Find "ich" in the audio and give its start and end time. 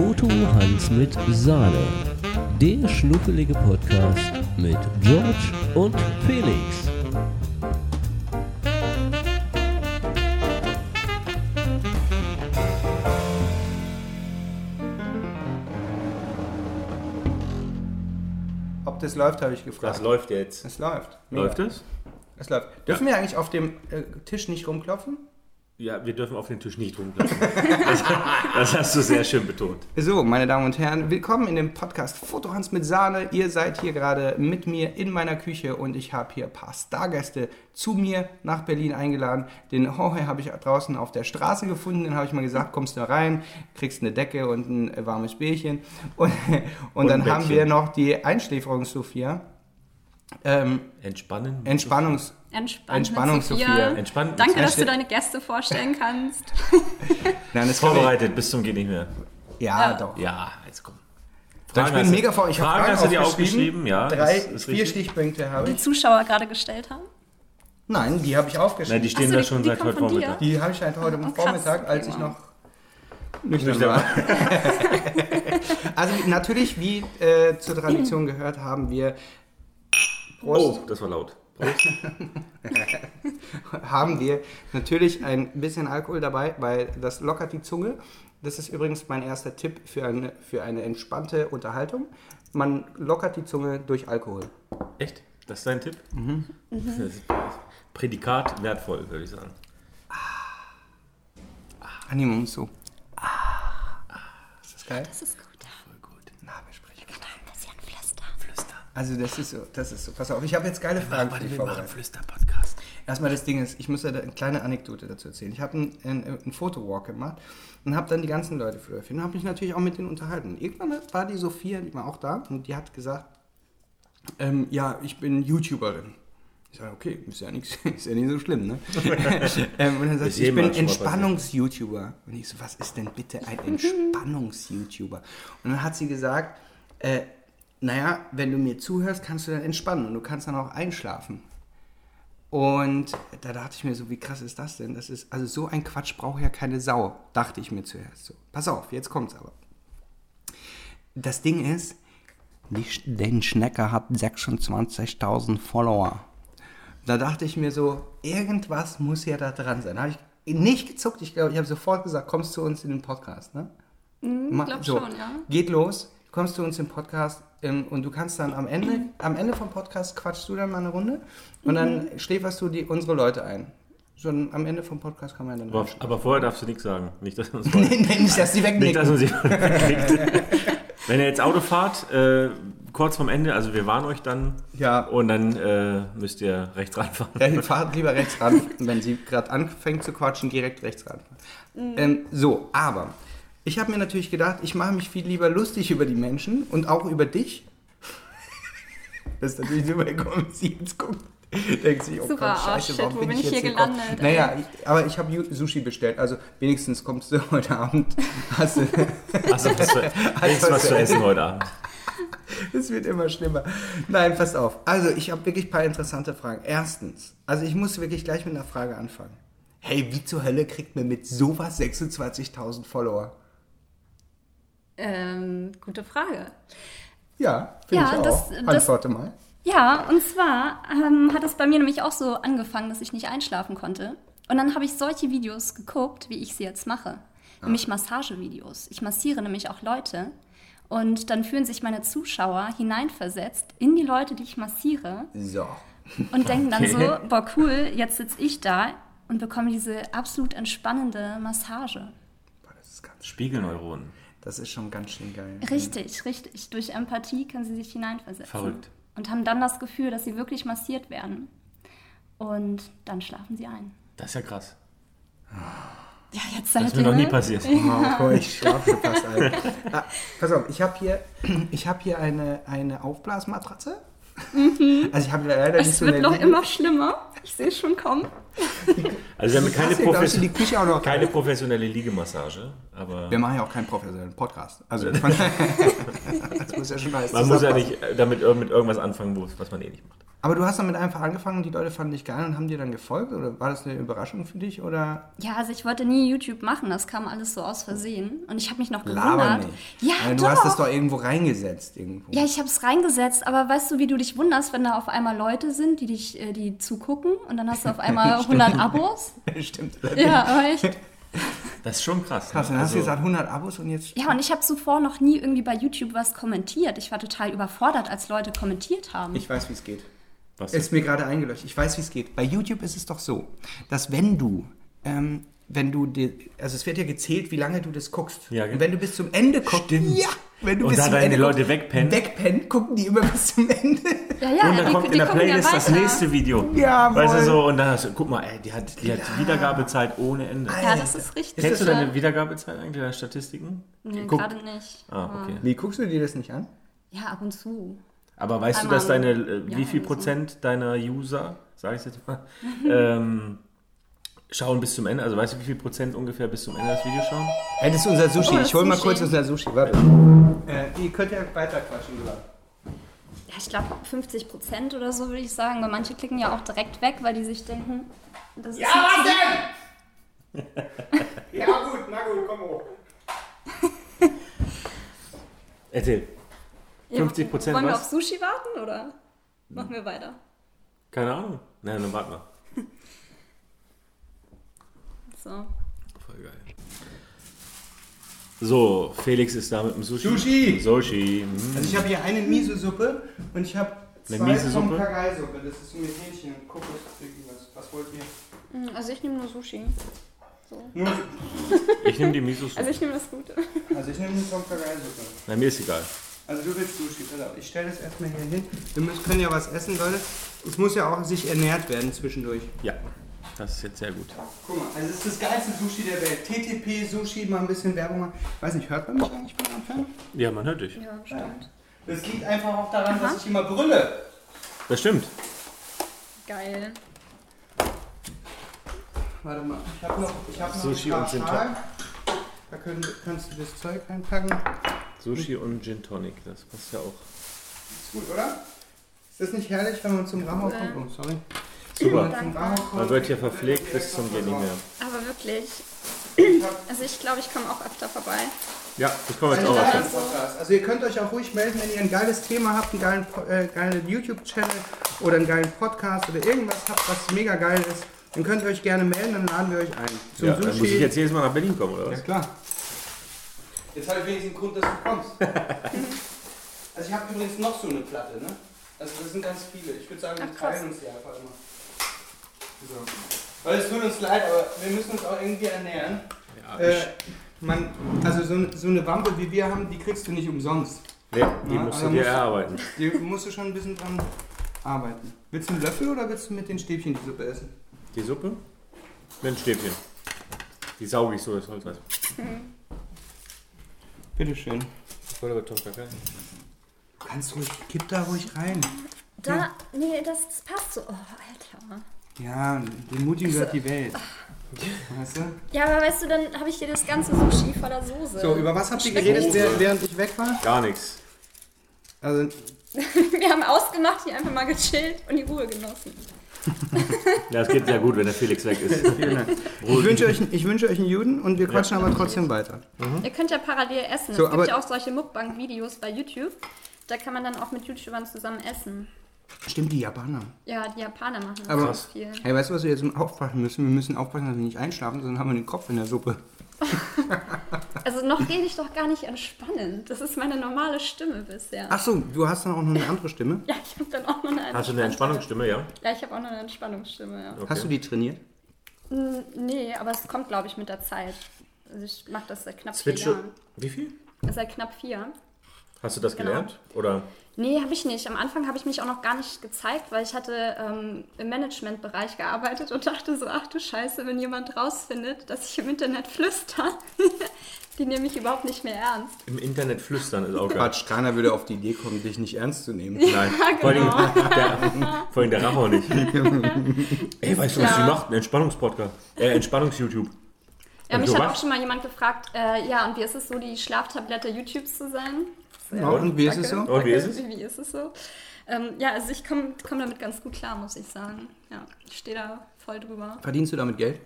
19.52-19.66, 35.96-36.12, 40.42-40.48, 42.26-42.34, 61.86-61.92, 62.48-62.58, 65.72-65.78, 68.48-68.54, 70.72-70.82, 72.16-72.18, 99.24-99.30, 110.42-110.54, 113.78-113.88, 115.52-115.60, 125.02-125.18, 126.72-126.78, 130.46-130.54, 132.34-132.48, 143.76-143.84, 147.60-147.70, 157.44-157.56, 160.44-160.54, 161.22-161.34, 161.52-161.56, 193.64-193.78, 194.62-194.74, 203.32-203.48, 204.56-204.86, 205.04-205.18, 215.10-215.30, 217.64-217.74, 228.12-228.18, 233.00-233.12, 234.84-234.94, 236.42-236.54, 238.90-239.02, 244.42-244.56, 248.40-248.60, 268.34-268.58, 270.68-270.80, 271.70-271.86, 275.26-275.32, 277.42-277.54, 295.70-295.84, 298.56-298.70, 302.42-302.58, 314.40-314.50, 316.98-317.10, 319.36-319.48, 321.70-321.76, 351.96-352.04, 358.62-358.74, 363.58-363.68, 365.40-365.52, 391.88-391.96, 393.66-393.74, 399.12-399.22, 402.04-402.18, 402.90-403.00, 404.10-404.18, 407.58-407.66, 423.36-423.46, 429.94-430.08, 430.50-430.60, 447.04-447.20, 447.40-447.52, 449.28-449.38, 460.86-461.00, 464.20-464.26, 467.08-467.14, 469.98-470.08, 476.98-477.06, 491.36-491.42, 506.70-506.76, 510.02-510.16, 519.82-520.04, 520.50-520.64, 538.64-538.74, 543.84-543.98, 546.12-546.22, 550.68-550.76, 552.04-552.24, 557.92-558.04, 558.78-558.86, 560.22-560.34, 565.70-565.78, 568.28-568.36, 589.30-589.44, 590.96-591.06, 592.06-592.18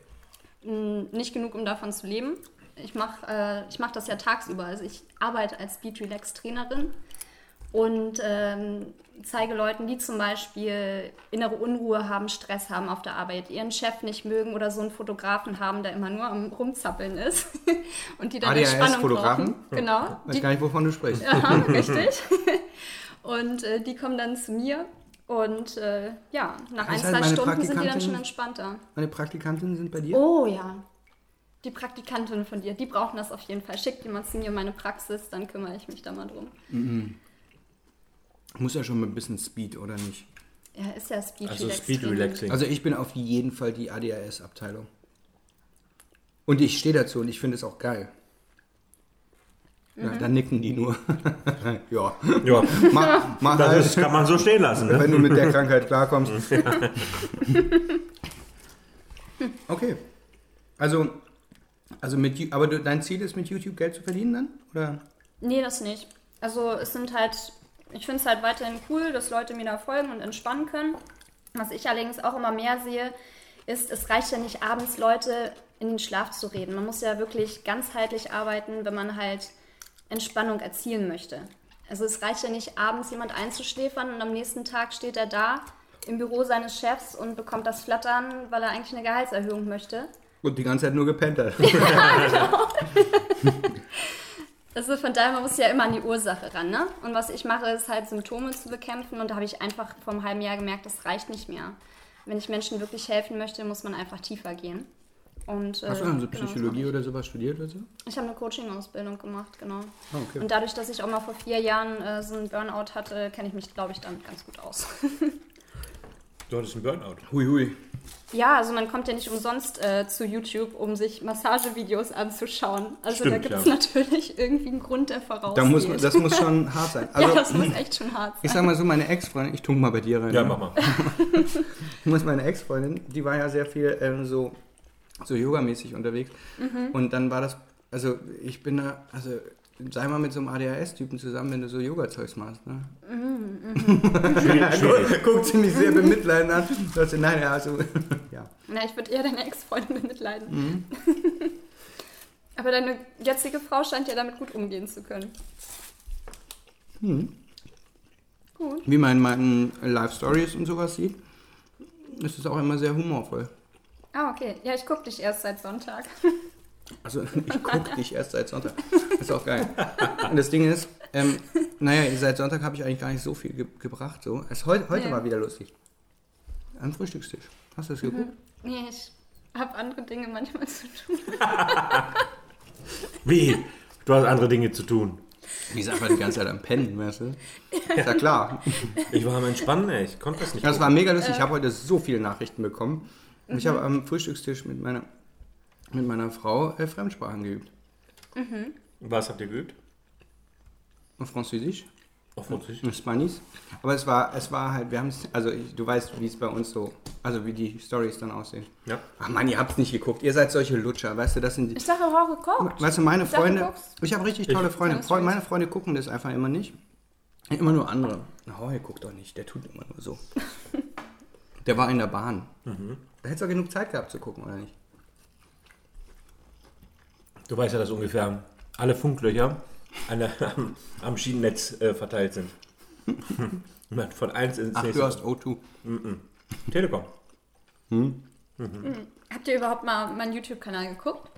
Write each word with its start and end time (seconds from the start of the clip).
Mm, 0.62 1.04
Nicht 1.12 1.33
genug, 1.33 1.54
um 1.54 1.64
davon 1.64 1.92
zu 1.92 2.06
leben. 2.06 2.35
Ich 2.76 2.94
mache 2.94 3.26
äh, 3.28 3.68
ich 3.71 3.78
mach 3.78 3.92
das 3.92 4.06
ja 4.09 4.16
tagsüber. 4.16 4.64
Also 4.66 4.85
ich 4.85 5.02
arbeite 5.21 5.59
als 5.61 5.78
Beat 5.78 6.00
Relax 6.00 6.35
Trainerin 6.35 6.92
und 7.74 8.20
ähm, 8.22 8.94
zeige 9.24 9.52
Leuten, 9.52 9.88
die 9.88 9.98
zum 9.98 10.16
Beispiel 10.16 11.10
innere 11.32 11.56
Unruhe 11.56 12.08
haben, 12.08 12.28
Stress 12.28 12.70
haben 12.70 12.88
auf 12.88 13.02
der 13.02 13.16
Arbeit, 13.16 13.50
ihren 13.50 13.72
Chef 13.72 14.02
nicht 14.02 14.24
mögen 14.24 14.54
oder 14.54 14.70
so 14.70 14.80
einen 14.80 14.92
Fotografen 14.92 15.58
haben, 15.58 15.82
der 15.82 15.92
immer 15.92 16.08
nur 16.08 16.22
am 16.22 16.52
Rumzappeln 16.52 17.18
ist 17.18 17.48
und 18.18 18.32
die 18.32 18.38
dann 18.38 18.50
ADHS 18.52 18.74
Entspannung 18.74 19.00
Fotografen? 19.00 19.44
brauchen. 19.46 19.64
Genau. 19.70 20.02
Weiß 20.24 20.36
Die, 20.36 20.40
gar 20.40 20.50
nicht, 20.50 20.60
wovon 20.60 20.84
du 20.84 20.92
sprichst. 20.92 21.26
Aha, 21.26 21.54
richtig. 21.68 22.22
Und 23.24 23.64
äh, 23.64 23.80
die 23.80 23.96
kommen 23.96 24.16
dann 24.16 24.36
zu 24.36 24.52
mir 24.52 24.84
und 25.26 25.76
äh, 25.76 26.12
ja, 26.30 26.56
nach 26.72 26.86
ein, 26.86 26.94
Das 26.94 27.12
heißt, 27.12 27.16
zwei 27.16 27.22
Stunden 27.24 27.62
sind 27.62 27.82
die 27.82 27.88
dann 27.88 28.00
schon 28.00 28.14
entspannter. 28.14 28.76
Meine 28.94 29.08
Praktikantinnen 29.08 29.74
sind 29.74 29.90
bei 29.90 30.00
dir? 30.00 30.16
Oh 30.16 30.46
ja. 30.46 30.76
Die 31.64 31.72
Praktikantin 31.72 32.44
von 32.44 32.60
dir, 32.60 32.74
die 32.74 32.86
brauchen 32.86 33.16
das 33.16 33.32
auf 33.32 33.40
jeden 33.40 33.62
Fall. 33.62 33.78
Schickt 33.78 34.04
jemand 34.04 34.28
zu 34.28 34.38
mir 34.38 34.46
in 34.46 34.54
meine 34.54 34.70
Praxis, 34.70 35.28
dann 35.28 35.48
kümmere 35.48 35.74
ich 35.74 35.88
mich 35.88 36.02
da 36.02 36.12
mal 36.12 36.28
drum. 36.28 36.46
Muss 38.58 38.75
ja 38.75 38.84
schon 38.84 39.00
mit 39.00 39.11
ein 39.11 39.14
bisschen 39.14 39.38
Speed, 39.38 39.76
oder 39.76 39.94
nicht? 39.94 40.26
Ja, 40.75 40.90
ist 40.96 41.11
ja 41.11 41.20
Speed 41.23 41.50
Also 41.50 41.64
Relax 41.66 41.82
Speed 41.82 42.00
Training. 42.02 42.18
Relaxing. 42.20 42.50
Also 42.50 42.64
ich 42.66 42.82
bin 42.82 42.94
auf 42.94 43.14
jeden 43.14 43.52
Fall 43.52 43.73
die 43.73 43.90
ADHS-Abteilung. 43.90 44.87
Und 46.46 46.61
ich 46.61 46.78
stehe 46.78 46.94
dazu 46.94 47.20
und 47.20 47.28
ich 47.28 47.40
finde 47.40 47.56
es 47.56 47.64
auch 47.64 47.78
geil. 47.78 48.08
Ja, 49.96 50.06
Mhm. 50.06 50.18
dann 50.18 50.32
nicken 50.34 50.61
die 50.62 50.73
nur. 50.73 50.96
ja, 51.90 52.16
ja, 52.44 52.62
mach, 52.92 53.40
mach 53.40 53.56
das 53.58 53.68
halt, 53.68 53.87
ist, 53.87 53.94
kann 53.96 54.12
man 54.12 54.26
so 54.26 54.37
stehen 54.38 54.62
lassen. 54.62 54.88
Ne? 54.88 54.99
wenn 54.99 55.11
du 55.12 55.18
mit 55.18 55.37
der 55.37 55.50
Krankheit 55.52 55.87
klarkommst. 55.87 56.32
okay. 59.68 59.96
Also, 60.78 61.08
also 62.00 62.16
mit, 62.16 62.52
aber 62.52 62.66
dein 62.66 63.02
Ziel 63.02 63.20
ist 63.23 63.37
mit 63.37 63.49
YouTube 63.49 63.76
Geld 63.76 63.94
zu 63.94 64.02
verdienen 64.02 64.32
dann? 64.32 64.49
Oder? 64.73 65.00
Nee, 65.40 65.62
das 65.62 65.80
nicht. 65.80 66.08
Also 66.40 66.73
es 66.73 66.92
sind 66.92 67.12
halt, 67.14 67.37
ich 67.94 68.06
finde 68.06 68.20
es 68.20 68.26
halt 68.26 68.42
weiterhin 68.42 68.80
cool, 68.88 69.12
dass 69.12 69.30
Leute 69.30 69.54
mir 69.54 69.64
da 69.64 69.78
folgen 69.78 70.10
und 70.10 70.20
entspannen 70.20 70.66
können. 70.66 70.96
Was 71.54 71.70
ich 71.70 71.88
allerdings 71.88 72.22
auch 72.22 72.34
immer 72.36 72.50
mehr 72.50 72.80
sehe, 72.80 73.12
ist, 73.66 73.90
es 73.90 74.10
reicht 74.10 74.32
ja 74.32 74.38
nicht 74.38 74.62
abends 74.62 74.98
Leute 74.98 75.52
in 75.78 75.88
den 75.88 75.98
Schlaf 75.98 76.32
zu 76.32 76.48
reden. 76.48 76.74
Man 76.74 76.86
muss 76.86 77.00
ja 77.00 77.18
wirklich 77.18 77.64
ganzheitlich 77.64 78.32
arbeiten, 78.32 78.84
wenn 78.84 78.94
man 78.94 79.16
halt 79.16 79.50
Entspannung 80.08 80.60
erzielen 80.60 81.08
möchte. 81.08 81.40
Also 81.88 82.04
es 82.04 82.22
reicht 82.22 82.42
ja 82.42 82.48
nicht 82.48 82.76
abends 82.78 83.10
jemand 83.10 83.34
einzuschläfern 83.34 84.12
und 84.12 84.20
am 84.20 84.32
nächsten 84.32 84.64
Tag 84.64 84.92
steht 84.92 85.16
er 85.16 85.26
da 85.26 85.60
im 86.06 86.18
Büro 86.18 86.42
seines 86.44 86.78
Chefs 86.78 87.14
und 87.14 87.36
bekommt 87.36 87.66
das 87.66 87.84
Flattern, 87.84 88.50
weil 88.50 88.62
er 88.62 88.70
eigentlich 88.70 88.94
eine 88.94 89.02
Gehaltserhöhung 89.06 89.68
möchte. 89.68 90.08
Und 90.42 90.58
die 90.58 90.64
ganze 90.64 90.86
Zeit 90.86 90.94
nur 90.94 91.06
gepennt 91.06 91.38
hat. 91.38 91.54
Also 94.74 94.96
von 94.96 95.12
daher, 95.12 95.32
man 95.32 95.42
muss 95.42 95.56
ja 95.56 95.68
immer 95.68 95.84
an 95.84 95.92
die 95.92 96.00
Ursache 96.00 96.52
ran, 96.52 96.70
ne? 96.70 96.86
Und 97.02 97.14
was 97.14 97.30
ich 97.30 97.44
mache, 97.44 97.70
ist 97.70 97.88
halt 97.88 98.08
Symptome 98.08 98.50
zu 98.50 98.68
bekämpfen 98.68 99.20
und 99.20 99.30
da 99.30 99.34
habe 99.34 99.44
ich 99.44 99.62
einfach 99.62 99.94
vor 100.02 100.12
einem 100.12 100.24
halben 100.24 100.40
Jahr 100.40 100.56
gemerkt, 100.56 100.84
das 100.84 101.04
reicht 101.04 101.30
nicht 101.30 101.48
mehr. 101.48 101.72
Wenn 102.26 102.38
ich 102.38 102.48
Menschen 102.48 102.80
wirklich 102.80 103.08
helfen 103.08 103.38
möchte, 103.38 103.64
muss 103.64 103.84
man 103.84 103.94
einfach 103.94 104.18
tiefer 104.20 104.54
gehen. 104.54 104.86
Und, 105.46 105.82
äh, 105.82 105.88
Hast 105.90 106.00
du 106.00 106.06
dann 106.06 106.20
so 106.20 106.26
genau, 106.26 106.46
Psychologie 106.46 106.80
mache 106.80 106.88
oder 106.88 107.02
sowas 107.02 107.26
studiert 107.26 107.58
oder 107.58 107.68
so? 107.68 107.78
ich. 107.78 108.12
Ich 108.12 108.16
habe 108.16 108.28
eine 108.28 108.36
Coaching-Ausbildung 108.36 109.18
gemacht, 109.18 109.58
genau. 109.58 109.80
Ah, 110.12 110.18
okay. 110.28 110.40
Und 110.40 110.50
dadurch, 110.50 110.72
dass 110.72 110.88
ich 110.88 111.02
auch 111.02 111.08
mal 111.08 111.20
vor 111.20 111.34
vier 111.34 111.60
Jahren 111.60 112.00
äh, 112.00 112.22
so 112.22 112.34
einen 112.34 112.48
Burnout 112.48 112.94
hatte, 112.94 113.30
kenne 113.30 113.48
ich 113.48 113.54
mich, 113.54 113.72
glaube 113.74 113.92
ich, 113.92 114.00
damit 114.00 114.26
ganz 114.26 114.44
gut 114.44 114.58
aus. 114.58 114.86
Du 116.50 116.58
hattest 116.58 116.74
einen 116.74 116.84
Burnout. 116.84 117.16
Hui, 117.32 117.46
hui. 117.46 117.76
Ja, 118.32 118.56
also 118.56 118.73
man 118.73 118.88
kommt 118.88 119.08
ja 119.08 119.14
nicht 119.14 119.30
umsonst 119.30 119.82
äh, 119.82 120.06
zu 120.08 120.25
YouTube, 120.25 120.75
um 120.75 120.96
sich 120.96 121.23
Massagevideos 121.23 122.12
anzuschauen. 122.12 122.96
Also 123.02 123.25
da 123.25 123.30
Stimmt, 123.30 123.42
gibt 123.42 123.54
es 123.54 123.64
ja. 123.64 123.75
natürlich 123.75 124.38
irgendwie 124.38 124.68
einen 124.68 124.80
Grund, 124.80 125.11
der 125.11 125.20
vorausgeht. 125.20 125.56
Da 125.56 125.64
muss, 125.64 125.87
das 126.00 126.14
muss 126.14 126.37
schon 126.37 126.75
hart 126.75 126.92
sein. 126.92 127.08
Also, 127.14 127.28
ja, 127.28 127.34
das 127.34 127.54
muss 127.54 127.66
echt 127.78 127.94
schon 127.94 128.12
hart 128.12 128.34
sein. 128.34 128.40
ich 128.42 128.52
sag 128.52 128.64
mal 128.64 128.75
so, 128.75 128.84
meine 128.84 129.06
Ex-Freundin, 129.08 129.54
ich 129.54 129.62
tunk 129.62 129.80
mal 129.80 129.90
bei 129.90 130.00
dir 130.00 130.23
rein. 130.23 130.34
Ja, 130.34 130.42
ne? 130.42 130.49
mach 130.49 130.58
mal. 130.58 130.73
Ich 132.00 132.06
muss 132.06 132.25
meine 132.25 132.42
Ex-Freundin, 132.42 133.00
die 133.06 133.25
war 133.25 133.37
ja 133.37 133.49
sehr 133.49 133.66
viel 133.66 133.96
ähm, 134.00 134.26
so, 134.26 134.52
so 135.25 135.34
yogamäßig 135.34 135.94
unterwegs. 135.94 136.30
Mhm. 136.58 136.90
Und 136.92 137.12
dann 137.12 137.30
war 137.30 137.40
das, 137.40 137.56
also 137.90 138.18
ich 138.42 138.62
bin 138.62 138.78
da, 138.78 139.04
also 139.12 139.30
sei 139.90 140.08
mal 140.08 140.18
mit 140.18 140.32
so 140.32 140.40
einem 140.40 140.48
ADHS-Typen 140.48 141.18
zusammen, 141.18 141.52
wenn 141.52 141.62
du 141.62 141.68
so 141.68 141.80
Yoga-Zeugs 141.80 142.36
machst. 142.36 142.64
Ne? 142.66 142.80
Schwierig, 144.40 144.74
schwierig. 144.78 145.22
Guckt 145.24 145.46
sie 145.46 145.56
mich 145.56 145.74
sehr 145.74 145.90
bemitleidend 145.90 146.52
an. 146.52 146.68
Sagt 146.94 147.10
sie, 147.10 147.18
nein, 147.18 147.40
ja, 147.40 147.52
also, 147.52 147.78
ja. 148.30 148.48
Na, 148.68 148.84
ich 148.84 148.94
würde 148.96 149.10
eher 149.10 149.24
deine 149.24 149.44
Ex-Freundin 149.46 150.00
bemitleiden. 150.00 150.48
Mhm. 150.50 150.84
Aber 152.56 152.70
deine 152.70 152.98
jetzige 153.18 153.58
Frau 153.58 153.82
scheint 153.82 154.06
ja 154.06 154.14
damit 154.14 154.38
gut 154.38 154.54
umgehen 154.54 154.86
zu 154.86 155.02
können. 155.02 155.32
Gut. 158.54 158.82
Wie 158.86 158.96
man 158.96 159.12
in 159.12 159.20
meinen 159.20 159.72
Live-Stories 159.82 160.54
und 160.54 160.66
sowas 160.66 160.94
sieht, 160.94 161.16
ist 162.22 162.38
es 162.38 162.46
auch 162.46 162.56
immer 162.58 162.78
sehr 162.78 162.94
humorvoll. 162.94 163.48
Ah, 164.12 164.30
okay. 164.30 164.54
Ja, 164.62 164.74
ich 164.74 164.86
gucke 164.86 165.02
dich 165.02 165.20
erst 165.20 165.42
seit 165.42 165.60
Sonntag. 165.60 166.04
Also 167.02 167.22
ich 167.46 167.62
gucke 167.62 167.96
dich 167.96 168.14
erst 168.14 168.32
seit 168.32 168.48
Sonntag. 168.48 168.74
Ist 169.18 169.32
auch 169.32 169.44
geil. 169.44 169.68
Und 170.30 170.36
das 170.36 170.50
Ding 170.50 170.70
ist, 170.70 170.88
ähm, 171.12 171.38
naja, 171.78 172.10
seit 172.16 172.36
Sonntag 172.36 172.62
habe 172.62 172.76
ich 172.76 172.84
eigentlich 172.84 173.00
gar 173.00 173.10
nicht 173.12 173.22
so 173.22 173.34
viel 173.34 173.52
ge 173.52 173.66
gebracht. 173.78 174.22
So. 174.22 174.44
Es, 174.50 174.66
heute 174.66 174.88
heute 174.88 175.06
Nee. 175.06 175.12
war 175.12 175.24
wieder 175.24 175.38
lustig. 175.38 175.72
Am 176.80 176.92
Frühstückstisch. 176.92 177.44
Hast 177.76 177.88
du 177.88 177.94
das 177.94 178.02
geguckt? 178.02 178.32
Nee, 178.62 178.84
ich 178.88 179.12
habe 179.58 179.74
andere 179.76 180.02
Dinge 180.02 180.28
manchmal 180.28 180.66
zu 180.66 180.86
tun. 181.06 181.18
Wie? 183.24 183.56
Du 184.04 184.14
hast 184.14 184.24
andere 184.26 184.48
Dinge 184.48 184.70
zu 184.72 184.82
tun. 184.82 185.18
Die 185.74 185.80
ist 185.80 185.88
einfach 185.88 186.08
die 186.08 186.16
ganze 186.16 186.40
Zeit 186.40 186.48
am 186.48 186.60
Pennen, 186.60 186.98
weißt 186.98 187.20
du? 187.20 187.34
Ist 187.70 188.06
ja 188.06 188.14
klar. 188.14 188.62
Ich 189.12 189.24
war 189.24 189.36
am 189.36 189.44
Entspannen, 189.44 189.88
ey. 189.88 190.04
Ich 190.04 190.18
konnte 190.20 190.40
das 190.40 190.54
nicht. 190.54 190.64
Das 190.66 190.80
war 190.80 190.90
mega 190.90 191.12
lustig. 191.12 191.34
Ich 191.36 191.40
habe 191.40 191.52
heute 191.52 191.70
so 191.70 191.98
viele 191.98 192.20
Nachrichten 192.20 192.62
bekommen. 192.62 193.08
Und 193.46 193.58
ich 193.58 193.66
habe 193.66 193.80
am 193.82 194.06
Frühstückstisch 194.06 194.64
mit 194.64 194.80
meiner, 194.80 195.02
mit 195.92 196.06
meiner 196.06 196.30
Frau 196.30 196.76
äh, 196.76 196.86
Fremdsprachen 196.86 197.42
geübt. 197.42 197.70
Was 199.00 199.28
habt 199.28 199.40
ihr 199.40 199.46
geübt? 199.46 199.74
Französisch. 201.24 201.86
Auf 202.36 202.46
Französisch. 202.48 202.96
Spanisch. 202.96 203.34
Aber 203.82 203.94
es 203.94 204.06
war, 204.06 204.34
es 204.34 204.50
war 204.50 204.72
halt, 204.72 204.90
wir 204.90 204.98
haben 204.98 205.08
es, 205.08 205.28
also 205.32 205.50
ich, 205.50 205.74
du 205.74 205.86
weißt, 205.86 206.20
wie 206.20 206.26
es 206.26 206.36
bei 206.36 206.48
uns 206.48 206.70
so, 206.70 206.92
also 207.22 207.46
wie 207.46 207.52
die 207.52 207.78
Stories 207.78 208.18
dann 208.18 208.32
aussehen. 208.32 208.66
Ja. 208.86 208.98
Ach 209.20 209.28
Mann, 209.28 209.46
ihr 209.48 209.58
habt's 209.58 209.78
nicht 209.78 209.92
geguckt. 209.92 210.22
Ihr 210.22 210.32
seid 210.32 210.50
solche 210.50 210.76
Lutscher, 210.76 211.16
weißt 211.16 211.36
du, 211.36 211.40
das 211.40 211.54
sind 211.54 211.68
die. 211.68 211.76
Ich 211.76 211.86
dachte, 211.86 212.04
auch 212.04 212.28
geguckt. 212.28 212.82
Weißt 212.82 212.98
du, 212.98 213.02
meine 213.02 213.22
Ich 213.22 213.30
Freunde, 213.30 213.72
ich 214.02 214.12
habe 214.12 214.24
richtig 214.24 214.48
tolle 214.48 214.68
Freunde. 214.70 214.96
Keine 214.96 215.02
Freunde. 215.02 215.04
Stories. 215.04 215.24
Meine 215.24 215.40
Freunde 215.42 215.66
gucken 215.68 215.94
das 215.94 216.08
einfach 216.08 216.30
immer 216.30 216.48
nicht. 216.48 216.74
Immer 217.50 217.72
nur 217.72 217.88
andere. 217.88 218.20
Oh, 218.60 218.68
er 218.68 218.80
guckt 218.80 219.04
doch 219.04 219.12
nicht, 219.12 219.36
der 219.36 219.46
tut 219.46 219.66
immer 219.66 219.84
nur 219.88 220.00
so. 220.00 220.18
Der 221.66 221.78
war 221.78 221.88
in 221.88 221.96
der 221.96 222.08
Bahn. 222.08 222.46
Da 222.66 222.72
hättest 223.22 223.40
du 223.40 223.48
genug 223.48 223.72
Zeit 223.72 223.90
gehabt 223.90 224.10
zu 224.10 224.18
gucken, 224.18 224.44
oder 224.44 224.56
nicht? 224.56 224.74
Du 227.48 227.56
weißt 227.56 227.74
ja, 227.74 227.78
dass 227.80 227.90
ungefähr 227.90 228.42
alle 228.78 228.94
Funklöcher 228.94 229.56
an 230.08 230.18
der, 230.18 230.30
am, 230.56 230.76
am 231.02 231.16
Schienennetz 231.16 231.80
äh, 231.80 231.94
verteilt 231.94 232.34
sind. 232.34 232.50
Von 234.16 234.30
eins 234.32 234.58
ins 234.58 234.74
Ach, 234.74 234.82
nächste. 234.82 235.00
du 235.00 235.06
hast 235.06 235.20
O2. 235.20 235.56
Telekom. 236.72 237.04
Habt 239.32 239.48
ihr 239.48 239.56
überhaupt 239.56 239.84
mal 239.84 240.12
meinen 240.14 240.32
YouTube-Kanal 240.32 240.88
geguckt? 240.94 241.30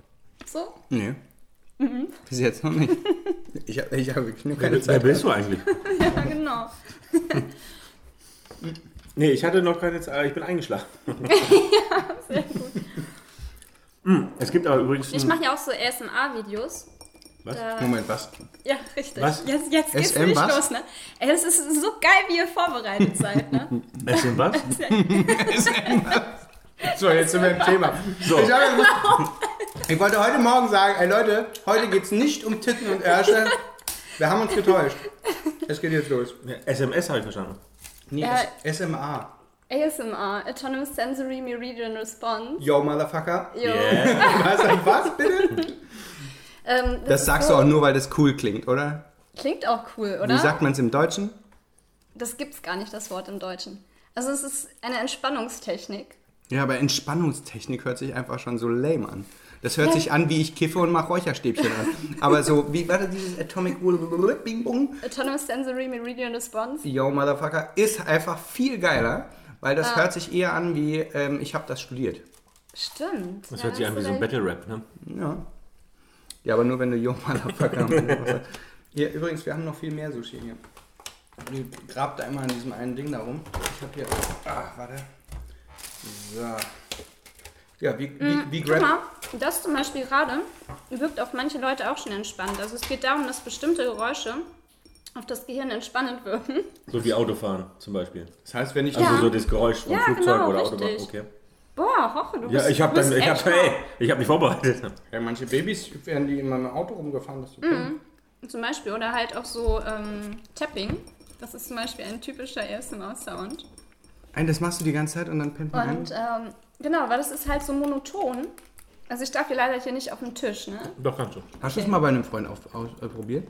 So? 0.45 0.73
Nee. 0.89 1.13
Mhm. 1.77 2.07
Bis 2.29 2.39
jetzt 2.39 2.63
noch 2.63 2.71
nicht. 2.71 2.95
Ich 3.65 3.79
habe 3.79 3.97
ich 3.97 4.09
hab 4.09 4.17
wirklich 4.17 4.45
nur 4.45 4.55
keine 4.57 4.75
Wer, 4.75 4.85
wer 4.87 4.93
Zeit. 4.93 5.03
bist 5.03 5.23
du 5.23 5.29
eigentlich? 5.31 5.59
Ja, 5.99 6.21
genau. 6.21 6.69
Nee, 9.15 9.31
ich 9.31 9.43
hatte 9.43 9.61
noch 9.63 9.79
keine 9.79 9.99
Zeit, 9.99 10.27
ich 10.27 10.33
bin 10.33 10.43
eingeschlafen. 10.43 10.85
Sehr 12.27 12.43
gut. 12.43 12.71
Hm, 14.07 14.29
Es 14.39 14.51
gibt 14.51 14.65
aber 14.65 14.77
übrigens. 14.81 15.11
Ich 15.11 15.25
mache 15.25 15.43
ja 15.43 15.53
auch 15.53 15.57
so 15.57 15.69
ASMR-Videos. 15.71 16.87
Was? 17.43 17.55
Da- 17.57 17.81
Moment, 17.81 18.07
was? 18.07 18.29
Ja, 18.63 18.75
richtig. 18.95 19.21
Was? 19.21 19.43
Jetzt, 19.45 19.71
jetzt 19.71 19.91
geht's 19.91 20.09
SM 20.11 20.19
nämlich 20.19 20.37
was? 20.37 20.55
los, 20.55 20.69
ne? 20.71 20.79
Ey, 21.19 21.29
es 21.31 21.43
ist 21.43 21.81
so 21.81 21.91
geil, 21.99 22.23
wie 22.29 22.37
ihr 22.37 22.47
vorbereitet 22.47 23.17
seid, 23.17 23.51
ne? 23.51 23.67
Es 24.05 24.21
sind 24.21 24.37
was? 24.37 24.55
So, 26.97 27.09
jetzt 27.09 27.31
sind 27.31 27.41
wir 27.41 27.49
im 27.51 27.59
Thema. 27.59 27.93
So. 28.21 28.37
Ich, 28.39 28.51
hab 28.51 28.61
ja 28.61 28.75
gesagt, 28.75 29.31
ich 29.89 29.99
wollte 29.99 30.23
heute 30.23 30.37
Morgen 30.37 30.69
sagen, 30.69 30.93
ey 30.99 31.07
Leute, 31.07 31.47
heute 31.65 31.87
geht 31.89 32.03
es 32.03 32.11
nicht 32.11 32.43
um 32.45 32.61
Titten 32.61 32.87
und 32.91 33.01
Ärsche. 33.01 33.45
Wir 34.19 34.29
haben 34.29 34.41
uns 34.43 34.53
getäuscht. 34.53 34.95
Es 35.67 35.81
geht 35.81 35.91
jetzt 35.91 36.09
los. 36.09 36.35
SMS 36.65 37.09
habe 37.09 37.17
ich 37.19 37.23
verstanden. 37.23 37.57
Nee, 38.11 38.21
Ja. 38.21 38.41
S 38.63 38.77
SMA. 38.77 39.27
ASMR, 39.69 40.45
Autonomous 40.47 40.95
Sensory 40.95 41.41
Meridian 41.41 41.93
Response. 41.93 42.63
Yo, 42.63 42.81
Motherfucker. 42.83 43.51
Jo. 43.55 43.61
Yeah. 43.73 44.45
Was, 44.85 44.85
was 44.85 45.17
bitte? 45.17 45.73
Ähm, 46.65 46.99
Das 47.05 47.21
ist 47.21 47.25
sagst 47.25 47.47
so, 47.49 47.55
du 47.55 47.59
auch 47.61 47.65
nur, 47.65 47.81
weil 47.81 47.93
das 47.93 48.09
cool 48.17 48.35
klingt, 48.35 48.67
oder? 48.67 49.05
Klingt 49.37 49.67
auch 49.67 49.83
cool, 49.97 50.19
oder? 50.23 50.33
Wie 50.33 50.39
sagt 50.39 50.61
man 50.61 50.71
es 50.71 50.79
im 50.79 50.89
Deutschen? 50.91 51.29
Das 52.15 52.37
gibt's 52.37 52.61
gar 52.61 52.75
nicht, 52.77 52.93
das 52.93 53.11
Wort 53.11 53.27
im 53.27 53.39
Deutschen. 53.39 53.83
Also 54.15 54.31
es 54.31 54.43
ist 54.43 54.67
eine 54.81 54.99
Entspannungstechnik. 54.99 56.15
Ja, 56.49 56.63
aber 56.63 56.77
Entspannungstechnik 56.79 57.85
hört 57.85 57.97
sich 57.97 58.15
einfach 58.15 58.39
schon 58.39 58.57
so 58.57 58.67
lame 58.69 59.07
an. 59.07 59.25
Das 59.61 59.77
hört 59.77 59.93
sich 59.93 60.11
an, 60.11 60.29
wie 60.29 60.39
ich 60.39 60.55
kiffe 60.55 60.79
und 60.79 60.91
mache 60.91 61.07
Räucherstäbchen 61.07 61.65
an. 61.67 62.15
Aber 62.21 62.43
so, 62.43 62.71
wie 62.71 62.87
war 62.87 62.99
das 62.99 63.09
dieses 63.09 63.39
Atomic 63.39 63.77
Bing 64.43 64.63
Bong? 64.63 64.95
Autonomous 65.03 65.47
Sensory 65.47 65.87
Meridian 65.87 66.33
Response. 66.33 66.87
Yo, 66.87 67.09
Motherfucker, 67.09 67.71
ist 67.75 68.05
einfach 68.07 68.37
viel 68.39 68.77
geiler, 68.77 69.29
weil 69.61 69.75
das 69.75 69.95
hört 69.95 70.13
sich 70.13 70.33
eher 70.33 70.53
an 70.53 70.75
wie, 70.75 70.97
ähm, 70.99 71.39
ich 71.41 71.55
habe 71.55 71.65
das 71.67 71.81
studiert. 71.81 72.21
Stimmt. 72.73 73.51
Das 73.51 73.59
Ja, 73.59 73.65
hört 73.65 73.75
sich 73.75 73.85
an 73.87 73.93
wie 73.95 73.99
du 73.99 74.05
so 74.05 74.11
ein. 74.13 74.19
Battle-Rap, 74.19 74.67
ne? 74.67 74.81
Ja. 75.05 75.37
Ja, 76.43 76.53
aber 76.53 76.63
nur 76.63 76.79
wenn 76.79 76.91
du 76.91 76.97
Yo, 76.97 77.13
Motherfucker 77.27 77.87
hast. 77.89 78.41
Hier, 78.93 79.11
übrigens, 79.13 79.45
wir 79.45 79.53
haben 79.53 79.65
noch 79.65 79.75
viel 79.75 79.91
mehr 79.91 80.11
Sushi 80.11 80.39
hier. 80.39 80.55
Die 81.51 81.69
grabt 81.87 82.19
da 82.19 82.23
immer 82.23 82.41
in 82.43 82.47
diesem 82.49 82.71
einen 82.73 82.95
Ding 82.95 83.11
da 83.11 83.19
rum. 83.19 83.41
Ich 83.75 83.81
hab 83.81 83.93
hier. 83.93 84.05
Ah, 84.45 84.71
warte. 84.77 84.95
So. 86.33 86.41
Ja, 87.79 87.97
wie, 87.99 88.19
wie, 88.19 88.51
wie 88.51 88.61
Guck 88.61 88.71
grab. 88.71 88.81
mal, 88.81 88.99
das 89.39 89.61
zum 89.61 89.73
Beispiel 89.73 90.03
gerade 90.05 90.39
wirkt 90.89 91.19
auf 91.19 91.33
manche 91.33 91.59
Leute 91.59 91.91
auch 91.91 91.97
schon 91.97 92.11
entspannt. 92.11 92.59
Also 92.59 92.75
es 92.75 92.81
geht 92.81 93.03
darum, 93.03 93.27
dass 93.27 93.39
bestimmte 93.41 93.83
Geräusche 93.83 94.35
auf 95.17 95.25
das 95.25 95.45
Gehirn 95.45 95.69
entspannend 95.71 96.23
wirken. 96.25 96.59
So 96.87 97.03
wie 97.03 97.13
Autofahren 97.13 97.65
zum 97.79 97.93
Beispiel. 97.93 98.25
Das 98.43 98.53
heißt, 98.53 98.75
wenn 98.75 98.87
ich. 98.87 98.97
Also 98.97 99.13
Ja. 99.13 99.19
so 99.21 99.29
das 99.29 99.47
Geräusch 99.47 99.79
vom 99.83 99.93
Ja, 99.93 99.99
Flugzeug 99.99 100.25
genau, 100.25 100.49
oder 100.49 100.61
richtig. 100.61 100.79
Autobahn. 100.81 101.07
Okay. 101.07 101.21
Boah, 101.75 102.13
Hoche, 102.15 102.39
du 102.39 102.49
bist 102.49 102.53
Ja, 102.65 102.69
ich 102.69 102.81
habe 102.81 102.95
dann, 102.99 103.11
ich 103.11 103.23
schlau. 103.23 103.51
hey, 103.51 103.71
ich 103.99 104.09
habe 104.09 104.17
mich 104.19 104.27
vorbereitet. 104.27 104.81
Ja, 105.11 105.19
manche 105.19 105.45
Babys 105.45 105.89
werden 106.05 106.27
die 106.27 106.39
immer 106.39 106.57
mit 106.57 106.71
dem 106.71 106.75
Auto 106.75 106.93
rumgefahren. 106.95 107.41
Das 107.41 107.57
Mhm. 107.57 107.99
Zum 108.47 108.61
Beispiel, 108.61 108.93
oder 108.93 109.11
halt 109.11 109.35
auch 109.35 109.45
so 109.45 109.79
ähm, 109.81 110.37
Tapping. 110.55 110.97
Das 111.39 111.53
ist 111.53 111.67
zum 111.67 111.75
Beispiel 111.77 112.05
ein 112.05 112.19
typischer 112.21 112.61
ASMR-Sound. 112.61 113.65
Ein, 114.33 114.47
das 114.47 114.59
machst 114.59 114.79
du 114.81 114.85
die 114.85 114.91
ganze 114.91 115.15
Zeit 115.15 115.29
und 115.29 115.39
dann 115.39 115.53
pennt 115.53 115.71
man. 115.73 115.97
Und 115.97 116.11
ähm, 116.11 116.53
genau, 116.79 117.09
weil 117.09 117.17
das 117.17 117.31
ist 117.31 117.47
halt 117.47 117.63
so 117.63 117.73
monoton. 117.73 118.47
Also 119.09 119.23
ich 119.23 119.31
darf 119.31 119.47
hier 119.47 119.55
leider 119.55 119.79
hier 119.81 119.91
nicht 119.91 120.11
auf 120.11 120.19
dem 120.19 120.33
Tisch, 120.35 120.67
ne? 120.67 120.79
Doch, 121.01 121.15
kannst 121.17 121.35
du. 121.35 121.41
Hast 121.61 121.75
du 121.77 121.81
es 121.81 121.87
mal 121.87 121.99
bei 121.99 122.09
einem 122.09 122.23
Freund 122.23 122.47
auf, 122.47 122.59
aus, 122.73 122.89
äh, 123.01 123.07
probiert? 123.07 123.47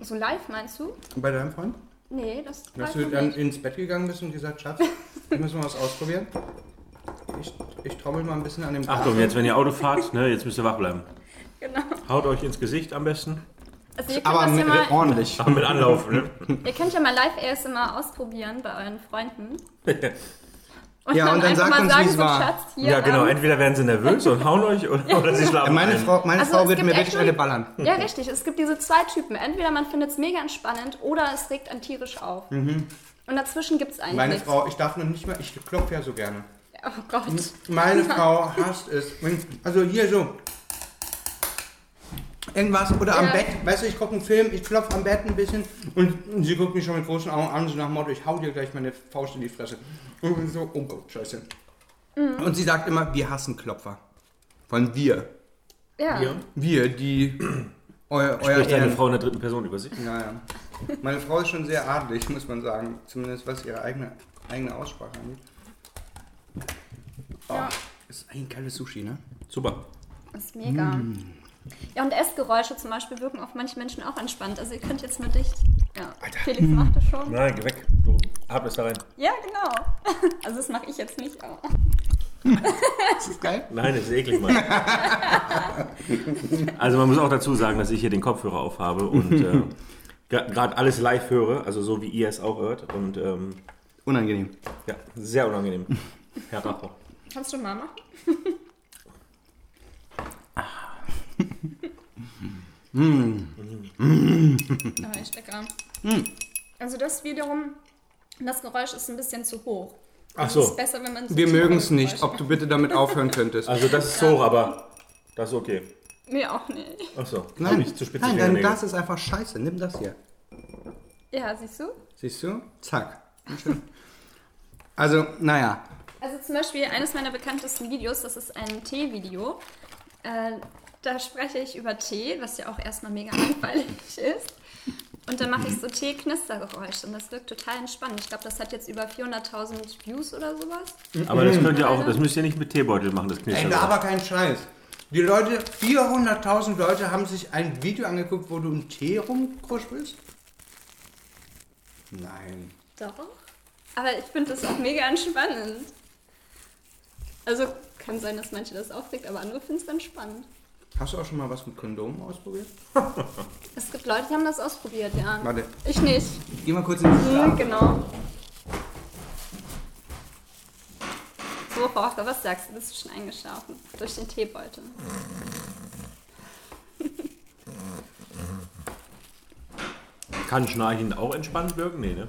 So 0.00 0.14
live 0.14 0.48
meinst 0.48 0.78
du? 0.78 0.92
Bei 1.16 1.30
deinem 1.30 1.52
Freund? 1.52 1.74
Nee, 2.10 2.42
das 2.46 2.62
Dass 2.74 2.92
du 2.92 3.04
dann 3.06 3.28
nicht. 3.28 3.36
ins 3.38 3.60
Bett 3.60 3.76
gegangen 3.76 4.06
bist 4.06 4.22
und 4.22 4.32
gesagt, 4.32 4.60
Schatz, 4.60 4.80
wir 5.28 5.38
müssen 5.38 5.58
mal 5.58 5.64
was 5.66 5.76
ausprobieren. 5.76 6.26
Ich, 7.40 7.52
ich 7.84 7.96
trommel 7.96 8.22
mal 8.22 8.34
ein 8.34 8.42
bisschen 8.42 8.64
an 8.64 8.74
dem 8.74 8.88
Achtung, 8.88 9.18
jetzt 9.18 9.34
wenn 9.34 9.44
ihr 9.44 9.56
Auto 9.56 9.70
fahrt, 9.72 10.12
ne, 10.14 10.28
jetzt 10.28 10.44
müsst 10.44 10.58
ihr 10.58 10.64
wach 10.64 10.76
bleiben. 10.78 11.02
Genau. 11.60 11.80
Haut 12.08 12.26
euch 12.26 12.42
ins 12.42 12.60
Gesicht 12.60 12.92
am 12.92 13.04
besten. 13.04 13.42
Also 13.96 14.10
ihr 14.12 14.20
könnt, 14.20 14.26
Aber 14.26 14.46
das 14.46 14.58
ja 14.58 14.64
mit, 14.64 14.68
mal, 14.68 14.86
ordentlich. 14.90 15.40
Aber 15.40 15.50
mit 15.50 15.64
Anlauf, 15.64 16.10
ne? 16.10 16.30
ihr 16.64 16.72
könnt 16.72 16.92
ja 16.92 17.00
mal 17.00 17.14
live 17.14 17.32
ASMR 17.42 17.98
ausprobieren 17.98 18.60
bei 18.62 18.84
euren 18.84 18.98
Freunden. 19.10 19.56
Und 21.06 21.14
Ja, 21.14 21.32
und 21.32 21.40
dann 21.40 21.50
einfach 21.52 21.68
sagt 21.68 21.80
uns, 21.80 21.92
sagen, 21.92 22.04
wie's 22.06 22.12
so, 22.14 22.18
war. 22.18 22.58
Hier, 22.74 22.90
Ja, 22.90 23.00
genau. 23.00 23.22
ähm, 23.22 23.28
Entweder 23.28 23.58
werden 23.60 23.76
sie 23.76 23.84
nervös 23.84 24.26
und 24.26 24.44
hauen 24.44 24.64
euch 24.64 24.88
oder, 24.88 25.18
oder 25.18 25.34
sie 25.34 25.46
schlafen 25.46 25.72
Meine 25.74 25.92
ein. 25.92 25.98
Frau, 25.98 26.20
meine 26.24 26.40
Also, 26.40 26.52
Frau 26.54 26.62
es 26.64 26.68
wird 26.70 26.82
mir 26.82 26.96
wirklich 26.96 27.16
eine 27.16 27.32
ballern. 27.32 27.66
Ja, 27.78 27.94
richtig. 27.94 28.26
Es 28.28 28.42
gibt 28.42 28.58
diese 28.58 28.76
zwei 28.78 29.04
Typen. 29.14 29.36
Entweder 29.36 29.70
man 29.70 29.86
findet 29.86 30.10
es 30.10 30.18
mega 30.18 30.40
entspannend 30.40 30.98
oder 31.02 31.30
es 31.32 31.48
regt 31.48 31.70
einen 31.70 31.80
tierisch 31.80 32.20
auf. 32.20 32.50
Und 32.50 32.86
dazwischen 33.36 33.78
gibt 33.78 33.92
es 33.92 34.00
eigentlich 34.00 34.12
Mhm. 34.12 34.16
Meine 34.16 34.34
nichts. 34.34 34.48
Frau, 34.48 34.66
ich 34.66 34.74
darf 34.74 34.96
noch 34.96 35.04
nicht 35.04 35.26
mal, 35.26 35.36
ich 35.40 35.54
klopfe 35.64 35.94
ja 35.94 36.02
so 36.02 36.12
gerne. 36.12 36.42
Oh 36.84 36.90
Gott. 37.10 37.22
Meine 37.68 38.04
Frau 38.04 38.50
hasst 38.56 38.88
es. 38.88 39.06
Also 39.64 39.82
hier 39.82 40.08
so. 40.08 40.34
Irgendwas 42.56 42.90
oder 43.00 43.18
am 43.18 43.26
Ja. 43.26 43.32
Bett. 43.32 43.46
Weißt 43.64 43.82
du, 43.82 43.86
ich 43.86 43.98
gucke 43.98 44.12
einen 44.12 44.22
Film, 44.22 44.48
ich 44.52 44.64
klopfe 44.64 44.94
am 44.96 45.04
Bett 45.04 45.20
ein 45.26 45.36
bisschen 45.36 45.62
und 45.94 46.14
sie 46.44 46.56
guckt 46.56 46.74
mich 46.74 46.84
schon 46.84 46.96
mit 46.96 47.04
großen 47.06 47.30
Augen 47.30 47.48
an, 47.48 47.68
so 47.68 47.74
nach 47.74 47.84
dem 47.86 47.92
Motto, 47.94 48.10
ich 48.10 48.24
hau 48.24 48.38
dir 48.38 48.50
gleich 48.50 48.72
meine 48.72 48.92
Faust 48.92 49.34
in 49.34 49.42
die 49.42 49.48
Fresse. 49.48 49.76
Und 50.22 50.48
so, 50.50 50.70
oh 50.72 50.82
Gott, 50.82 51.10
scheiße. 51.12 51.42
Mhm. 52.16 52.42
Und 52.42 52.54
sie 52.54 52.62
sagt 52.62 52.88
immer, 52.88 53.12
wir 53.14 53.28
hassen 53.28 53.56
Klopfer. 53.56 53.98
Von 54.68 54.94
wir. 54.94 55.28
Ja. 55.98 56.18
Hier 56.18 56.36
Wir, 56.54 56.88
die 56.88 57.38
euer, 58.10 58.38
euer 58.42 58.54
spricht 58.54 58.72
deine 58.72 58.90
Frau 58.90 59.06
in 59.06 59.12
der 59.12 59.20
dritten 59.20 59.38
Person 59.38 59.64
über 59.66 59.78
sich. 59.78 59.92
Ja, 60.04 60.18
ja. 60.18 60.40
Meine 61.02 61.20
Frau 61.20 61.40
ist 61.40 61.48
schon 61.48 61.66
sehr 61.66 61.88
adelig, 61.88 62.28
muss 62.30 62.48
man 62.48 62.62
sagen. 62.62 62.98
Zumindest 63.06 63.46
was 63.46 63.64
ihre 63.64 63.82
eigene, 63.82 64.12
eigene 64.48 64.74
Aussprache 64.74 65.12
angeht. 65.22 65.38
Oh, 67.48 67.54
Ja. 67.54 67.68
Ist 68.08 68.26
ein 68.30 68.48
geiles 68.48 68.74
Sushi, 68.76 69.02
ne? 69.02 69.18
Super. 69.48 69.84
Das 70.32 70.44
ist 70.44 70.56
mega. 70.56 70.84
Mm. 70.84 71.18
Ja, 71.94 72.02
und 72.04 72.12
Essgeräusche 72.12 72.76
zum 72.76 72.90
Beispiel 72.90 73.18
wirken 73.20 73.40
auf 73.40 73.54
manche 73.54 73.78
Menschen 73.78 74.02
auch 74.02 74.16
entspannt. 74.18 74.58
Also 74.58 74.74
ihr 74.74 74.80
könnt 74.80 75.02
jetzt 75.02 75.18
nur 75.20 75.28
dicht. 75.28 75.54
Ja, 75.96 76.12
Alter. 76.20 76.38
Felix 76.44 76.62
macht 76.68 76.96
das 76.96 77.04
schon. 77.04 77.32
Nein, 77.32 77.54
geh 77.56 77.64
weg. 77.64 77.86
Du 78.04 78.16
atmest 78.48 78.78
da 78.78 78.84
rein. 78.84 78.98
Ja, 79.16 79.30
genau. 79.44 80.30
Also 80.44 80.58
das 80.58 80.68
mache 80.68 80.86
ich 80.88 80.96
jetzt 80.96 81.18
nicht. 81.18 81.42
Aber. 81.42 81.58
Das 83.14 83.28
ist 83.28 83.40
geil. 83.40 83.64
Nein, 83.70 83.94
das 83.94 84.04
ist 84.04 84.12
eklig, 84.12 84.40
Mann. 84.40 84.56
also 86.78 86.98
man 86.98 87.08
muss 87.08 87.18
auch 87.18 87.28
dazu 87.28 87.54
sagen, 87.56 87.78
dass 87.78 87.90
ich 87.90 88.00
hier 88.00 88.10
den 88.10 88.20
Kopfhörer 88.20 88.60
aufhabe 88.60 89.08
und 89.08 89.32
äh, 89.32 89.62
gerade 90.28 90.76
alles 90.76 91.00
live 91.00 91.28
höre, 91.30 91.66
also 91.66 91.82
so 91.82 92.00
wie 92.02 92.08
ihr 92.08 92.28
es 92.28 92.40
auch 92.40 92.58
hört. 92.58 92.92
Und 92.94 93.16
ähm, 93.16 93.54
Unangenehm. 94.04 94.50
ja, 94.86 94.94
sehr 95.16 95.48
unangenehm. 95.48 95.84
Herr 96.50 96.64
Racher. 96.64 96.90
Kannst 97.32 97.52
du 97.52 97.58
mal 97.58 97.74
machen? 97.74 97.88
Aber 104.98 105.16
echt 105.20 105.34
lecker. 105.34 105.64
Also 106.78 106.96
das 106.96 107.24
wiederum, 107.24 107.74
das 108.40 108.62
Geräusch 108.62 108.92
ist 108.94 109.08
ein 109.10 109.16
bisschen 109.16 109.44
zu 109.44 109.64
hoch. 109.64 109.94
Ach 110.34 110.42
Also 110.44 110.60
Es 110.60 110.66
so. 110.66 110.70
ist 110.72 110.76
besser, 110.76 111.02
wenn 111.02 111.12
man 111.14 111.28
so 111.28 111.36
Wir 111.36 111.48
mögen 111.48 111.76
es 111.78 111.90
nicht, 111.90 112.22
ob 112.22 112.36
du 112.36 112.46
bitte 112.46 112.66
damit 112.66 112.92
aufhören 112.92 113.30
könntest. 113.30 113.68
Also 113.68 113.88
das 113.88 114.04
ist 114.06 114.18
so, 114.18 114.42
aber 114.42 114.90
das 115.34 115.50
ist 115.50 115.54
okay. 115.54 115.82
Mir 116.28 116.52
auch 116.52 116.68
nicht. 116.68 116.86
Ach 117.16 117.26
so. 117.26 117.46
Nein, 117.58 117.80
ich 117.80 117.94
zu 117.94 118.04
spitze 118.04 118.26
nein 118.26 118.36
dein. 118.38 118.54
Glas 118.56 118.82
ist 118.82 118.94
einfach 118.94 119.16
scheiße. 119.16 119.58
Nimm 119.58 119.78
das 119.78 119.98
hier. 119.98 120.14
Ja, 121.30 121.56
siehst 121.56 121.80
du? 121.80 121.84
Siehst 122.16 122.42
du? 122.42 122.60
Zack. 122.80 123.22
Schön. 123.62 123.82
Also, 124.98 125.26
naja. 125.40 125.84
Also 126.22 126.38
zum 126.38 126.54
Beispiel 126.54 126.84
eines 126.86 127.12
meiner 127.12 127.30
bekanntesten 127.30 127.90
Videos, 127.90 128.22
das 128.22 128.38
ist 128.38 128.56
ein 128.56 128.82
Tee-Video. 128.82 129.60
Äh, 130.22 130.52
da 131.06 131.18
spreche 131.20 131.58
ich 131.58 131.76
über 131.76 131.96
Tee, 131.96 132.36
was 132.40 132.58
ja 132.58 132.68
auch 132.68 132.78
erstmal 132.78 133.12
mega 133.12 133.34
langweilig 133.34 133.86
ist. 134.16 134.54
Und 135.28 135.40
dann 135.40 135.50
mache 135.50 135.66
ich 135.68 135.80
so 135.80 135.88
Tee-Knistergeräusche 135.88 137.06
und 137.06 137.12
das 137.12 137.30
wirkt 137.32 137.48
total 137.48 137.78
entspannend. 137.78 138.20
Ich 138.20 138.28
glaube, 138.28 138.44
das 138.44 138.60
hat 138.60 138.72
jetzt 138.72 138.88
über 138.88 139.06
400.000 139.06 139.74
Views 140.04 140.34
oder 140.34 140.56
sowas. 140.56 140.94
Aber 141.26 141.44
das 141.44 141.58
könnt 141.58 141.78
ihr 141.78 141.88
auch, 141.88 142.04
das 142.04 142.16
müsst 142.16 142.36
ihr 142.36 142.42
nicht 142.42 142.58
mit 142.58 142.70
Teebeutel 142.70 143.12
machen, 143.12 143.28
das 143.28 143.38
Ey, 143.38 143.44
Knistern. 143.44 143.72
aber 143.72 143.98
kein 143.98 144.20
Scheiß. 144.20 144.58
Die 145.10 145.22
Leute, 145.22 145.58
400.000 145.80 146.76
Leute 146.76 147.10
haben 147.10 147.26
sich 147.26 147.52
ein 147.52 147.82
Video 147.82 148.06
angeguckt, 148.06 148.50
wo 148.50 148.58
du 148.58 148.68
einen 148.70 148.88
Tee 148.88 149.18
rumkruspelst? 149.18 150.14
Nein. 152.10 152.70
Doch. 152.98 153.14
Aber 153.96 154.16
ich 154.16 154.24
finde 154.24 154.50
das 154.50 154.64
auch 154.64 154.78
mega 154.78 155.08
entspannend. 155.08 155.86
Also 157.44 157.66
kann 157.98 158.20
sein, 158.20 158.36
dass 158.36 158.52
manche 158.52 158.74
das 158.74 158.90
aufregt, 158.90 159.26
aber 159.26 159.40
andere 159.40 159.60
finden 159.60 159.80
es 159.80 159.86
dann 159.86 160.00
spannend. 160.00 160.44
Hast 160.98 161.12
du 161.12 161.18
auch 161.18 161.24
schon 161.26 161.36
mal 161.38 161.48
was 161.50 161.66
mit 161.66 161.76
Kondomen 161.76 162.20
ausprobiert? 162.22 162.66
Es 163.76 163.90
gibt 163.92 164.06
Leute, 164.06 164.24
die 164.30 164.34
haben 164.34 164.44
das 164.44 164.58
ausprobiert, 164.58 165.12
ja. 165.14 165.38
Warte, 165.42 165.64
Ich 165.84 166.00
nicht. 166.00 166.26
geh 166.64 166.72
mal 166.72 166.82
kurz 166.82 167.02
in 167.02 167.10
die 167.10 167.34
Mhm, 167.36 167.56
genau. 167.56 168.02
So, 171.74 171.88
Frau 171.88 172.10
Hocker, 172.10 172.24
was 172.24 172.42
sagst 172.42 172.70
du? 172.70 172.74
Bist 172.74 172.90
du 172.90 173.08
schon 173.08 173.18
eingeschlafen? 173.18 173.76
Durch 173.98 174.14
den 174.14 174.26
Teebeutel. 174.26 174.82
Kann 180.48 180.66
Schnarchen 180.68 181.12
auch 181.12 181.34
entspannt 181.34 181.76
wirken? 181.76 182.00
Nee, 182.00 182.14
ne? 182.14 182.28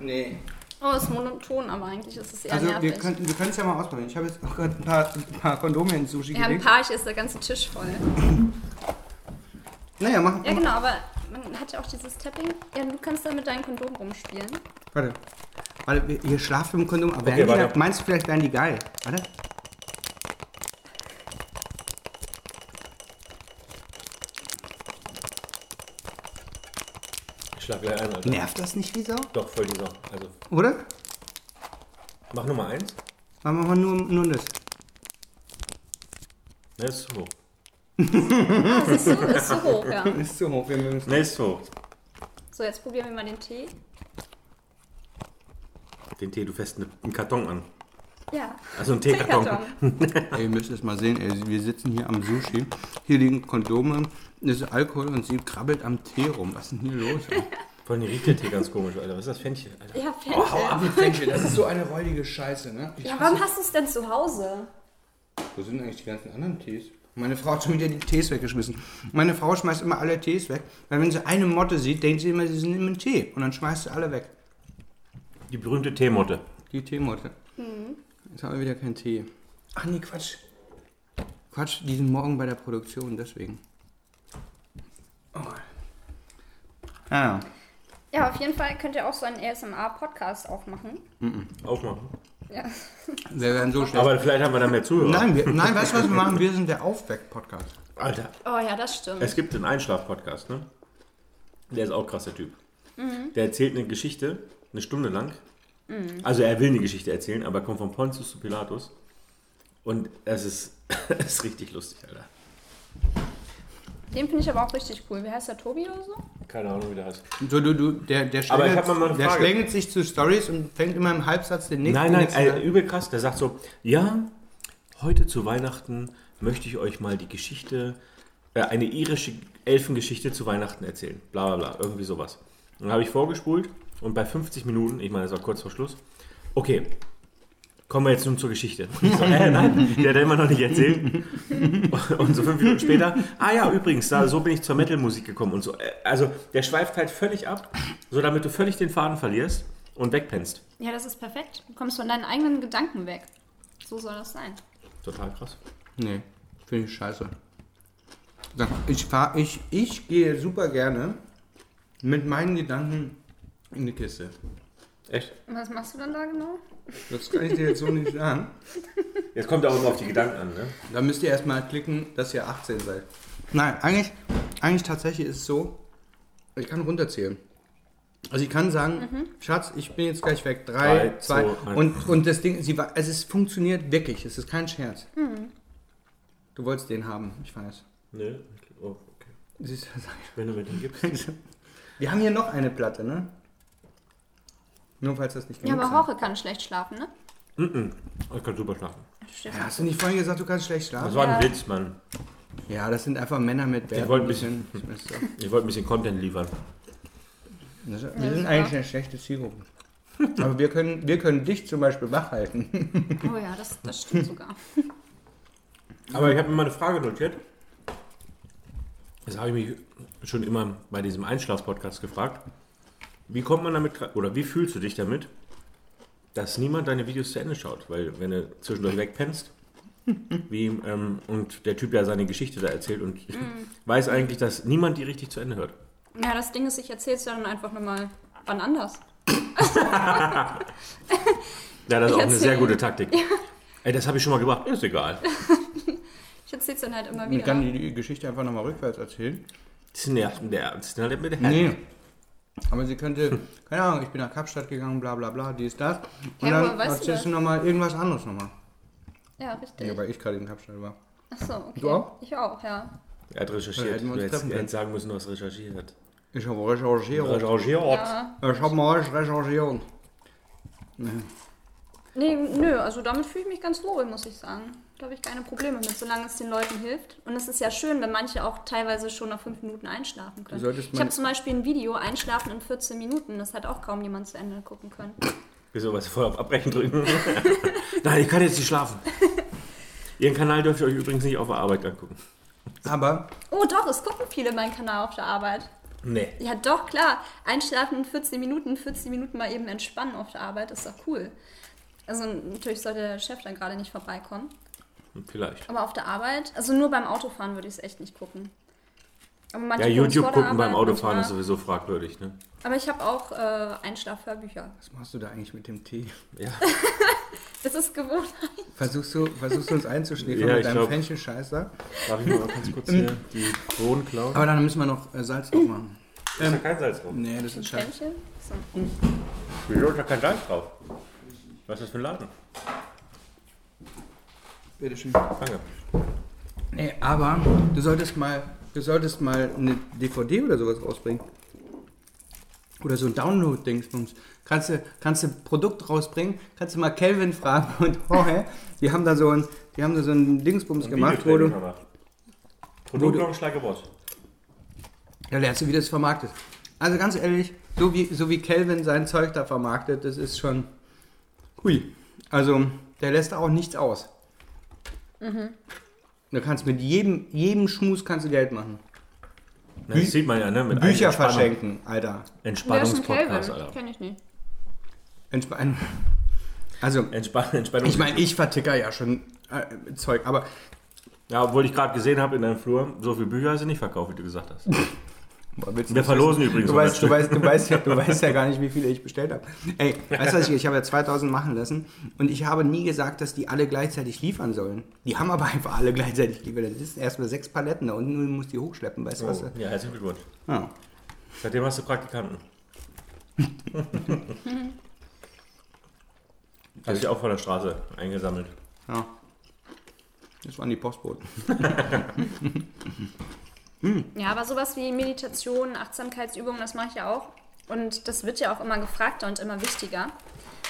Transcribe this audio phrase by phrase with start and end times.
[0.00, 0.38] Nee.
[0.82, 2.98] Oh, ist monoton, aber eigentlich ist es eher Also wir nervig.
[2.98, 4.08] könnten wir können es ja mal ausprobieren.
[4.08, 6.64] Ich habe jetzt auch gerade ein paar, ein paar Kondome ins Sushi ja, ein gelegt.
[6.64, 7.86] paar, hier ist der ganze Tisch voll.
[9.98, 10.42] Naja, mach.
[10.44, 10.94] Ja, genau, aber
[11.30, 12.48] man hat ja auch dieses Tapping.
[12.76, 14.46] Ja, du kannst da mit deinem Kondom rumspielen.
[14.94, 15.12] Warte.
[15.84, 17.10] Warte, wir- ihr schlaft mit dem Kondom.
[17.12, 17.78] Aber Okay, wären die warte.
[17.78, 18.78] meinst du, vielleicht wären die geil?
[19.04, 19.22] Warte.
[27.70, 28.30] Schlag gleich ein, Alter.
[28.30, 29.16] Nervt das nicht wie Sau?
[29.32, 29.88] Doch, voll die Sau.
[30.12, 30.84] Also, Oder?
[32.34, 32.94] mach Nummer eins.
[33.42, 34.44] Machen wir mal nur, nur das.
[36.78, 37.28] Ne, ist zu hoch.
[37.98, 40.02] Ah, siehst du, ist so hoch, ja.
[40.18, 41.06] Ist zu hoch, wir es.
[41.06, 41.60] Ne, ist zu hoch.
[42.50, 43.66] So, jetzt probieren wir mal den Tee.
[46.20, 47.62] Den Tee, du fässt einen Karton an.
[48.32, 48.54] Ja.
[48.78, 49.58] Also einen Teekarton.
[50.32, 52.64] Ey, ihr müsst es mal sehen, ey, wir sitzen hier am Sushi.
[53.06, 54.02] Hier liegen Kondome,
[54.40, 56.54] ist Alkohol und sie krabbelt am Tee rum.
[56.54, 57.20] Was ist denn hier los?
[57.84, 59.12] Vor allem riecht der Tee ganz komisch, Alter.
[59.14, 59.98] Was ist das Fenchel, Alter?
[59.98, 60.68] Ja, Oh, hau Fenchel.
[60.70, 62.92] ab mit Fenchel, das ist so eine räudige Scheiße, ne?
[62.96, 64.68] Ich Ja, warum hast du es denn zu Hause?
[65.56, 66.84] Wo sind eigentlich die ganzen anderen Tees?
[67.16, 68.76] Meine Frau hat schon wieder die Tees weggeschmissen.
[69.12, 72.30] Meine Frau schmeißt immer alle Tees weg, weil wenn sie eine Motte sieht, denkt sie
[72.30, 73.32] immer, sie sind im Tee.
[73.34, 74.28] Und dann schmeißt sie alle weg.
[75.50, 76.38] Die berühmte Teemotte.
[76.70, 77.30] Die Teemotte.
[77.56, 77.96] Mhm.
[78.30, 79.24] Jetzt haben wir wieder keinen Tee.
[79.74, 80.36] Ach nee, Quatsch.
[81.50, 83.58] Quatsch, die sind morgen bei der Produktion, deswegen.
[85.34, 85.38] Oh.
[87.10, 87.40] Ah,
[88.12, 90.98] Ja, auf jeden Fall könnt ihr auch so einen ASMR-Podcast aufmachen.
[91.64, 92.08] Aufmachen.
[92.52, 92.64] Ja.
[93.30, 94.00] wir werden so schnell.
[94.00, 95.10] Aber vielleicht haben wir da mehr Zuhörer.
[95.10, 96.38] Nein, wir, nein, weißt du, was wir machen?
[96.38, 97.66] Wir sind der Aufweck-Podcast.
[97.96, 99.22] Alter, Oh ja, das stimmt.
[99.22, 100.64] es gibt einen Einschlaf-Podcast, ne?
[101.70, 102.52] Der ist auch krass, der Typ.
[103.34, 104.38] Der erzählt eine Geschichte,
[104.72, 105.32] eine Stunde lang.
[106.22, 108.90] Also er will eine Geschichte erzählen, aber kommt von Pontius zu Pilatus.
[109.84, 110.72] Und es ist,
[111.18, 112.24] es ist richtig lustig, Alter.
[114.14, 115.22] Den finde ich aber auch richtig cool.
[115.22, 116.14] Wie heißt der Tobi oder so?
[116.48, 117.22] Keine Ahnung, wie der heißt.
[117.48, 119.44] So, du, du, der, der, Aber ich schlängelt, hab mal eine der Frage.
[119.44, 122.02] schlängelt sich zu Stories und fängt immer im Halbsatz den nächsten.
[122.02, 123.08] Nein, nein, nächsten äh, übel krass.
[123.10, 124.18] Der sagt so, ja,
[125.00, 127.94] heute zu Weihnachten möchte ich euch mal die Geschichte,
[128.54, 129.32] äh, eine irische
[129.64, 131.20] Elfengeschichte zu Weihnachten erzählen.
[131.30, 132.38] Bla bla bla, irgendwie sowas.
[132.78, 133.68] Und dann habe ich vorgespult
[134.00, 135.96] und bei 50 Minuten, ich meine, das war kurz vor Schluss,
[136.54, 136.86] okay,
[137.90, 138.88] kommen wir jetzt nun zur Geschichte.
[139.02, 141.24] Ich so, äh, nein, der hat immer noch nicht erzählt.
[142.18, 145.52] Und so fünf Minuten später, ah ja, übrigens, da, so bin ich zur Metal-Musik gekommen
[145.54, 145.76] und so.
[145.76, 147.76] Äh, Also der schweift halt völlig ab,
[148.10, 149.64] so damit du völlig den Faden verlierst
[149.96, 150.62] und wegpennst.
[150.78, 151.64] Ja, das ist perfekt.
[151.66, 153.22] Du kommst von deinen eigenen Gedanken weg.
[153.84, 154.54] So soll das sein.
[155.04, 155.56] Total krass.
[155.96, 156.22] Nee,
[156.66, 157.28] finde ich scheiße.
[158.86, 161.14] Ich, fahr, ich, ich gehe super gerne
[162.02, 163.16] mit meinen Gedanken
[163.74, 164.30] in die Kiste.
[165.10, 165.32] Echt?
[165.48, 166.58] Und was machst du dann da genau?
[167.10, 168.46] Das kann ich dir jetzt so nicht sagen.
[169.34, 170.66] Jetzt kommt auch immer auf die Gedanken an, ne?
[170.92, 173.04] Da müsst ihr erstmal klicken, dass ihr 18 seid.
[173.52, 174.12] Nein, eigentlich,
[174.60, 175.78] eigentlich tatsächlich ist es so,
[176.56, 177.36] ich kann runterzählen.
[178.30, 180.66] Also ich kann sagen, Schatz, ich bin jetzt gleich weg.
[180.66, 181.42] Drei, Drei, zwei.
[181.44, 185.06] zwei, und, und das Ding, sie war, also es funktioniert wirklich, es ist kein Scherz.
[186.54, 187.84] Du wolltest den haben, ich weiß.
[188.12, 188.34] Nö.
[188.82, 189.30] Oh, okay.
[189.60, 190.00] Siehst du,
[190.36, 191.02] Wenn du mir den gibst.
[191.98, 193.28] Wir haben hier noch eine Platte, ne?
[195.00, 195.98] Nur falls das nicht Ja, genug aber sein.
[196.00, 197.08] Roche kann schlecht schlafen, ne?
[198.36, 199.00] Ich kann super schlafen.
[199.42, 201.14] Ja, hast du nicht vorhin gesagt, du kannst schlecht Das schlafen?
[201.14, 201.48] war ein Ja.
[201.48, 201.96] Witz, Mann.
[202.68, 204.08] Ja, das sind einfach Männer mit Wert.
[204.08, 206.46] wollte ein bisschen- bisschen- Ich wollte ein bisschen Content liefern.
[207.86, 209.64] Das- Wir sind eigentlich eine schlechte Zielgruppe.
[210.38, 212.68] Aber wir können, wir können dich zum Beispiel wach halten.
[213.32, 214.48] Oh ja, das, das stimmt sogar.
[216.12, 217.34] Aber ich habe mir mal eine Frage notiert.
[219.24, 222.46] Das habe ich mich schon immer bei diesem Einschlaf-Podcast gefragt.
[223.32, 225.28] Wie kommt man damit, oder wie fühlst du dich damit,
[226.34, 227.88] dass niemand deine Videos zu Ende schaut?
[227.88, 229.52] Weil wenn du zwischendurch wegpennst,
[230.50, 233.36] wie, ähm, und der Typ ja seine Geschichte da erzählt und ich
[233.86, 235.74] weiß eigentlich, dass niemand die richtig zu Ende hört.
[236.22, 238.10] Ja, das Ding ist, ich erzähl's ja dann einfach nochmal
[238.46, 238.98] wann anders.
[241.90, 243.08] Ja, das ist Ich auch eine sehr gute Taktik.
[243.82, 244.66] Ey, das habe ich schon mal gemacht.
[244.68, 245.18] Ist egal.
[246.46, 247.44] Ich erzähl's dann halt immer wieder.
[247.44, 249.44] kann die, die Geschichte einfach nochmal rückwärts erzählen.
[249.92, 250.02] Das
[250.50, 251.76] der, das halt mit der Nee.
[252.70, 255.98] Aber sie könnte, keine Ahnung, ich bin nach Kapstadt gegangen, bla bla bla, dies, das.
[256.40, 257.22] Und Ja, aber dann weißt du erzählst das?
[257.24, 258.50] du nochmal irgendwas anderes nochmal.
[259.38, 259.86] Ja, richtig.
[259.86, 260.94] Ja, weil ich gerade in Kapstadt war.
[261.30, 261.80] Achso, okay.
[261.80, 262.12] Du auch?
[262.20, 262.90] Ich auch, ja.
[263.34, 263.94] Er hat recherchiert.
[263.94, 264.58] hätten wir uns Du hättest, treffen können.
[264.60, 265.94] hättest sagen müssen, du hast recherchiert.
[266.32, 267.28] Ich habe recherchiert.
[267.28, 267.80] Recherchiert.
[267.82, 268.36] ja.
[268.52, 269.80] Ich habe mal recherchiert.
[270.98, 271.10] Nee,
[272.14, 274.72] nö, also damit fühle ich mich ganz wohl, muss ich sagen.
[274.98, 277.16] Da habe ich keine Probleme mit, solange es den Leuten hilft.
[277.24, 280.78] Und es ist ja schön, wenn manche auch teilweise schon nach fünf Minuten einschlafen können.
[280.92, 283.38] Ich habe zum Beispiel ein Video, Einschlafen in 14 Minuten.
[283.38, 285.14] Das hat auch kaum jemand zu Ende gucken können.
[285.72, 287.06] Wieso, was vorher auf Abbrechen drücken?
[288.04, 288.98] Nein, ich kann jetzt nicht schlafen.
[290.18, 292.16] Ihren Kanal dürft ihr euch übrigens nicht auf der Arbeit angucken.
[292.84, 295.68] Aber Oh doch, es gucken viele meinen Kanal auf der Arbeit.
[296.02, 296.28] Nee.
[296.40, 297.24] Ja, doch, klar.
[297.46, 301.30] Einschlafen in 14 Minuten, 14 Minuten mal eben entspannen auf der Arbeit, ist doch cool.
[302.06, 304.48] Also natürlich sollte der Chef dann gerade nicht vorbeikommen.
[305.28, 305.68] Vielleicht.
[305.68, 308.50] Aber auf der Arbeit, also nur beim Autofahren würde ich es echt nicht gucken.
[309.52, 312.32] Aber Ja, gucken YouTube gucken beim Arbeit, Autofahren ist manchmal- sowieso fragwürdig, ne?
[312.62, 314.70] Aber ich habe auch äh, Einschlafhörbücher.
[314.78, 316.06] was machst du da eigentlich mit dem Tee?
[316.38, 316.50] Ja.
[317.62, 318.32] Das ist gewohnt.
[318.74, 321.70] Versuchst du, versuchst du uns einzuschläfern Ja, mit deinem Fenchel-Scheißer?
[322.08, 324.34] Darf ich mal ganz kurz hier die Bohnen klauen?
[324.34, 325.94] Aber dann müssen wir noch äh, Salz drauf machen.
[326.38, 327.12] Da ist ja kein Salz drauf.
[327.14, 328.12] Nee, das Ein ist scheiße.
[328.48, 328.80] So.
[329.68, 330.64] Wieso ist da kein Salz drauf?
[331.70, 332.26] Was ist das für ein Laden?
[334.80, 335.12] Bitteschön.
[335.12, 335.60] Danke.
[336.72, 337.40] Nee, aber
[337.72, 338.42] du solltest mal,
[338.74, 341.20] du solltest mal eine DVD oder sowas rausbringen.
[342.82, 344.16] Oder so ein Download-Dingsbums.
[344.44, 348.46] Kannst du, kannst du ein Produkt rausbringen, kannst du mal Kelvin fragen und Jorge,
[348.80, 351.52] die haben da so ein, die haben da so ein Dingsbums gemacht, wo du,
[352.86, 353.84] Produktlaunch like a boss.
[355.30, 356.30] da lernst du, wie das vermarktet.
[356.80, 360.64] Also ganz ehrlich, so wie, so wie Kelvin sein Zeug da vermarktet, das ist schon,
[361.64, 361.92] hui.
[362.30, 362.66] Also,
[363.00, 364.08] der lässt auch nichts aus.
[366.30, 368.78] Du kannst mit jedem, jedem Schmus kannst du Geld machen.
[369.88, 370.64] Na, das sieht man ja, ne?
[370.64, 372.24] Mit Bücher Entspannung- verschenken, Alter.
[372.42, 373.70] Entspannungspodcast, Alter.
[373.72, 374.16] Kenn ich nicht.
[375.30, 375.76] Entspann
[376.80, 377.88] also, Entspann Entspannung.
[377.88, 380.46] ich meine, ich verticker ja schon äh, Zeug, aber
[381.28, 383.78] ja, obwohl ich gerade gesehen habe in deinem Flur, so viele Bücher hast du nicht
[383.78, 384.68] verkauft, wie du gesagt hast.
[385.56, 386.50] Wir verlosen wissen?
[386.52, 388.68] übrigens Du weißt, du, 100 weißt, du, weißt ja, du weißt ja gar nicht, wie
[388.70, 389.42] viele ich bestellt habe.
[389.78, 391.86] Ey, weißt du, was ich, ich habe ja 2000 machen lassen
[392.18, 394.84] und ich habe nie gesagt, dass die alle gleichzeitig liefern sollen.
[395.04, 396.80] Die haben aber einfach alle gleichzeitig geliefert.
[396.80, 399.42] Das sind erstmal sechs Paletten da unten, du musst die hochschleppen, weißt du was?
[399.42, 400.20] Oh, ja, herzlichen Glückwunsch.
[400.46, 400.70] Ja.
[401.42, 402.36] Seitdem hast du Praktikanten.
[406.86, 408.46] Hast dich auch von der Straße eingesammelt.
[408.88, 409.04] ja.
[410.42, 411.28] Das waren die Postboten.
[414.14, 417.28] Ja, aber sowas wie Meditation, Achtsamkeitsübungen, das mache ich ja auch.
[417.68, 420.08] Und das wird ja auch immer gefragter und immer wichtiger.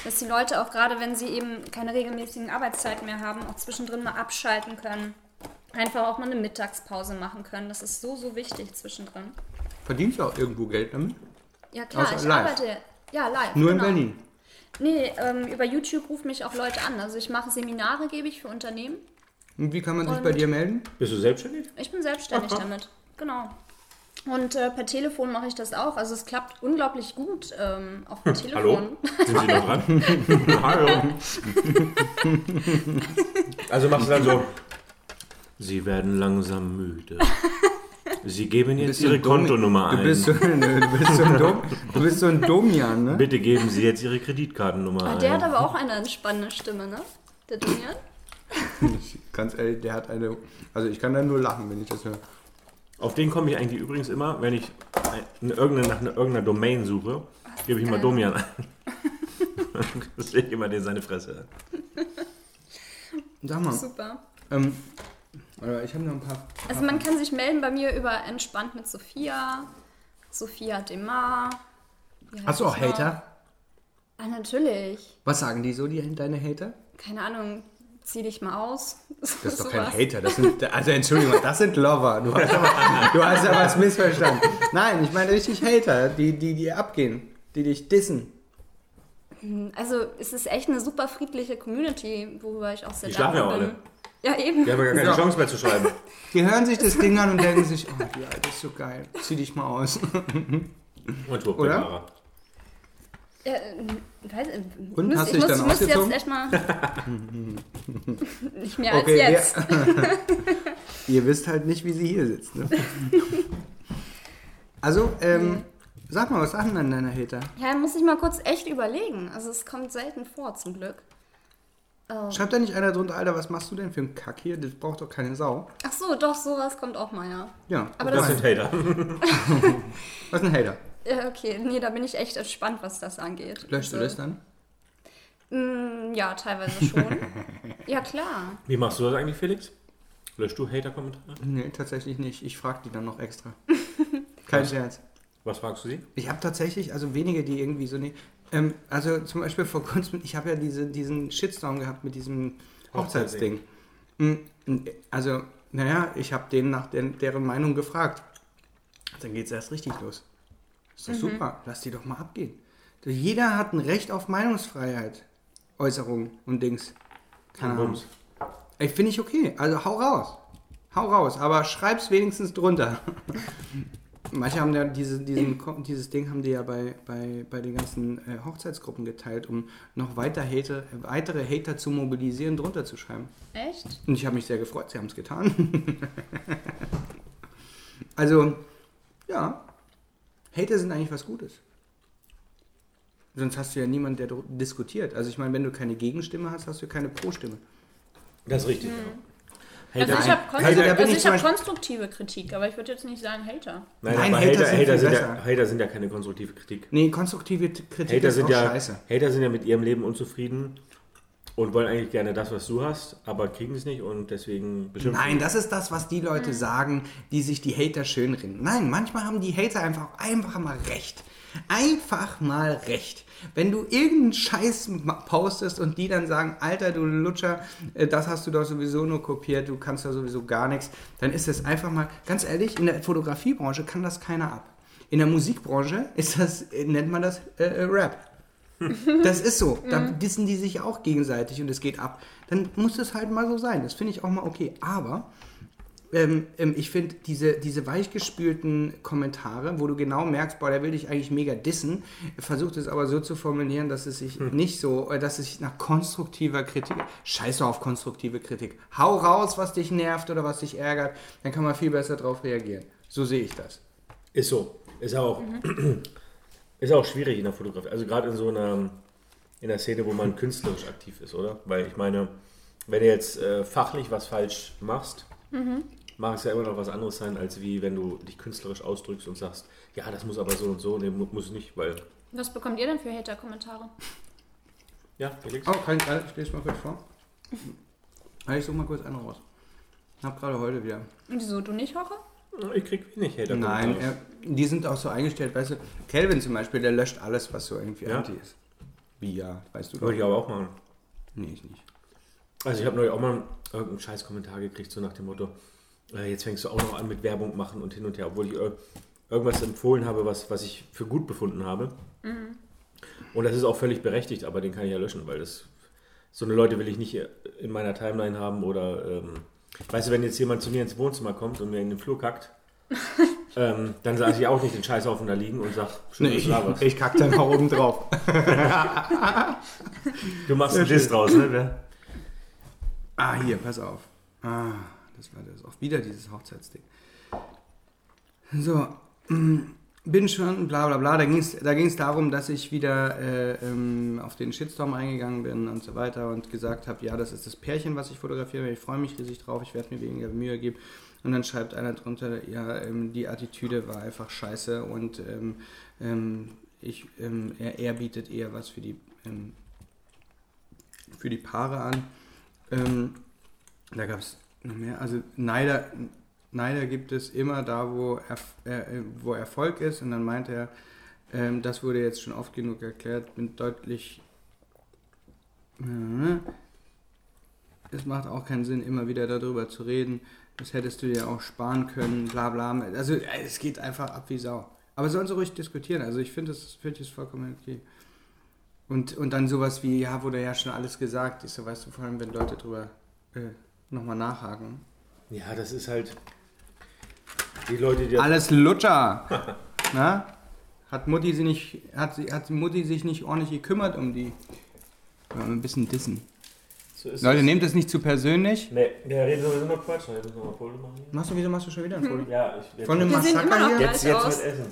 [0.04, 4.02] Dass die Leute auch gerade, wenn sie eben keine regelmäßigen Arbeitszeiten mehr haben, auch zwischendrin
[4.02, 5.14] mal abschalten können.
[5.72, 7.68] Einfach auch mal eine Mittagspause machen können.
[7.68, 9.24] Das ist so, so wichtig zwischendrin.
[9.84, 11.16] Verdienst du auch irgendwo Geld damit?
[11.72, 12.46] Ja klar, Außer ich live?
[12.46, 12.76] arbeite
[13.12, 13.54] ja live.
[13.56, 13.84] Nur genau.
[13.86, 14.18] in Berlin.
[14.78, 16.98] Nee, ähm, über YouTube rufen mich auch Leute an.
[17.00, 18.96] Also ich mache Seminare, gebe ich für Unternehmen.
[19.58, 20.82] Und wie kann man sich Und- bei dir melden?
[20.98, 21.68] Bist du selbstständig?
[21.76, 22.88] Ich bin selbstständig damit.
[23.20, 23.50] Genau.
[24.26, 25.96] Und äh, per Telefon mache ich das auch.
[25.96, 28.62] Also es klappt unglaublich gut, ähm, auch per Telefon.
[28.62, 28.78] Hallo?
[29.26, 30.62] Sind Sie noch dran?
[30.62, 31.02] Hallo.
[33.70, 34.42] also machst du dann so,
[35.58, 37.18] Sie werden langsam müde.
[38.24, 40.04] Sie geben jetzt Ihre ein Kontonummer Du ein.
[40.04, 43.14] bist so, nö, du bist so ein, Dom, du bist so ein Domian, ne?
[43.16, 45.18] Bitte geben Sie jetzt Ihre Kreditkartennummer Ah, ein.
[45.18, 47.00] der hat aber auch eine entspannende Stimme, ne?
[47.48, 47.94] Der Dunian.
[49.32, 50.36] Ganz ehrlich, der hat eine.
[50.74, 52.18] Also ich kann da nur lachen, wenn ich das höre.
[53.00, 54.70] Auf den komme ich eigentlich übrigens immer, wenn ich
[55.40, 57.22] ein- irgendeine, nach einer, irgendeiner Domain suche,
[57.66, 57.98] gebe ich immer.
[57.98, 58.44] Domian ein.
[60.16, 61.46] das ich immer den seine Fresse.
[63.42, 64.22] Sag mal, Super.
[64.50, 64.76] ähm,
[65.84, 66.46] ich habe noch ein paar.
[66.68, 69.64] Also man kann sich melden bei mir über Entspannt mit Sophia,
[70.30, 71.48] Sophia Demar.
[72.44, 72.76] Hast du auch?
[72.76, 73.22] Hater?
[74.18, 75.18] Ah, natürlich.
[75.24, 76.74] Was sagen die so, die, deine Hater?
[76.98, 77.62] Keine Ahnung,
[78.04, 78.96] zieh dich mal aus.
[79.20, 82.20] Das ist doch kein Hater, das sind, also Entschuldigung, das sind Lover.
[82.22, 82.68] Du hast aber,
[83.12, 84.40] du hast ja was missverstanden.
[84.72, 88.32] Nein, ich meine richtig Hater, die, die, die abgehen, die dich dissen.
[89.74, 93.56] Also es ist echt eine super friedliche Community, worüber ich auch sehr Die schlafen ja
[93.56, 93.70] bin.
[94.22, 94.66] Ja, eben.
[94.66, 95.16] Wir haben ja gar keine Ja.
[95.16, 95.86] Chance mehr zu schreiben.
[96.34, 99.06] Die hören sich das Ding an und denken sich, oh, die Alte ist so geil,
[99.22, 99.98] zieh dich mal aus.
[101.28, 102.04] Und Oder?
[103.44, 104.60] Ja, äh, weiß, äh,
[104.96, 106.12] Und, muss, hast du ich dich muss, dann muss jetzt ausgezogen?
[106.12, 106.48] echt mal.
[108.60, 109.68] Nicht mehr Okay, als jetzt.
[109.68, 110.18] wer-
[111.14, 112.54] Ihr wisst halt nicht, wie sie hier sitzt.
[112.54, 112.68] Ne?
[114.82, 115.62] Also, ähm,
[116.08, 117.40] sag mal, was sagen denn deine Hater?
[117.58, 119.30] Ja, muss ich mal kurz echt überlegen.
[119.34, 120.94] Also es kommt selten vor, zum Glück.
[122.10, 122.30] Oh.
[122.30, 124.56] Schreibt da nicht einer drunter, Alter, was machst du denn für einen Kack hier?
[124.56, 125.68] Das braucht doch keine Sau.
[125.86, 127.48] Ach so, doch, sowas kommt auch mal, ja.
[127.68, 128.70] Ja, Aber Das das, sind Hater.
[130.30, 130.78] was ist ein Hater?
[131.04, 133.66] Ja, okay, nee, da bin ich echt gespannt, was das angeht.
[133.70, 134.40] Löschst du Also, das dann?
[135.50, 137.04] mm, Ja, teilweise schon.
[137.86, 138.58] ja, klar.
[138.66, 139.70] Wie machst du das eigentlich, Felix?
[140.36, 141.34] Löschst du Hater-Kommentare?
[141.44, 142.42] Nee, tatsächlich nicht.
[142.42, 143.52] Ich frage die dann noch extra.
[144.46, 145.00] Kein Scherz.
[145.44, 146.00] Was fragst du sie?
[146.14, 148.14] Ich habe tatsächlich, also wenige, die irgendwie so nicht.
[148.52, 152.54] Ähm, also zum Beispiel vor kurzem, ich habe ja diese, diesen Shitstorm gehabt mit diesem
[152.94, 153.60] Hochzeitsding.
[154.18, 154.34] Mm,
[155.10, 158.22] Also, naja, ich habe denen nach den, deren Meinung gefragt.
[159.20, 160.24] Dann geht es erst richtig los.
[161.00, 162.58] Ist doch super, lass die doch mal abgehen.
[163.06, 165.24] Jeder hat ein Recht auf Meinungsfreiheit.
[165.78, 166.92] Äußerungen und Dings.
[167.54, 167.96] Keine Ahnung.
[168.78, 169.54] Ey, finde ich okay.
[169.56, 170.36] Also hau raus.
[170.94, 173.00] Hau raus, aber schreib's wenigstens drunter.
[174.32, 178.18] Manche haben ja diese, diesen, dieses Ding haben die ja bei, bei, bei den ganzen
[178.18, 183.28] äh, Hochzeitsgruppen geteilt, um noch weiter Hater, weitere Hater zu mobilisieren, drunter zu schreiben.
[183.54, 184.00] Echt?
[184.06, 185.88] Und ich habe mich sehr gefreut, sie haben es getan.
[188.16, 188.56] also,
[189.26, 189.64] ja,
[190.56, 191.60] Hater sind eigentlich was Gutes.
[193.34, 195.14] Sonst hast du ja niemanden, der diskutiert.
[195.14, 197.58] Also ich meine, wenn du keine Gegenstimme hast, hast du keine Pro-Stimme.
[198.46, 198.90] Das ist richtig.
[198.90, 198.94] Ja.
[199.92, 203.44] Also ich habe konstru Also also hab konstruktive Kritik, aber ich würde jetzt nicht sagen
[203.44, 203.86] Hater.
[204.02, 205.44] Nein, Nein, aber Hater Hater, sind Hater, sind ja.
[205.44, 206.88] Hater sind ja keine konstruktive Kritik.
[206.90, 209.00] Nee, konstruktive Kritik Hater ist sind, auch ja, scheiße.
[209.10, 210.78] Hater sind ja mit ihrem Leben unzufrieden
[211.60, 215.16] und wollen eigentlich gerne das, was du hast, aber kriegen es nicht und deswegen bestimmt.
[215.16, 218.62] Nein, das ist das, was die Leute sagen, die sich die Hater schönreden.
[218.62, 221.22] Nein, manchmal haben die Hater einfach, einfach mal recht.
[221.68, 223.26] Einfach mal recht.
[223.54, 224.90] Wenn du irgendeinen Scheiß
[225.26, 227.60] postest und die dann sagen, Alter, du Lutscher,
[227.92, 231.30] äh, das hast du doch sowieso nur kopiert, du kannst da sowieso gar nichts, dann
[231.30, 234.70] ist das einfach mal, ganz ehrlich, in der Fotografiebranche kann das keiner ab.
[235.10, 238.29] In der Musikbranche ist das, äh, nennt man das äh, äh, Rap.
[239.22, 239.78] Das ist so.
[239.90, 242.22] Da dissen die sich auch gegenseitig und es geht ab.
[242.48, 243.82] Dann muss es halt mal so sein.
[243.82, 244.72] Das finde ich auch mal okay.
[244.80, 245.30] Aber
[246.12, 250.90] ähm, ähm, ich finde diese, diese weichgespülten Kommentare, wo du genau merkst, boah, der will
[250.90, 252.02] dich eigentlich mega dissen,
[252.38, 255.60] versucht es aber so zu formulieren, dass es sich nicht so, äh, dass es sich
[255.60, 260.60] nach konstruktiver Kritik, scheiß doch auf konstruktive Kritik, hau raus, was dich nervt oder was
[260.60, 262.84] dich ärgert, dann kann man viel besser darauf reagieren.
[263.08, 263.80] So sehe ich das.
[264.32, 264.80] Ist so.
[265.00, 265.42] Ist auch,
[266.80, 267.88] ist auch schwierig in der Fotografie.
[267.88, 268.90] Also gerade in so einer,
[269.60, 271.60] in der Szene, wo man künstlerisch aktiv ist, oder?
[271.66, 272.28] Weil ich meine,
[272.86, 275.26] wenn du jetzt äh, fachlich was falsch machst,
[276.16, 279.28] mag es ja immer noch was anderes sein, als wie wenn du dich künstlerisch ausdrückst
[279.28, 281.96] und sagst, ja, das muss aber so und so, nee, mu- muss nicht, weil,
[282.32, 283.88] Was bekommt ihr denn für Hater-Kommentare?
[285.18, 285.66] ja, Felix?
[285.68, 287.04] Oh, kann ich, ich lese mal kurz vor.
[288.48, 289.36] Ja, Ich suche mal kurz einen raus.
[290.18, 291.00] Ich habe gerade heute wieder.
[291.28, 292.14] Wieso, du nicht, Hoche?
[292.74, 293.56] Ich krieg wenig Hater.
[293.56, 295.76] Nein, er, die sind auch so eingestellt, weißt du,
[296.08, 298.18] Kelvin zum Beispiel, der löscht alles, was so irgendwie Ja?
[298.18, 298.54] anti ist.
[299.20, 300.02] Wie ja, weißt du doch.
[300.02, 300.68] Würde ich aber auch machen.
[301.34, 301.82] Nee, ich nicht.
[302.64, 305.48] Also ich habe neulich auch mal irgendeinen scheiß Kommentar gekriegt, so nach dem Motto,
[306.14, 308.46] äh, jetzt fängst du auch noch an mit Werbung machen und hin und her, obwohl
[308.46, 308.72] ich ir-
[309.30, 311.90] irgendwas empfohlen habe, was, was ich für gut befunden habe.
[313.32, 315.64] Und das ist auch völlig berechtigt, aber den kann ich ja löschen, weil das
[316.32, 317.14] so eine Leute will ich nicht
[317.60, 319.34] in meiner Timeline haben oder ähm,
[319.88, 322.18] weißt du, wenn jetzt jemand zu mir ins Wohnzimmer kommt und mir in den Flur
[322.18, 322.50] kackt,
[323.56, 326.48] ähm, dann sage ich auch nicht den Scheißhaufen da liegen und sag, schön, Nee, ich,
[326.48, 326.82] warst.
[326.82, 328.06] ich kack dann auch oben drauf.
[330.48, 331.78] Du machst einen Diss draus, ne?
[333.16, 334.00] Ah, hier, pass auf.
[334.42, 334.72] Ah,
[335.16, 335.64] das war das.
[335.64, 336.82] Auch wieder dieses Hochzeitsding.
[338.52, 338.88] So,
[340.04, 341.16] bin schon, bla bla bla.
[341.18, 345.42] Da ging es da ging's darum, dass ich wieder äh, ähm, auf den Shitstorm eingegangen
[345.42, 348.70] bin und so weiter und gesagt habe, ja, das ist das Pärchen, was ich fotografiere.
[348.70, 350.76] Ich freue mich riesig drauf, ich werde mir weniger Mühe geben.
[351.22, 355.56] Und dann schreibt einer drunter, ja, ähm, die Attitüde war einfach scheiße und ähm,
[356.00, 358.96] ähm, ich, ähm, er, er bietet eher was für die,
[361.18, 363.14] für die Paare an.
[363.94, 365.00] Da gab es noch mehr.
[365.00, 365.90] Also Neider,
[366.52, 370.02] Neider gibt es immer da, wo, Erf äh, wo Erfolg ist.
[370.02, 370.68] Und dann meint er,
[371.32, 374.20] ähm, das wurde jetzt schon oft genug erklärt, bin deutlich.
[375.80, 376.38] Äh,
[377.92, 380.20] es macht auch keinen Sinn, immer wieder darüber zu reden.
[380.56, 382.72] Das hättest du dir auch sparen können, bla bla.
[382.94, 384.68] Also äh, es geht einfach ab wie Sau.
[384.96, 386.02] Aber sollen sie ruhig diskutieren.
[386.02, 387.80] Also ich finde das, find das vollkommen okay.
[388.88, 391.44] Und, und dann sowas wie, ja, wurde ja schon alles gesagt.
[391.44, 392.90] Ich so, weißt du, vor allem, wenn Leute drüber
[393.34, 393.50] äh,
[393.88, 394.80] nochmal nachhaken.
[395.30, 396.16] Ja, das ist halt
[397.68, 399.56] die Leute, die Alles Lutscher!
[399.92, 400.26] Na?
[400.90, 404.32] Hat Mutti, sie nicht, hat, sie, hat Mutti sich nicht ordentlich gekümmert um die?
[405.36, 406.20] Ja, ein bisschen dissen.
[406.96, 407.44] so ist Leute, es.
[407.44, 408.70] nehmt es nicht zu persönlich.
[408.72, 410.08] Nee, der redet sowieso nur Quatsch.
[410.08, 410.94] Ich muss nochmal Foto machen.
[411.12, 412.24] Machst du, wieso machst du schon wieder ein Foto?
[412.28, 413.80] Ja, ich jetzt, Von dem Wir Massaker hier?
[413.80, 414.66] jetzt, jetzt mit Essen.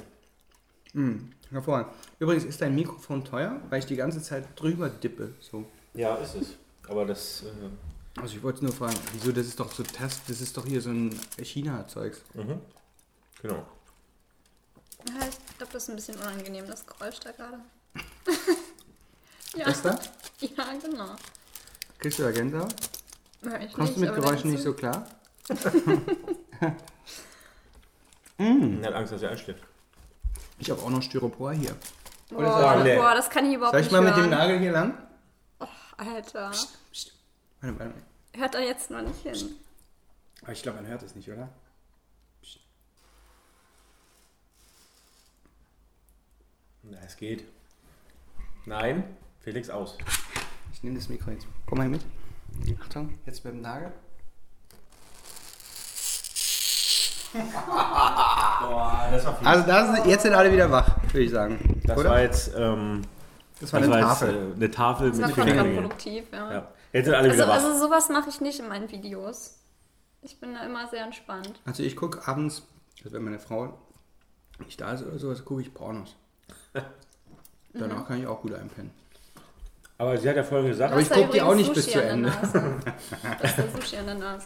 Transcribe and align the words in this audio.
Hm, 0.94 1.30
hervorragend. 1.50 1.92
Übrigens, 2.18 2.44
ist 2.46 2.60
dein 2.60 2.74
Mikrofon 2.74 3.24
teuer? 3.24 3.60
Weil 3.70 3.78
ich 3.78 3.86
die 3.86 3.96
ganze 3.96 4.20
Zeit 4.20 4.44
drüber 4.56 4.88
dippe. 4.88 5.34
So. 5.40 5.64
Ja, 5.94 6.16
ist 6.16 6.34
es. 6.34 6.56
Aber 6.88 7.04
das. 7.06 7.44
Äh, 7.44 8.20
Also 8.20 8.34
ich 8.36 8.42
wollte 8.42 8.64
nur 8.64 8.72
fragen, 8.72 8.96
wieso, 9.12 9.30
das 9.30 9.46
ist 9.46 9.60
doch 9.60 9.70
so 9.70 9.84
Test, 9.84 10.22
das 10.26 10.40
ist 10.40 10.56
doch 10.56 10.66
hier 10.66 10.80
so 10.80 10.90
ein 10.90 11.14
China-Zeugs. 11.40 12.22
mhm. 12.34 12.54
Genau. 13.42 13.66
Ja, 15.08 15.26
ich 15.28 15.56
glaube, 15.56 15.72
das 15.72 15.84
ist 15.84 15.90
ein 15.90 15.96
bisschen 15.96 16.16
unangenehm, 16.16 16.66
das 16.66 16.84
Geräusch 16.86 17.20
da 17.20 17.32
gerade. 17.32 17.60
ja. 19.54 19.64
Das 19.66 19.82
da? 19.82 19.98
ja, 20.40 20.72
genau. 20.82 21.14
Kriegst 21.98 22.18
du 22.18 22.24
da 22.24 22.30
Gänsehaut? 22.32 22.74
Ja, 23.42 23.60
ich 23.60 23.72
Kommst 23.72 23.96
du 23.96 24.00
mit 24.00 24.14
Geräuschen 24.14 24.50
nicht 24.50 24.62
so 24.62 24.72
klar? 24.72 25.06
Er 28.38 28.86
hat 28.86 28.94
Angst, 28.94 29.12
dass 29.12 29.22
er 29.22 29.30
einschläft. 29.30 29.64
Ich 30.58 30.70
habe 30.70 30.80
auch 30.80 30.90
noch 30.90 31.02
Styropor 31.02 31.52
hier. 31.52 31.74
Oder 32.30 32.46
Boah, 32.48 32.60
sagen, 32.60 32.82
nee. 32.84 32.96
boah, 32.96 33.14
das 33.14 33.28
kann 33.30 33.46
ich 33.46 33.54
überhaupt 33.56 33.72
Soll 33.72 33.80
ich 33.80 33.86
nicht 33.86 33.92
mal 33.92 34.02
mit 34.02 34.14
hören. 34.14 34.30
dem 34.30 34.38
Nagel 34.38 34.58
hier 34.60 34.72
lang? 34.72 34.94
Alter, 35.96 36.52
Warte, 37.60 37.78
warte. 37.80 37.94
hört 38.34 38.54
da 38.54 38.60
jetzt 38.60 38.90
noch 38.90 39.02
nicht 39.02 39.20
hin. 39.22 39.56
Aber 40.42 40.52
ich 40.52 40.62
glaube, 40.62 40.80
man 40.80 40.86
hört 40.86 41.02
es 41.02 41.16
nicht, 41.16 41.28
oder? 41.28 41.48
Na, 46.90 46.98
es 47.04 47.16
geht. 47.16 47.44
Nein, 48.66 49.04
Felix 49.40 49.70
aus. 49.70 49.96
Ich 50.72 50.82
nehme 50.82 50.96
das 50.96 51.08
Mikro 51.08 51.30
jetzt. 51.30 51.46
Komm 51.66 51.78
mal 51.78 51.84
hier 51.88 51.98
mit. 51.98 52.80
Achtung, 52.82 53.18
jetzt 53.26 53.44
mit 53.44 53.54
dem 53.54 53.60
Nagel. 53.60 53.92
Boah, 57.32 59.08
das 59.12 59.24
war 59.26 59.36
viel. 59.36 59.46
Also 59.46 59.66
das, 59.66 60.06
jetzt 60.06 60.22
sind 60.22 60.32
alle 60.34 60.50
wieder 60.52 60.70
wach, 60.70 60.96
würde 61.12 61.20
ich 61.20 61.30
sagen. 61.30 61.80
das 61.84 61.98
oder? 61.98 62.10
war 62.10 62.20
jetzt, 62.22 62.52
ähm, 62.56 63.02
das 63.60 63.72
war 63.72 63.80
eine 63.82 63.88
jetzt, 63.94 64.00
Tafel. 64.02 64.34
äh, 64.52 64.54
eine 64.54 64.70
Tafel 64.70 65.10
Das 65.10 65.20
war 65.20 65.26
mit 65.28 65.34
Fingernägeln. 65.36 65.74
kontraproduktiv, 65.76 66.24
ja. 66.32 66.52
Ja. 66.52 66.68
Jetzt 66.92 67.04
sind 67.04 67.14
alle 67.14 67.28
Also, 67.28 67.34
wieder 67.42 67.48
wach. 67.48 67.54
also 67.64 67.78
sowas 67.86 68.08
mache 68.08 68.30
ich 68.30 68.40
nicht 68.40 68.60
in 68.60 68.68
meinen 68.68 68.90
Videos. 68.90 69.58
Ich 70.22 70.40
bin 70.40 70.54
da 70.54 70.64
immer 70.64 70.88
sehr 70.88 71.04
entspannt. 71.04 71.60
Also 71.66 71.82
ich 71.82 71.96
gucke 71.96 72.26
abends, 72.26 72.62
also 73.04 73.14
wenn 73.14 73.24
meine 73.24 73.38
Frau 73.38 73.78
nicht 74.64 74.80
da 74.80 74.92
ist 74.92 75.02
oder 75.06 75.18
sowas, 75.18 75.44
gucke 75.44 75.60
ich 75.60 75.72
Pornos. 75.74 76.16
Danach 77.74 78.06
kann 78.06 78.20
ich 78.20 78.26
auch 78.26 78.40
gut 78.40 78.54
einpennen. 78.54 78.90
aber 79.98 80.16
sie 80.16 80.28
hat 80.28 80.36
ja 80.36 80.42
vorhin 80.44 80.68
gesagt, 80.68 80.92
Aber 80.92 81.00
ich 81.00 81.08
Du 81.08 81.14
hast 81.14 81.20
da 81.20 81.24
guck 81.26 81.34
die 81.34 81.42
auch 81.42 81.54
nicht 81.54 81.72
bis 81.74 81.84
Sushi 81.84 81.98
zu 81.98 82.10
an 82.10 82.22
der 82.24 82.32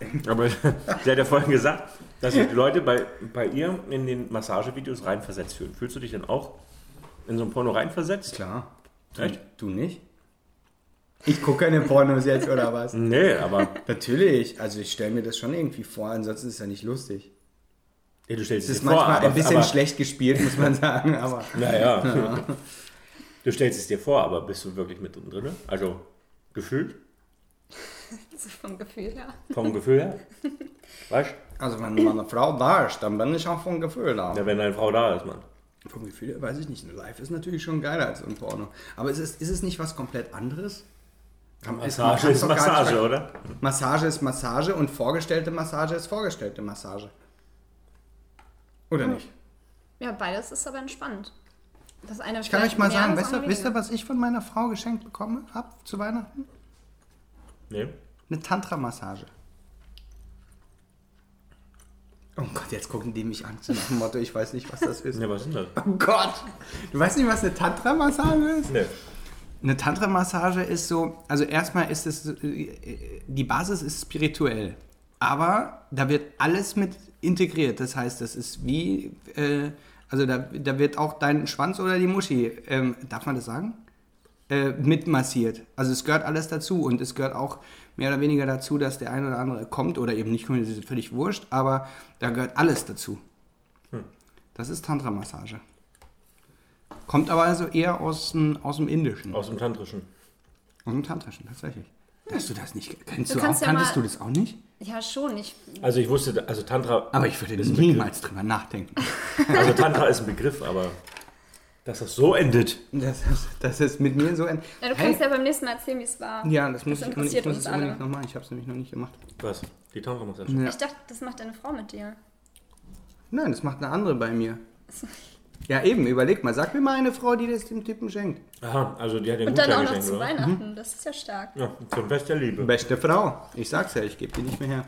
Ende. 0.00 0.30
Aber 0.30 0.48
sie 0.48 1.10
hat 1.10 1.18
ja 1.18 1.24
vorhin 1.24 1.50
gesagt, 1.50 1.84
dass 2.20 2.34
sich 2.34 2.48
die 2.48 2.54
Leute 2.54 2.80
bei, 2.80 3.04
bei 3.32 3.46
ihr 3.46 3.78
in 3.90 4.06
den 4.06 4.32
Massagevideos 4.32 5.04
reinversetzt 5.04 5.56
fühlen. 5.56 5.74
Fühlst 5.74 5.96
du 5.96 6.00
dich 6.00 6.10
denn 6.12 6.24
auch 6.24 6.52
in 7.28 7.38
so 7.38 7.44
ein 7.44 7.50
Porno 7.50 7.70
reinversetzt? 7.72 8.34
Klar. 8.34 8.70
Echt? 9.18 9.40
Du 9.58 9.68
nicht? 9.68 10.00
Ich 11.24 11.40
gucke 11.40 11.64
keine 11.66 11.82
Pornos 11.82 12.24
jetzt, 12.24 12.48
oder 12.48 12.72
was? 12.72 12.94
Nee, 12.94 13.34
aber 13.34 13.68
Natürlich, 13.86 14.60
also 14.60 14.80
ich 14.80 14.90
stelle 14.90 15.12
mir 15.12 15.22
das 15.22 15.38
schon 15.38 15.54
irgendwie 15.54 15.84
vor, 15.84 16.08
ansonsten 16.10 16.48
ist 16.48 16.54
es 16.54 16.60
ja 16.60 16.66
nicht 16.66 16.82
lustig. 16.82 17.30
nee, 18.28 18.34
du 18.36 18.44
stellst 18.44 18.68
Es 18.68 18.76
ist 18.76 18.82
dir 18.82 18.88
vor, 18.88 18.96
manchmal 18.96 19.16
aber, 19.18 19.26
ein 19.28 19.34
bisschen 19.34 19.56
aber, 19.58 19.64
schlecht 19.66 19.96
gespielt, 19.98 20.40
muss 20.42 20.56
man 20.58 20.74
sagen, 20.74 21.14
aber 21.14 21.44
Naja. 21.54 22.44
Du 23.44 23.50
stellst 23.52 23.78
es 23.80 23.86
dir 23.88 23.98
vor, 23.98 24.22
aber 24.22 24.42
bist 24.42 24.64
du 24.64 24.74
wirklich 24.76 25.00
mit 25.00 25.16
drin? 25.16 25.54
Also 25.66 26.00
gefühlt? 26.52 26.94
Ist 28.34 28.50
vom 28.52 28.76
Gefühl 28.78 29.12
her. 29.12 29.32
Vom 29.52 29.72
Gefühl 29.72 30.00
her? 30.00 30.18
Weißt 31.08 31.34
also 31.58 31.80
wenn 31.80 31.94
meine 31.94 32.24
Frau 32.24 32.58
da 32.58 32.86
ist, 32.86 33.00
dann 33.02 33.16
bin 33.16 33.34
ich 33.34 33.46
auch 33.46 33.62
vom 33.62 33.80
Gefühl 33.80 34.16
da. 34.16 34.34
Ja, 34.34 34.44
wenn 34.44 34.58
deine 34.58 34.74
Frau 34.74 34.90
da 34.90 35.14
ist, 35.14 35.24
Mann. 35.24 35.38
Vom 35.86 36.04
Gefühl 36.04 36.28
her 36.30 36.42
weiß 36.42 36.58
ich 36.58 36.68
nicht. 36.68 36.90
Live 36.92 37.20
ist 37.20 37.30
natürlich 37.30 37.62
schon 37.62 37.80
geiler 37.80 38.06
als 38.08 38.22
ein 38.24 38.34
Porno. 38.34 38.68
Aber 38.96 39.10
ist 39.10 39.18
es, 39.18 39.36
ist 39.36 39.48
es 39.48 39.62
nicht 39.62 39.78
was 39.78 39.94
komplett 39.96 40.34
anderes? 40.34 40.84
Kann- 41.62 41.76
Massage 41.76 42.28
ist 42.30 42.42
nicht 42.42 42.48
Massage, 42.48 43.00
oder? 43.00 43.32
Massage 43.60 44.06
ist 44.06 44.20
Massage 44.22 44.74
und 44.74 44.90
vorgestellte 44.90 45.50
Massage 45.52 45.94
ist 45.94 46.08
vorgestellte 46.08 46.60
Massage. 46.62 47.08
Oder 48.90 49.06
nicht? 49.06 49.28
Ja, 50.00 50.12
beides 50.12 50.50
ist 50.52 50.66
aber 50.66 50.78
entspannt. 50.78 51.32
Das 52.06 52.20
eine 52.20 52.40
Ich 52.40 52.50
kann 52.50 52.62
euch 52.62 52.76
mal 52.78 52.90
sagen, 52.90 53.16
wisst 53.16 53.32
ihr, 53.32 53.46
wisst 53.46 53.64
ihr, 53.64 53.74
was? 53.74 53.90
ich 53.90 54.04
von 54.04 54.18
meiner 54.18 54.42
Frau 54.42 54.68
geschenkt 54.68 55.04
bekommen 55.04 55.46
habe 55.54 55.68
zu 55.84 55.98
Weihnachten? 55.98 56.44
Nee. 57.70 57.88
Eine 58.30 58.40
Tantra-Massage. 58.40 59.26
Oh 62.36 62.44
Gott, 62.54 62.70
jetzt 62.70 62.88
gucken 62.88 63.12
die 63.12 63.24
mich 63.24 63.44
an, 63.44 63.58
so 63.60 63.72
nach 63.72 63.86
dem 63.88 63.98
Motto, 63.98 64.18
ich 64.18 64.34
weiß 64.34 64.54
nicht, 64.54 64.72
was 64.72 64.80
das 64.80 65.02
ist. 65.02 65.20
Ja, 65.20 65.28
was 65.28 65.42
ist 65.42 65.54
denn 65.54 65.66
das? 65.74 65.84
Oh 65.84 65.90
Gott! 65.98 66.34
Du 66.90 66.98
weißt 66.98 67.18
nicht, 67.18 67.26
was 67.26 67.42
eine 67.42 67.54
Tantra-Massage 67.54 68.48
ist? 68.60 68.70
Nee. 68.70 68.86
Eine 69.62 69.76
Tantra-Massage 69.76 70.62
ist 70.62 70.88
so, 70.88 71.22
also 71.28 71.44
erstmal 71.44 71.90
ist 71.90 72.06
es, 72.06 72.34
die 72.42 73.44
Basis 73.44 73.82
ist 73.82 74.00
spirituell, 74.00 74.76
aber 75.20 75.86
da 75.90 76.08
wird 76.08 76.22
alles 76.38 76.74
mit 76.74 76.96
integriert. 77.20 77.78
Das 77.78 77.94
heißt, 77.94 78.20
das 78.20 78.34
ist 78.34 78.66
wie, 78.66 79.14
äh, 79.36 79.70
also 80.12 80.26
da, 80.26 80.38
da 80.38 80.78
wird 80.78 80.98
auch 80.98 81.18
dein 81.18 81.46
Schwanz 81.46 81.80
oder 81.80 81.98
die 81.98 82.06
Muschi, 82.06 82.46
ähm, 82.66 82.96
darf 83.08 83.24
man 83.24 83.34
das 83.34 83.46
sagen? 83.46 83.72
Äh, 84.50 84.72
mitmassiert. 84.72 85.62
Also 85.74 85.90
es 85.90 86.04
gehört 86.04 86.22
alles 86.24 86.48
dazu 86.48 86.82
und 86.82 87.00
es 87.00 87.14
gehört 87.14 87.34
auch 87.34 87.58
mehr 87.96 88.10
oder 88.10 88.20
weniger 88.20 88.44
dazu, 88.44 88.76
dass 88.76 88.98
der 88.98 89.10
ein 89.10 89.26
oder 89.26 89.38
andere 89.38 89.64
kommt 89.64 89.96
oder 89.96 90.12
eben 90.12 90.30
nicht 90.30 90.46
kommt, 90.46 90.60
das 90.60 90.68
ist 90.68 90.84
völlig 90.84 91.12
wurscht, 91.12 91.46
aber 91.48 91.88
da 92.18 92.28
gehört 92.28 92.58
alles 92.58 92.84
dazu. 92.84 93.18
Das 94.52 94.68
ist 94.68 94.84
Tantra-Massage. 94.84 95.60
Kommt 97.06 97.30
aber 97.30 97.44
also 97.44 97.66
eher 97.68 98.02
aus 98.02 98.32
dem, 98.32 98.58
aus 98.62 98.76
dem 98.76 98.88
Indischen. 98.88 99.34
Aus 99.34 99.48
dem 99.48 99.56
Tantrischen. 99.56 100.02
Aus 100.84 100.92
dem 100.92 101.02
Tantrischen, 101.02 101.46
tatsächlich. 101.46 101.86
Hast 102.30 102.50
du 102.50 102.54
das 102.54 102.74
nicht? 102.74 103.06
Kennst 103.06 103.30
Du 103.30 103.36
du, 103.36 103.40
auch? 103.40 103.46
kannst 103.46 103.62
ja 103.62 103.68
Kanntest 103.68 103.96
du 103.96 104.02
das 104.02 104.20
auch 104.20 104.28
nicht? 104.28 104.58
Ja, 104.82 105.00
schon. 105.00 105.36
Ich, 105.36 105.54
Also 105.80 106.00
ich 106.00 106.08
wusste, 106.08 106.46
also 106.48 106.62
Tantra, 106.62 107.08
Aber 107.12 107.26
ich 107.26 107.40
würde 107.40 107.56
niemals 107.70 108.20
drüber 108.20 108.42
nachdenken. 108.42 108.94
Also 109.48 109.72
Tantra 109.74 110.06
ist 110.06 110.20
ein 110.20 110.26
Begriff, 110.26 110.60
aber 110.62 110.90
dass 111.84 111.98
das 112.00 112.14
so 112.14 112.34
endet. 112.34 112.78
Das 112.92 113.18
ist, 113.26 113.48
das 113.60 113.80
ist 113.80 114.00
mit 114.00 114.16
mir 114.16 114.34
so 114.36 114.44
ein. 114.44 114.60
ja, 114.80 114.88
du 114.88 114.94
Hey, 114.94 115.06
kannst 115.06 115.20
ja 115.20 115.28
beim 115.28 115.42
nächsten 115.42 115.64
Mal 115.66 115.72
erzählen, 115.72 115.98
wie 115.98 116.04
es 116.04 116.20
war. 116.20 116.46
ja, 116.46 116.70
das 116.70 116.86
muss 116.86 117.00
Das 117.00 117.08
ich, 117.08 117.12
ich 117.12 117.16
interessiert 117.18 117.46
muss 117.46 117.56
uns 117.56 117.66
es 117.66 117.72
unbedingt 117.72 117.90
alle. 118.00 118.00
noch 118.00 118.08
machen. 118.16 118.24
Ich 118.28 118.34
habe 118.34 118.44
es 118.44 118.50
nämlich 118.50 118.66
noch 118.68 118.74
nicht 118.76 118.90
gemacht. 118.92 119.12
Was? 119.40 119.62
Die 119.94 120.00
Tantra-Massage? 120.02 120.52
Ja. 120.52 120.68
Ich 120.68 120.76
dachte, 120.76 120.94
das 121.08 121.20
macht 121.20 121.40
deine 121.40 121.52
Frau 121.54 121.72
mit 121.72 121.90
dir. 121.92 122.14
Nein, 123.30 123.50
das 123.52 123.62
macht 123.62 123.78
eine 123.78 123.88
andere 123.88 124.14
bei 124.14 124.30
mir. 124.30 124.58
Ja, 125.68 125.82
eben, 125.82 126.06
überleg 126.06 126.42
mal. 126.44 126.54
Sag 126.54 126.74
mir 126.74 126.80
mal 126.80 126.98
eine 126.98 127.12
Frau, 127.12 127.36
die 127.36 127.46
das 127.46 127.66
dem 127.66 127.84
Typen 127.84 128.10
schenkt. 128.10 128.40
Aha, 128.62 128.96
also 128.98 129.20
die 129.20 129.30
hat 129.32 129.40
den 129.40 129.48
Und 129.48 129.58
dann 129.58 129.72
auch 129.72 129.78
noch 129.78 129.88
geschenkt, 129.88 130.04
zu 130.04 130.16
oder? 130.16 130.20
Weihnachten. 130.20 130.76
Das 130.76 130.94
ist 130.94 131.04
ja 131.04 131.12
stark. 131.12 131.50
Ja, 131.54 131.72
zum 131.94 132.08
Fest 132.08 132.28
der 132.28 132.36
Liebe. 132.36 132.64
Beste 132.64 132.96
Frau. 132.96 133.46
Ich 133.54 133.68
sag's 133.68 133.94
ja, 133.94 134.02
ich 134.02 134.18
gebe 134.18 134.32
die 134.32 134.42
nicht 134.42 134.60
mehr 134.60 134.68
her. 134.68 134.84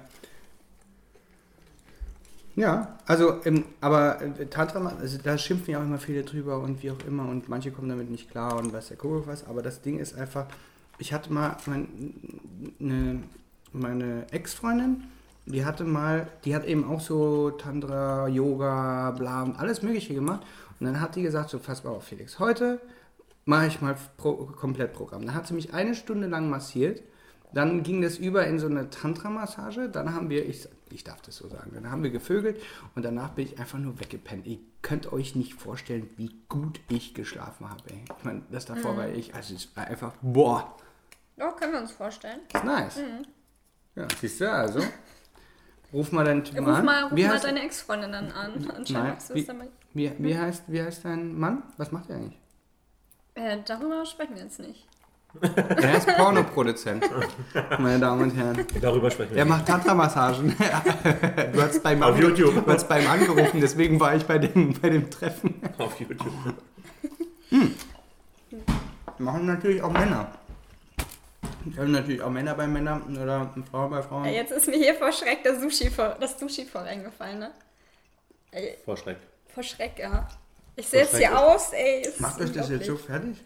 Ja, 2.57 2.99
also, 3.07 3.41
ähm, 3.45 3.65
aber 3.81 4.23
äh, 4.23 4.47
Tantra, 4.47 4.93
also 5.01 5.19
da 5.23 5.37
schimpfen 5.37 5.73
ja 5.73 5.81
auch 5.81 5.83
immer 5.83 5.99
viele 5.99 6.23
drüber 6.23 6.61
und 6.61 6.83
wie 6.85 6.93
auch 6.93 7.05
immer 7.07 7.29
und 7.29 7.49
manche 7.49 7.73
kommen 7.73 7.89
damit 7.89 8.11
nicht 8.11 8.31
klar 8.31 8.57
und 8.57 8.73
weiß 8.73 8.89
der 8.89 8.97
Kuckuck 8.97 9.27
was, 9.27 9.45
aber 9.45 9.61
das 9.61 9.83
Ding 9.83 9.99
ist 9.99 10.17
einfach, 10.17 10.47
ich 10.99 11.13
hatte 11.13 11.33
mal 11.33 11.57
mein, 11.67 12.15
ne, 12.79 13.25
meine 13.73 14.27
Ex-Freundin, 14.31 15.03
die 15.47 15.65
hatte 15.65 15.83
mal, 15.83 16.29
die 16.45 16.55
hat 16.55 16.65
eben 16.65 16.85
auch 16.85 17.01
so 17.01 17.51
Tantra, 17.51 18.29
Yoga, 18.29 19.11
bla, 19.11 19.43
und 19.43 19.59
alles 19.59 19.83
mögliche 19.83 20.15
gemacht 20.15 20.43
und 20.85 20.93
dann 20.93 21.01
hat 21.01 21.17
die 21.17 21.23
gesagt, 21.23 21.49
so 21.49 21.59
pass 21.59 21.83
mal 21.83 21.91
auf 21.93 22.05
Felix, 22.05 22.39
heute 22.39 22.79
mache 23.47 23.67
ich 23.69 23.81
mal 23.81 23.97
Pro 24.19 24.35
Komplettprogramm. 24.47 25.25
Dann 25.25 25.35
hat 25.35 25.47
sie 25.47 25.55
mich 25.55 25.73
eine 25.73 25.95
Stunde 25.95 26.27
lang 26.29 26.51
massiert. 26.51 27.03
Dann 27.55 27.83
ging 27.83 28.03
das 28.03 28.19
über 28.19 28.47
in 28.47 28.59
so 28.59 28.67
eine 28.67 28.91
Tantra-Massage. 28.91 29.89
Dann 29.89 30.13
haben 30.15 30.29
wir, 30.29 30.47
ich, 30.47 30.69
ich 30.91 31.05
darf 31.05 31.23
das 31.23 31.37
so 31.37 31.49
sagen, 31.49 31.71
dann 31.73 31.91
haben 31.91 32.03
wir 32.03 32.11
gevögelt 32.11 32.61
und 32.95 33.03
danach 33.05 33.31
bin 33.31 33.47
ich 33.47 33.59
einfach 33.59 33.79
nur 33.79 33.99
weggepennt. 33.99 34.47
Ihr 34.47 34.59
könnt 34.83 35.11
euch 35.13 35.35
nicht 35.37 35.55
vorstellen, 35.55 36.11
wie 36.17 36.35
gut 36.51 36.81
ich 36.89 37.15
geschlafen 37.15 37.71
habe. 37.71 37.81
Ey. 37.91 38.05
Ich 38.19 38.25
meine, 38.25 38.43
das 38.51 38.67
davor 38.67 38.97
war 38.99 39.09
ich, 39.09 39.35
also 39.35 39.55
es 39.55 39.75
war 39.77 39.87
einfach, 39.87 40.13
boah, 40.21 40.77
Ja, 41.39 41.51
können 41.53 41.73
wir 41.73 41.81
uns 41.81 41.93
vorstellen. 41.93 42.41
ist 42.53 42.65
nice. 42.65 43.01
Ja, 43.95 44.07
siehst 44.21 44.41
du, 44.41 44.51
also. 44.53 44.81
Ruf 45.95 46.11
mal 46.13 46.25
deinen 46.25 46.43
Typen 46.45 46.67
Ruf 46.67 46.77
an. 46.79 46.85
mal, 46.85 47.03
ruf 47.05 47.13
wie, 47.15 47.23
mal 47.25 47.35
heißt, 47.35 47.45
deine 47.45 47.63
Ex-Freundin 47.63 48.13
dann 48.13 48.33
an. 48.33 48.71
Anscheinend 48.77 49.19
wie- 49.33 49.47
wie, 49.95 50.13
wie, 50.19 50.37
heißt, 50.37 50.65
wie 50.67 50.83
heißt 50.83 51.05
dein 51.05 51.39
Mann? 51.39 51.63
Was 51.77 51.93
macht 51.93 52.11
er 52.11 52.17
eigentlich? 52.17 52.39
Äh, 53.35 53.59
darüber 53.65 54.05
sprechen 54.05 54.35
wir 54.35 54.43
jetzt 54.43 54.59
nicht. 54.59 54.87
Er 55.41 55.97
ist 55.99 56.07
Pornoproduzent, 56.17 57.05
meine 57.81 57.99
Damen 58.01 58.23
und 58.23 58.37
Herren. 58.37 58.65
Darüber 58.81 59.11
sprechen 59.11 59.31
wir. 59.33 59.39
Er 59.39 59.45
macht 59.45 59.67
Tantra-Massagen. 59.67 60.55
du 61.53 61.63
hast 61.63 61.83
beim 61.83 62.03
Auf 62.03 62.17
Ange- 62.17 62.21
YouTube. 62.23 62.65
Du 62.65 62.73
hast 62.73 62.89
beim 62.89 63.07
angerufen, 63.09 63.61
deswegen 63.61 63.99
war 63.99 64.15
ich 64.17 64.25
bei 64.27 64.39
dem, 64.39 64.73
bei 64.81 64.91
dem 64.91 65.11
Treffen. 65.11 65.55
auf 65.79 65.99
YouTube. 66.01 66.33
Machen 69.19 69.47
natürlich 69.47 69.83
auch 69.83 69.93
Männer. 69.93 70.29
Können 71.75 71.93
natürlich 71.93 72.23
auch 72.23 72.31
Männer 72.31 72.55
bei 72.55 72.67
Männern 72.67 73.17
oder 73.17 73.53
Frauen 73.71 73.91
bei 73.91 74.03
Frauen. 74.03 74.25
Jetzt 74.27 74.53
ist 74.53 74.67
mir 74.69 74.77
hier 74.77 74.95
vor 74.95 75.11
Schreck 75.13 75.43
das 75.45 75.61
Sushi 75.61 75.91
vor, 75.91 76.17
das 76.21 76.39
Sushi 76.39 76.65
voll 76.65 76.83
eingefallen, 76.83 77.39
ne? 77.39 77.51
Ey, 78.51 78.77
Vor 78.85 78.97
Schreck. 78.97 79.17
vor 79.53 79.63
Schreck, 79.63 79.99
ja. 79.99 80.29
Ich 80.77 80.87
sehe 80.89 81.01
jetzt 81.03 81.17
hier 81.17 81.37
aus, 81.39 81.73
ey. 81.73 82.09
Macht 82.19 82.41
euch 82.41 82.53
das 82.53 82.69
jetzt 82.69 82.87
so 82.87 82.97
fertig? 82.97 83.37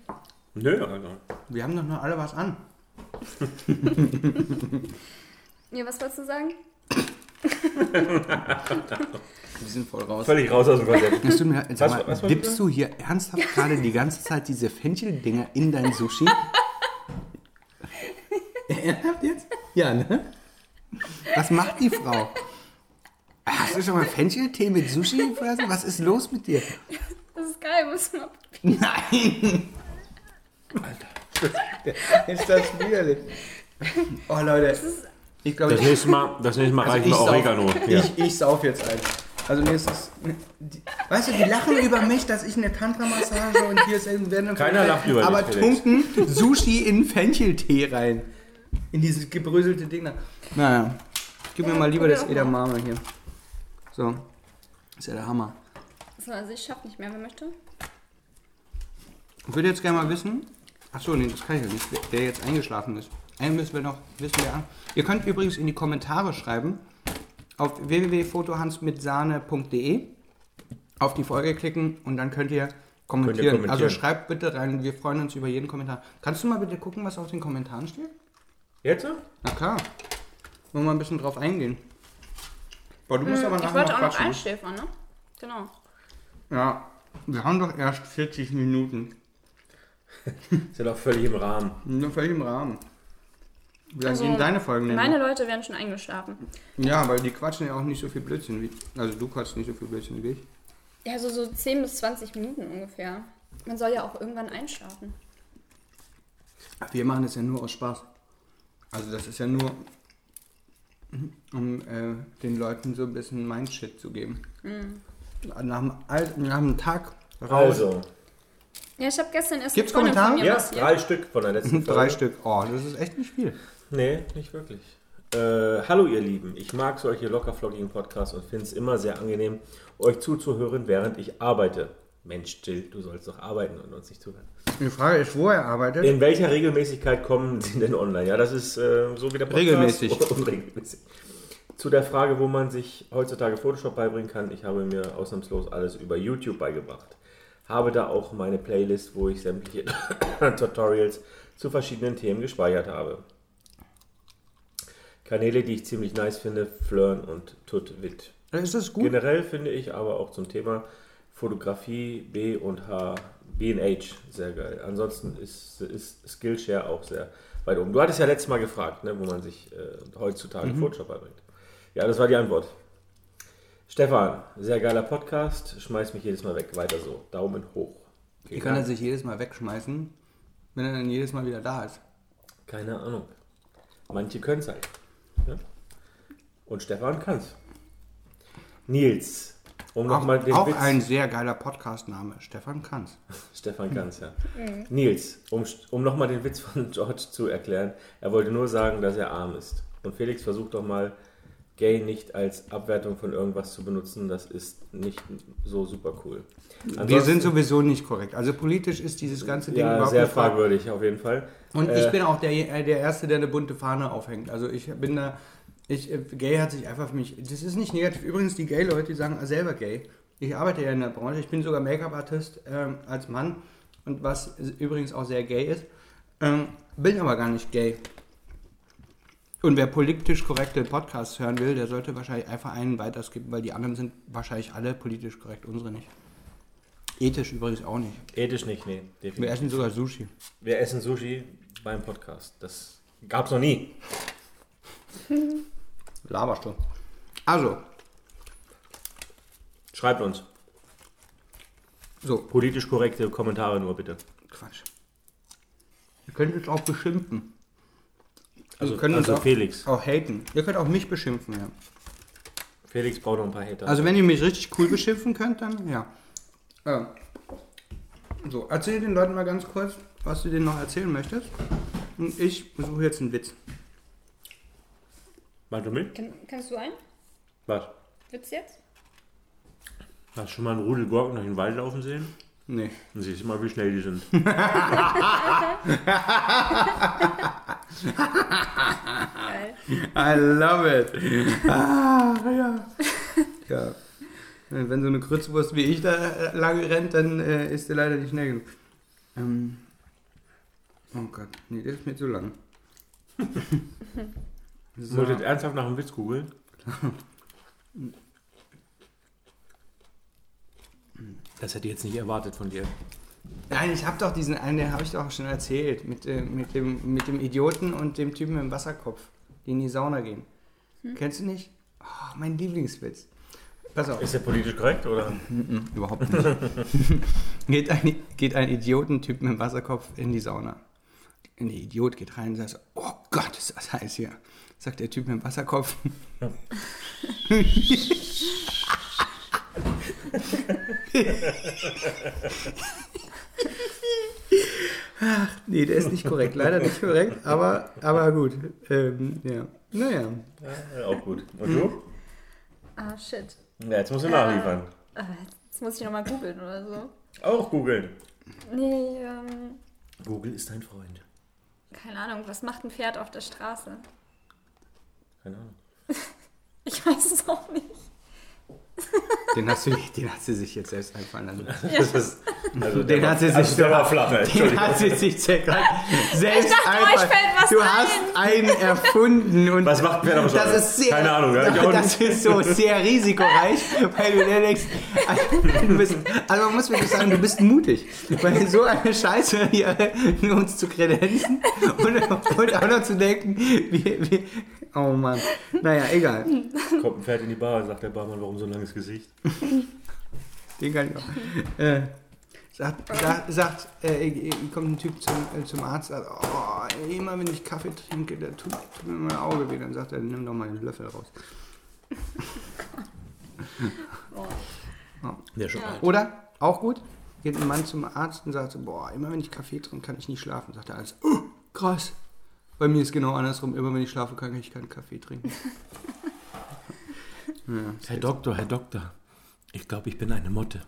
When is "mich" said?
42.03-42.27, 176.13-176.25, 217.17-217.37, 260.87-261.09, 264.23-264.41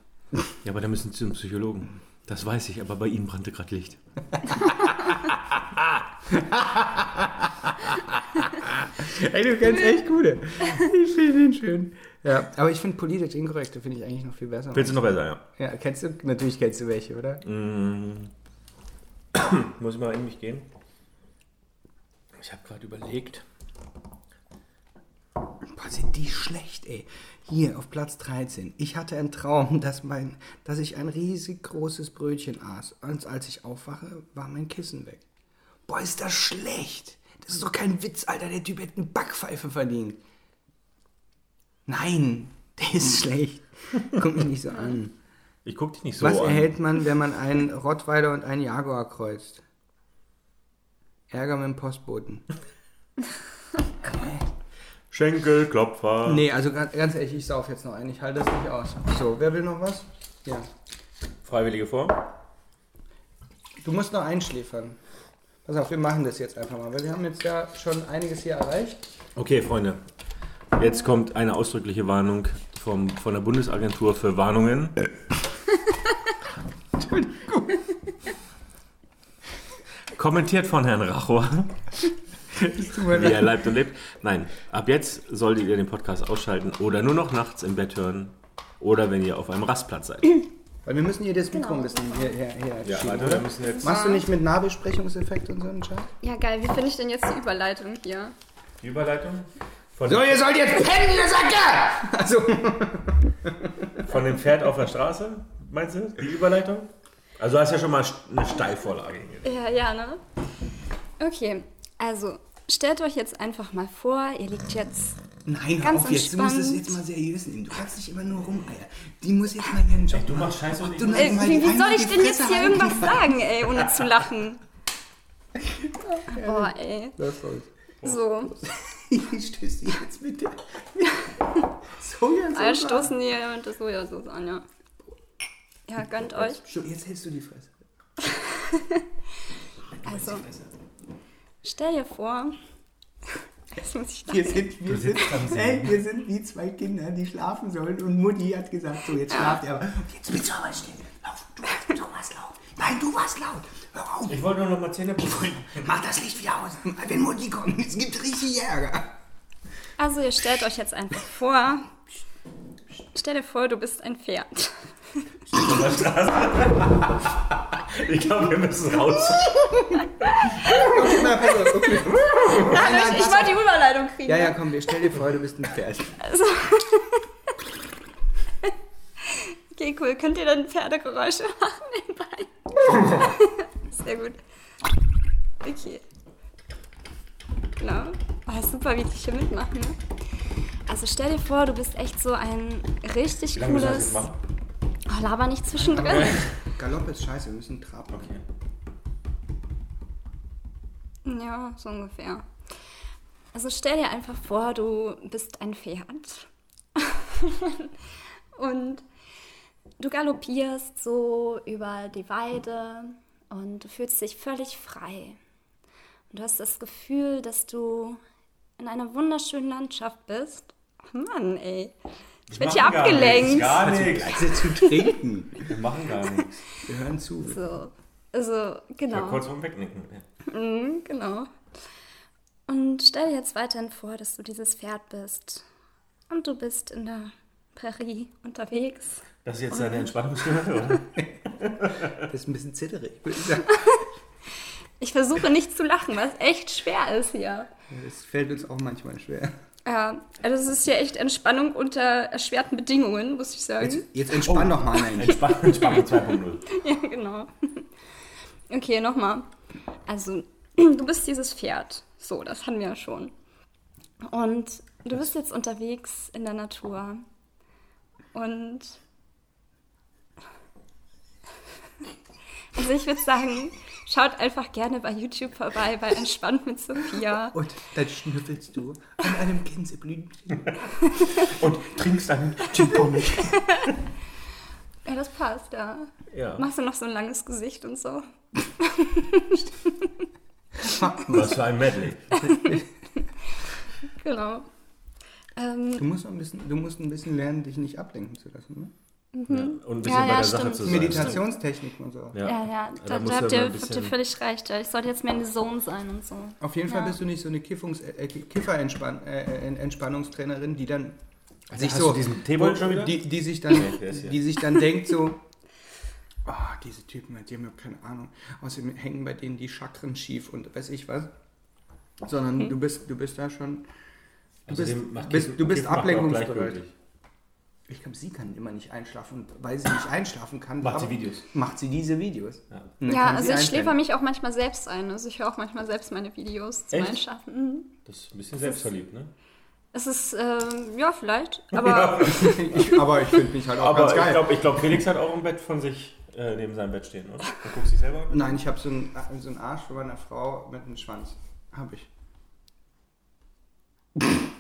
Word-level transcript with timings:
Ja, 0.65 0.71
aber 0.71 0.81
da 0.81 0.87
müssen 0.87 1.11
Sie 1.11 1.19
zum 1.19 1.33
Psychologen. 1.33 1.89
Das 2.27 2.47
weiß 2.47 2.69
ich, 2.69 2.81
aber 2.81 2.95
bei 2.95 3.09
Ihnen 3.09 3.27
brannte 3.27 3.51
gerade 3.51 3.75
Licht. 3.75 3.99
Ey, 9.33 9.43
du 9.43 9.57
kennst 9.57 9.83
echt 9.83 10.07
gute. 10.07 10.39
Ich 11.05 11.13
finde 11.15 11.33
den 11.33 11.53
schön. 11.53 11.93
Ja, 12.23 12.53
aber 12.57 12.71
ich 12.71 12.79
finde 12.79 12.99
politisch 12.99 13.35
inkorrekte 13.35 13.81
finde 13.81 13.99
ich 13.99 14.05
eigentlich 14.05 14.25
noch 14.25 14.35
viel 14.35 14.47
besser. 14.47 14.73
Findest 14.73 14.93
du 14.93 14.95
noch 14.95 15.03
besser, 15.03 15.27
ja? 15.27 15.41
Ja, 15.59 15.77
kennst 15.77 16.05
du? 16.05 16.15
Natürlich 16.23 16.61
kennst 16.61 16.81
du 16.81 16.87
welche, 16.87 17.17
oder? 17.17 17.41
Muss 19.81 19.95
ich 19.95 20.01
mal 20.01 20.15
in 20.15 20.25
mich 20.25 20.39
gehen? 20.39 20.63
Ich 22.43 22.53
habe 22.53 22.63
gerade 22.67 22.87
überlegt. 22.87 23.45
Boah, 25.35 25.89
sind 25.89 26.17
die 26.17 26.29
schlecht, 26.29 26.87
ey. 26.87 27.07
Hier 27.43 27.79
auf 27.79 27.91
Platz 27.91 28.19
13. 28.19 28.75
Ich 28.77 28.97
hatte 28.97 29.17
einen 29.19 29.33
Traum, 29.33 29.81
dass, 29.81 30.05
mein, 30.05 30.37
dass 30.65 30.79
ich 30.79 30.97
ein 30.97 31.09
riesig 31.09 31.63
großes 31.63 32.11
Brötchen 32.11 32.61
aß. 32.63 32.97
Und 33.03 33.27
als 33.27 33.49
ich 33.49 33.65
aufwache, 33.65 34.23
war 34.35 34.49
mein 34.49 34.69
Kissen 34.69 35.07
weg. 35.07 35.21
Boah, 35.87 36.01
ist 36.01 36.21
das 36.21 36.33
schlecht. 36.33 37.19
Das 37.41 37.55
ist 37.55 37.63
doch 37.63 37.73
kein 37.73 38.03
Witz, 38.03 38.25
Alter. 38.25 38.49
Der 38.49 38.63
Typ 38.63 38.81
hätte 38.81 38.99
eine 38.99 39.07
Backpfeife 39.07 39.71
verdient. 39.71 40.15
Nein, 41.87 42.51
der 42.79 42.95
ist 42.95 43.21
schlecht. 43.21 43.63
Guck 44.13 44.37
mich 44.37 44.45
nicht 44.45 44.63
so 44.63 44.71
an. 44.71 45.11
Ich 45.65 45.75
gucke 45.75 45.95
dich 45.95 46.05
nicht 46.05 46.19
so 46.19 46.27
Was 46.27 46.39
an. 46.39 46.45
erhält 46.45 46.79
man, 46.79 47.05
wenn 47.05 47.19
man 47.19 47.35
einen 47.35 47.71
Rottweiler 47.71 48.33
und 48.33 48.45
einen 48.45 48.63
Jaguar 48.63 49.09
kreuzt? 49.09 49.63
Ärger 51.33 51.57
mit 51.57 51.65
dem 51.65 51.77
Postboten. 51.77 52.43
Schenkelklopfer. 55.11 56.33
Nee, 56.33 56.51
also 56.51 56.73
ganz, 56.73 56.93
ganz 56.93 57.15
ehrlich, 57.15 57.35
ich 57.35 57.47
sauf 57.47 57.69
jetzt 57.69 57.85
noch 57.85 57.93
ein. 57.93 58.09
Ich 58.09 58.21
halte 58.21 58.41
das 58.41 58.53
nicht 58.53 58.69
aus. 58.69 58.97
So, 59.19 59.37
wer 59.39 59.53
will 59.53 59.63
noch 59.63 59.81
was? 59.81 60.05
Ja. 60.45 60.57
Freiwillige 61.45 61.87
vor. 61.87 62.09
Du 63.85 63.93
musst 63.93 64.13
noch 64.13 64.25
einschläfern. 64.25 64.97
Pass 65.67 65.77
auf, 65.77 65.91
wir 65.91 65.99
machen 65.99 66.25
das 66.25 66.39
jetzt 66.39 66.59
einfach 66.59 66.79
mal, 66.79 66.93
weil 66.93 67.05
wir 67.05 67.13
haben 67.13 67.25
jetzt 67.25 67.43
ja 67.43 67.69
schon 67.77 68.09
einiges 68.09 68.43
hier 68.43 68.55
erreicht. 68.55 68.97
Okay, 69.37 69.63
Freunde. 69.63 69.95
Jetzt 70.81 71.05
kommt 71.05 71.37
eine 71.37 71.55
ausdrückliche 71.55 72.07
Warnung 72.07 72.49
vom, 72.83 73.09
von 73.09 73.35
der 73.35 73.41
Bundesagentur 73.41 74.15
für 74.15 74.37
Warnungen. 74.37 74.89
Kommentiert 80.21 80.67
von 80.67 80.85
Herrn 80.85 81.01
Rachor, 81.01 81.49
wie 82.61 83.33
er 83.33 83.41
leibt 83.41 83.67
und 83.67 83.73
lebt. 83.73 83.97
Nein, 84.21 84.45
ab 84.71 84.87
jetzt 84.87 85.23
solltet 85.31 85.67
ihr 85.67 85.79
den 85.79 85.87
Podcast 85.87 86.29
ausschalten 86.29 86.73
oder 86.79 87.01
nur 87.01 87.15
noch 87.15 87.33
nachts 87.33 87.63
im 87.63 87.75
Bett 87.75 87.97
hören 87.97 88.29
oder 88.81 89.11
wenn 89.11 89.25
ihr 89.25 89.39
auf 89.39 89.49
einem 89.49 89.63
Rastplatz 89.63 90.09
seid. 90.09 90.23
Weil 90.85 90.95
wir 90.95 91.03
müssen 91.03 91.25
hier 91.25 91.33
das 91.33 91.51
Mikro 91.55 91.73
ein 91.73 91.83
bisschen 91.83 92.05
hier, 92.19 92.29
hier, 92.29 92.51
hier 92.51 92.83
Ja, 92.85 92.99
schieben, 92.99 93.31
wir 93.31 93.41
müssen 93.41 93.65
jetzt 93.65 93.83
Machst 93.87 94.05
du 94.05 94.11
nicht 94.11 94.29
mit 94.29 94.43
Nahbesprechungseffekt 94.43 95.49
und 95.49 95.63
so 95.63 95.71
einen 95.71 95.83
Scheiß? 95.83 95.97
Ja, 96.21 96.37
geil. 96.37 96.59
Wie 96.61 96.67
finde 96.67 96.89
ich 96.89 96.99
denn 96.99 97.09
jetzt 97.09 97.25
die 97.25 97.39
Überleitung 97.39 97.95
hier? 98.05 98.31
die 98.83 98.89
Überleitung 98.89 99.33
von, 99.95 100.11
So, 100.11 100.23
ihr 100.23 100.37
sollt 100.37 100.55
jetzt 100.55 100.75
pennen, 100.87 101.17
ihr 101.17 101.29
Säcke! 101.31 102.19
Also, 102.19 102.43
von 104.09 104.25
dem 104.25 104.37
Pferd 104.37 104.65
auf 104.65 104.77
der 104.77 104.87
Straße, 104.87 105.31
meinst 105.71 105.95
du? 105.95 106.13
Die 106.21 106.27
Überleitung? 106.27 106.77
Also 107.41 107.57
du 107.57 107.63
hast 107.63 107.73
ja 107.73 107.79
schon 107.79 107.91
mal 107.91 108.05
eine 108.37 108.47
Steilvorlage 108.47 109.19
hier. 109.43 109.53
Ja, 109.53 109.69
ja, 109.71 109.95
ne? 109.95 110.19
Okay, 111.21 111.63
also 111.99 112.39
stellt 112.71 113.01
euch 113.01 113.17
jetzt 113.17 113.41
einfach 113.41 113.73
mal 113.73 113.89
vor, 113.89 114.31
ihr 114.39 114.49
liegt 114.49 114.73
jetzt. 114.75 115.15
nein, 115.47 115.61
hör 115.83 115.93
Ganz 115.93 116.03
auf 116.05 116.11
jetzt. 116.11 116.33
Du 116.33 116.37
musst 116.39 116.57
es 116.59 116.71
entspannt. 116.71 116.87
jetzt 116.87 116.97
mal 116.97 117.05
seriös 117.05 117.47
nehmen. 117.47 117.65
Du 117.65 117.71
kannst 117.71 117.97
nicht 117.97 118.09
immer 118.11 118.23
nur 118.25 118.45
rumeiern. 118.45 118.85
Die 119.23 119.33
muss 119.33 119.55
jetzt 119.55 119.73
mal 119.73 119.83
ihren 119.91 120.07
Job 120.07 120.27
Du 120.27 120.33
machen. 120.35 120.41
machst 120.49 120.59
Scheiße 120.61 120.83
und 120.85 120.93
ich 120.93 120.99
Du 120.99 121.07
mach- 121.07 121.17
Ey, 121.19 121.33
mal 121.33 121.49
wie, 121.49 121.63
wie 121.63 121.79
soll 121.79 121.91
ich 121.97 122.07
denn 122.07 122.25
jetzt 122.25 122.47
hier 122.47 122.63
irgendwas 122.63 123.01
sagen, 123.01 123.41
ey, 123.41 123.65
ohne 123.65 123.87
zu 123.89 124.03
lachen? 124.15 124.59
Boah, 126.47 126.73
ey. 126.79 127.11
Das 127.17 127.35
war's. 127.43 127.63
So, 128.03 128.55
Ich 129.11 129.47
stöße 129.49 129.85
die 129.85 129.91
jetzt 130.05 130.23
mit 130.23 130.41
der 130.41 130.51
Sojasauce 132.01 132.57
alle 132.57 132.69
an. 132.69 132.75
stoßen 132.77 133.21
hier 133.21 133.39
und 133.57 133.67
das 133.67 133.77
Sojasauce 133.79 134.29
an, 134.29 134.47
ja. 134.47 134.63
Ja, 135.91 136.05
gönnt 136.05 136.35
euch. 136.35 136.63
Schon, 136.67 136.89
Jetzt 136.89 137.07
hältst 137.07 137.27
du 137.27 137.31
die 137.31 137.41
Fresse. 137.41 137.69
Also, 140.05 140.33
stell 141.63 141.93
dir 141.93 142.05
vor. 142.05 142.47
Jetzt 143.77 143.95
muss 143.95 144.09
ich 144.11 144.33
Wir 144.33 144.45
sind, 144.45 144.85
wir, 144.85 144.97
sind, 144.97 145.19
hey, 145.55 145.81
wir 145.85 146.03
sind 146.03 146.27
wie 146.27 146.43
zwei 146.43 146.71
Kinder, 146.71 147.11
die 147.11 147.27
schlafen 147.27 147.71
sollen 147.71 148.01
und 148.03 148.19
Mutti 148.21 148.51
hat 148.51 148.71
gesagt, 148.71 149.07
so 149.07 149.13
jetzt 149.13 149.35
schlaft 149.35 149.65
ihr 149.65 149.75
aber. 149.75 149.93
Jetzt 150.15 150.33
bist 150.33 150.49
du 150.49 150.55
aber 150.55 150.73
still. 150.73 150.95
Lauf, 151.23 151.45
du, 151.55 151.63
warst- 151.63 151.89
du 151.89 152.13
warst 152.15 152.35
laut. 152.35 152.55
Nein, 152.79 152.99
du 152.99 153.15
warst 153.15 153.39
laut. 153.39 153.63
Hör 153.93 154.17
auf. 154.17 154.33
Ich 154.33 154.43
wollte 154.43 154.61
nur 154.63 154.71
noch 154.71 154.81
mal 154.81 154.93
Zähne 154.93 155.15
putzen. 155.15 155.53
Mach 155.87 156.03
das 156.05 156.23
Licht 156.23 156.41
wieder 156.41 156.63
aus. 156.65 156.73
Wenn 157.09 157.21
Mutti 157.21 157.51
kommt, 157.51 157.79
es 157.87 157.97
gibt 157.99 158.21
richtig 158.23 158.63
Ärger. 158.63 159.19
Also, 159.99 160.21
ihr 160.23 160.33
stellt 160.33 160.63
euch 160.63 160.79
jetzt 160.79 160.95
einfach 160.95 161.21
vor. 161.21 161.79
Stell 163.17 163.35
dir 163.35 163.43
vor, 163.43 163.69
du 163.69 163.77
bist 163.77 164.03
ein 164.03 164.17
Pferd. 164.17 164.73
Ich 168.09 168.21
glaube, 168.21 168.51
wir 168.51 168.59
müssen 168.59 168.95
raus. 168.95 169.23
Okay, 169.91 171.17
na, 171.23 171.37
pass 171.37 171.57
auf, 171.57 171.75
okay. 171.75 171.99
Nein, 172.73 172.93
nein, 172.93 173.03
ich 173.19 173.19
pass 173.19 173.33
wollte 173.33 173.47
die 173.47 173.53
Überleitung 173.53 174.09
kriegen. 174.17 174.31
Ja, 174.31 174.37
ja, 174.37 174.51
komm, 174.53 174.73
wir 174.73 174.81
stell 174.81 175.01
dir 175.03 175.11
vor, 175.11 175.31
du 175.33 175.39
bist 175.39 175.59
ein 175.59 175.65
Pferd. 175.65 175.99
Okay, 179.81 179.97
cool. 179.99 180.15
Könnt 180.15 180.37
ihr 180.37 180.45
dann 180.45 180.67
Pferdegeräusche 180.69 181.45
machen 181.59 181.85
nebenbei? 181.97 182.27
Sehr 184.05 184.17
gut. 184.17 184.33
Okay. 185.61 186.01
Genau. 187.79 188.03
Oh, 188.47 188.61
super, 188.61 188.95
wie 188.95 189.05
die 189.05 189.11
hier 189.11 189.33
mitmachen, 189.33 189.81
ne? 189.81 189.87
Also 190.87 191.07
stell 191.07 191.31
dir 191.31 191.39
vor, 191.39 191.65
du 191.65 191.73
bist 191.73 191.97
echt 191.97 192.21
so 192.21 192.35
ein 192.35 192.83
richtig 193.15 193.57
Wie 193.57 193.61
lange 193.61 193.73
müssen 193.73 193.89
wir 193.89 193.95
das 193.95 194.13
cooles... 194.13 194.15
jetzt 194.15 194.15
machen? 194.15 194.60
Oh, 195.11 195.23
laber 195.23 195.47
nicht 195.47 195.67
zwischendrin. 195.67 196.27
Galopp 196.79 197.09
ist 197.09 197.25
scheiße, 197.25 197.47
wir 197.47 197.55
müssen 197.55 197.81
traben. 197.81 198.15
Okay. 198.15 198.41
Ja, 201.25 201.73
so 201.77 201.89
ungefähr. 201.89 202.43
Also 203.53 203.69
stell 203.71 203.97
dir 203.97 204.11
einfach 204.11 204.37
vor, 204.37 204.75
du 204.75 205.17
bist 205.29 205.61
ein 205.61 205.75
Pferd. 205.75 206.49
und 208.59 209.03
du 209.99 210.11
galoppierst 210.11 211.03
so 211.03 211.61
über 211.67 212.09
die 212.09 212.29
Weide 212.29 213.05
und 213.49 213.81
du 213.81 213.89
fühlst 213.89 214.21
dich 214.21 214.37
völlig 214.37 214.77
frei. 214.77 215.37
Und 216.31 216.39
du 216.39 216.43
hast 216.43 216.61
das 216.61 216.79
Gefühl, 216.79 217.43
dass 217.43 217.67
du 217.67 218.17
in 218.79 218.89
einer 218.89 219.15
wunderschönen 219.15 219.69
Landschaft 219.69 220.25
bist. 220.27 220.75
Ach 220.99 221.13
Mann, 221.13 221.57
ey. 221.57 221.93
Ich 222.51 222.59
werde 222.59 222.73
hier 222.73 222.83
machen 222.83 222.93
gar 222.95 223.05
abgelenkt. 223.05 223.49
nichts, 223.51 223.61
Gar 223.61 223.91
nichts. 223.91 224.61
Zu 224.61 224.75
trinken. 224.75 225.53
Wir 225.69 225.77
machen 225.77 226.09
gar 226.09 226.31
nichts. 226.31 226.57
Wir 226.87 226.99
hören 226.99 227.19
zu. 227.19 227.43
So, 227.45 227.91
also, 228.33 228.77
genau. 228.97 229.27
kurz 229.29 229.47
vorm 229.47 229.63
Wegnicken. 229.63 230.03
Ja. 230.13 230.59
Mhm, 230.59 231.05
genau. 231.05 231.45
Und 232.67 233.03
stell 233.03 233.29
dir 233.31 233.37
jetzt 233.37 233.55
weiterhin 233.55 233.91
vor, 233.91 234.17
dass 234.17 234.37
du 234.37 234.43
dieses 234.43 234.75
Pferd 234.75 235.09
bist. 235.09 235.65
Und 236.29 236.47
du 236.47 236.55
bist 236.57 236.91
in 236.93 237.07
der 237.07 237.33
Prärie 237.75 238.29
unterwegs. 238.45 239.23
Das 239.45 239.57
ist 239.57 239.63
jetzt 239.63 239.81
deine 239.81 239.97
Entspannungsstimme, 239.97 240.63
oder? 240.67 241.01
Das 242.21 242.33
ist 242.33 242.49
ein 242.49 242.55
bisschen 242.55 242.73
zitterig, 242.73 243.13
würde 243.23 243.39
ich 243.39 243.45
sagen. 243.45 243.65
Ich 244.99 245.13
versuche 245.13 245.51
nicht 245.51 245.77
zu 245.77 245.83
lachen, 245.83 246.17
was 246.17 246.31
echt 246.39 246.71
schwer 246.71 247.19
ist 247.19 247.33
hier. 247.33 247.67
Das 248.05 248.25
fällt 248.25 248.51
uns 248.51 248.69
auch 248.69 248.79
manchmal 248.81 249.19
schwer. 249.19 249.53
Ja, 249.87 250.21
also 250.43 250.57
es 250.57 250.79
ist 250.79 250.85
hier 250.85 250.99
echt 250.99 251.17
Entspannung 251.17 251.73
unter 251.73 252.01
erschwerten 252.01 252.77
Bedingungen, 252.77 253.37
muss 253.37 253.55
ich 253.55 253.63
sagen. 253.63 253.91
Jetzt, 253.91 254.07
jetzt 254.13 254.33
entspann 254.33 254.69
doch 254.69 254.85
mal, 254.85 255.01
Mensch. 255.01 255.29
Entspann 255.29 255.55
Entspannung 255.63 256.01
2.0. 256.05 256.59
Ja, 256.85 257.09
genau. 257.09 257.47
Okay, 258.69 259.01
nochmal. 259.01 259.43
Also, 260.07 260.43
du 260.77 261.05
bist 261.07 261.27
dieses 261.27 261.55
Pferd. 261.55 262.05
So, 262.19 262.43
das 262.45 262.67
hatten 262.67 262.79
wir 262.79 262.89
ja 262.89 262.97
schon. 262.97 263.33
Und 264.31 264.83
du 265.05 265.17
bist 265.17 265.35
jetzt 265.35 265.51
unterwegs 265.51 266.31
in 266.35 266.45
der 266.45 266.55
Natur. 266.55 267.17
Und. 268.35 268.81
Also, 272.77 272.93
ich 272.93 273.05
würde 273.05 273.21
sagen, 273.21 273.73
schaut 274.11 274.39
einfach 274.41 274.73
gerne 274.73 275.01
bei 275.01 275.13
YouTube 275.13 275.55
vorbei, 275.55 275.97
bei 275.97 276.11
Entspannt 276.11 276.67
mit 276.67 276.81
Sophia. 276.81 277.49
Und 277.55 277.75
dann 277.95 278.09
schnüffelst 278.09 278.77
du 278.77 278.93
an 279.17 279.37
einem 279.37 279.65
Gänseblümchen. 279.65 280.61
Und 281.61 281.79
trinkst 281.97 282.31
einen 282.31 282.57
Gin 282.73 282.93
Tonic. 282.93 283.25
Ja, 285.07 285.17
das 285.17 285.31
passt, 285.31 285.73
ja. 285.73 285.97
Ja. 286.37 286.57
Machst 286.59 286.79
du 286.79 286.83
noch 286.83 286.93
so 286.93 287.07
ein 287.07 287.11
langes 287.11 287.45
Gesicht 287.45 287.85
und 287.85 287.99
so? 287.99 288.23
Was 291.27 291.55
für 291.55 291.65
ein 291.65 291.79
Medley. 291.79 292.13
Genau. 294.23 294.63
Ähm, 295.57 295.99
Du 295.99 296.05
musst, 296.05 296.27
ein 296.27 296.39
bisschen, 296.39 296.69
du 296.69 296.77
musst 296.77 297.01
ein 297.01 297.11
bisschen 297.11 297.37
lernen, 297.37 297.63
dich 297.65 297.77
nicht 297.77 297.99
ablenken 297.99 298.37
zu 298.37 298.51
lassen. 298.51 298.81
Ne? 298.81 298.91
Ja. 299.33 299.41
Und 299.41 299.99
ein 299.99 300.03
bisschen 300.03 300.19
Ja, 300.19 300.21
bei 300.23 300.27
ja, 300.29 300.35
der 300.37 300.45
Sache 300.45 300.61
stimmt. 300.63 300.75
zu 300.77 300.83
sein. 300.85 300.93
Meditationstechniken 300.93 302.05
und 302.07 302.13
so. 302.13 302.31
Ja, 302.35 302.49
Ja, 302.49 302.67
ja, 302.67 302.95
Da 303.07 303.19
da, 303.21 303.35
habt, 303.37 303.53
ihr, 303.53 303.73
habt 303.73 303.95
ihr 303.97 304.03
völlig 304.03 304.41
recht. 304.41 304.69
Ja. 304.69 304.81
Ich 304.81 304.89
sollte 304.89 305.07
jetzt 305.09 305.23
mehr 305.23 305.35
in 305.35 305.39
die 305.41 305.45
Zone 305.45 305.81
sein 305.81 306.09
und 306.11 306.25
so. 306.25 306.37
Auf 306.59 306.75
jeden 306.75 306.89
Fall 306.89 307.01
Ja. 307.03 307.07
bist 307.07 307.21
du 307.21 307.25
nicht 307.25 307.41
so 307.41 307.49
eine 307.49 307.61
Kiffungs 307.61 308.01
äh, 308.01 308.27
Kiffer-Entspannungstrainerin, 308.27 309.77
äh, 309.77 309.81
Entspannungstrainerin, 309.83 310.75
die 310.77 310.87
dann 310.87 311.13
sich 311.77 311.93
hast 311.93 312.01
so 312.01 312.13
diesen 312.13 312.45
schon 312.45 312.91
wieder? 312.91 313.05
Die, 313.05 313.21
die 313.29 313.41
sich 313.41 313.61
dann, 313.61 313.81
die 314.33 314.43
sich 314.43 314.57
dann 314.57 314.75
denkt 314.81 315.07
so, 315.07 315.33
oh, 316.49 316.53
diese 316.83 317.07
Typen, 317.07 317.37
die 317.49 317.55
haben 317.55 317.65
ja 317.65 317.71
keine 317.77 318.03
Ahnung. 318.03 318.29
Außerdem 318.63 318.97
hängen 318.97 319.25
bei 319.25 319.35
denen 319.35 319.57
die 319.57 319.69
Chakren 319.69 320.17
schief 320.17 320.53
und 320.53 320.75
weiß 320.75 320.91
ich 320.91 321.07
was. 321.07 321.29
Sondern 322.27 322.69
du 322.69 322.79
bist, 322.79 323.09
du 323.09 323.15
bist 323.17 323.39
da 323.39 323.49
schon. 323.49 323.85
Du 324.67 324.75
bist, 324.77 324.97
macht 325.13 325.29
bist, 325.29 325.47
Kiffen- 325.47 325.57
du 325.59 325.67
bist 325.69 325.87
ablenkungsbereit. 325.87 326.83
Ich 327.91 328.03
glaube, 328.03 328.17
sie 328.17 328.31
kann 328.31 328.55
immer 328.57 328.71
nicht 328.71 328.93
einschlafen 328.93 329.41
und 329.41 329.63
weil 329.63 329.79
sie 329.79 329.89
nicht 329.89 330.07
einschlafen 330.09 330.61
kann, 330.61 330.83
Macht 330.83 331.01
sie 331.01 331.11
Videos. 331.11 331.43
Macht 331.55 331.79
sie 331.79 331.89
diese 331.89 332.19
Videos. 332.19 332.63
Ja. 332.71 333.09
Ja, 333.11 333.27
also 333.35 333.53
ich 333.53 333.67
schläfer 333.67 333.95
mich 333.95 334.15
auch 334.15 334.21
manchmal 334.21 334.53
selbst 334.53 334.89
ein. 334.89 335.11
Also 335.11 335.29
ich 335.29 335.41
höre 335.41 335.49
auch 335.49 335.57
manchmal 335.57 335.87
selbst 335.87 336.13
meine 336.13 336.35
Videos 336.37 336.87
zum 336.87 337.01
Echt? 337.01 337.11
Einschlafen. 337.11 337.55
Mhm. 337.55 337.85
Das 338.05 338.17
ist 338.17 338.35
ein 338.35 338.39
bisschen 338.39 338.59
selbstverliebt, 338.59 339.13
ne? 339.13 339.27
Es 339.93 340.07
ist, 340.07 340.35
ähm, 340.35 340.97
ja, 340.97 341.11
vielleicht. 341.11 341.65
Aber 341.73 342.21
ich, 342.77 343.01
aber 343.01 343.23
ich 343.23 343.29
finde 343.29 343.53
mich 343.53 343.67
halt 343.67 343.81
auch 343.81 343.87
Aber 343.87 343.99
ganz 344.01 344.13
ich 344.13 344.19
geil. 344.19 344.33
glaube, 344.33 344.53
ich 344.53 344.61
glaub, 344.61 344.79
Felix 344.79 345.07
hat 345.07 345.17
auch 345.17 345.35
ein 345.35 345.43
Bett 345.43 345.61
von 345.61 345.81
sich 345.81 346.17
äh, 346.37 346.55
neben 346.55 346.77
seinem 346.77 346.93
Bett 346.93 347.07
stehen, 347.07 347.27
oder? 347.29 347.39
Du 347.39 347.69
guckst 347.75 347.93
dich 347.93 347.99
selber 347.99 348.19
an? 348.19 348.29
Nein, 348.33 348.55
ich 348.55 348.69
habe 348.69 348.79
so 348.79 348.89
einen, 348.89 349.13
so 349.41 349.49
einen 349.49 349.59
Arsch 349.59 349.83
von 349.83 349.97
meiner 349.97 350.17
Frau 350.17 350.69
mit 350.71 350.83
einem 350.85 350.97
Schwanz. 350.97 351.37
Habe 351.73 351.97
ich. 351.97 352.09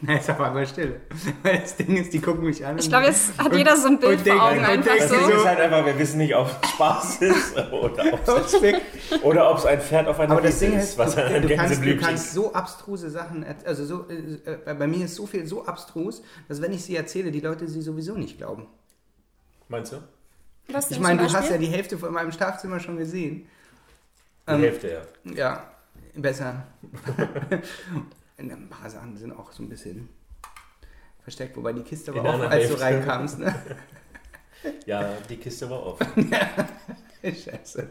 Na, 0.02 0.16
ist 0.18 0.30
aber 0.30 0.50
mal 0.52 0.64
still. 0.66 1.00
Weil 1.42 1.58
das 1.58 1.76
Ding 1.76 1.96
ist, 1.96 2.12
die 2.12 2.20
gucken 2.20 2.44
mich 2.44 2.64
an. 2.64 2.78
ich 2.78 2.88
glaube, 2.88 3.06
jetzt 3.06 3.36
hat 3.36 3.50
und- 3.50 3.58
jeder 3.58 3.76
so 3.76 3.88
ein 3.88 3.98
Bild 3.98 4.20
vor 4.20 4.40
Augen 4.42 4.58
und 4.60 4.64
einfach 4.64 4.84
denken 4.84 4.98
Das 5.00 5.10
Ding 5.10 5.20
so. 5.26 5.30
ist 5.32 5.44
halt 5.44 5.60
einfach, 5.60 5.84
wir 5.86 5.98
wissen 5.98 6.18
nicht, 6.18 6.34
ob 6.36 6.46
es 6.62 6.70
Spaß 6.70 7.22
ist 7.22 7.56
oder 7.72 8.12
ob 8.12 8.28
es, 8.46 8.62
weg. 8.62 8.80
oder 9.22 9.50
ob 9.50 9.58
es 9.58 9.66
ein 9.66 9.80
Pferd 9.80 10.06
auf 10.06 10.20
einer 10.20 10.32
Aber 10.32 10.40
das 10.42 10.54
Wiese 10.60 10.66
Ding 10.70 10.78
ist, 10.78 10.84
ist, 10.90 10.98
was 10.98 11.14
du, 11.16 11.24
ein 11.24 11.26
du, 11.26 11.34
kannst, 11.34 11.42
du 11.42 11.56
Gänseblümchen 11.56 12.06
kannst 12.06 12.32
so 12.32 12.52
abstruse 12.54 13.10
Sachen, 13.10 13.44
also 13.64 13.84
so, 13.84 14.06
äh, 14.08 14.50
äh, 14.70 14.74
bei 14.74 14.86
mir 14.86 15.04
ist 15.04 15.16
so 15.16 15.26
viel 15.26 15.44
so 15.46 15.66
abstrus, 15.66 16.22
dass 16.48 16.62
wenn 16.62 16.72
ich 16.72 16.84
sie 16.84 16.94
erzähle, 16.94 17.32
die 17.32 17.40
Leute 17.40 17.66
sie 17.68 17.82
sowieso 17.82 18.14
nicht 18.14 18.38
glauben. 18.38 18.68
Meinst 19.68 19.92
du? 19.92 19.96
Was 20.72 20.90
Ich 20.92 21.00
meine, 21.00 21.24
du 21.26 21.32
hast 21.32 21.50
ja 21.50 21.58
die 21.58 21.66
Hälfte 21.66 21.98
von 21.98 22.12
meinem 22.12 22.30
Schlafzimmer 22.30 22.78
schon 22.78 22.96
gesehen. 22.96 23.48
Die 24.48 24.52
Ähm, 24.52 24.60
Hälfte, 24.60 25.02
ja. 25.24 25.34
Ja, 25.34 25.64
besser. 26.14 26.62
Ein 28.40 28.68
paar 28.70 28.88
Sachen 28.88 29.16
sind 29.16 29.32
auch 29.32 29.52
so 29.52 29.62
ein 29.62 29.68
bisschen 29.68 30.08
versteckt, 31.22 31.56
wobei 31.56 31.72
die 31.74 31.82
Kiste 31.82 32.14
war 32.14 32.24
einer 32.24 32.50
als 32.50 32.68
du 32.68 32.74
reinkamst. 32.80 33.38
Ne? 33.38 33.54
Ja, 34.84 35.14
die 35.30 35.38
Kiste 35.38 35.70
war 35.70 35.86
offen. 35.86 36.30
Scheiße. 37.22 37.88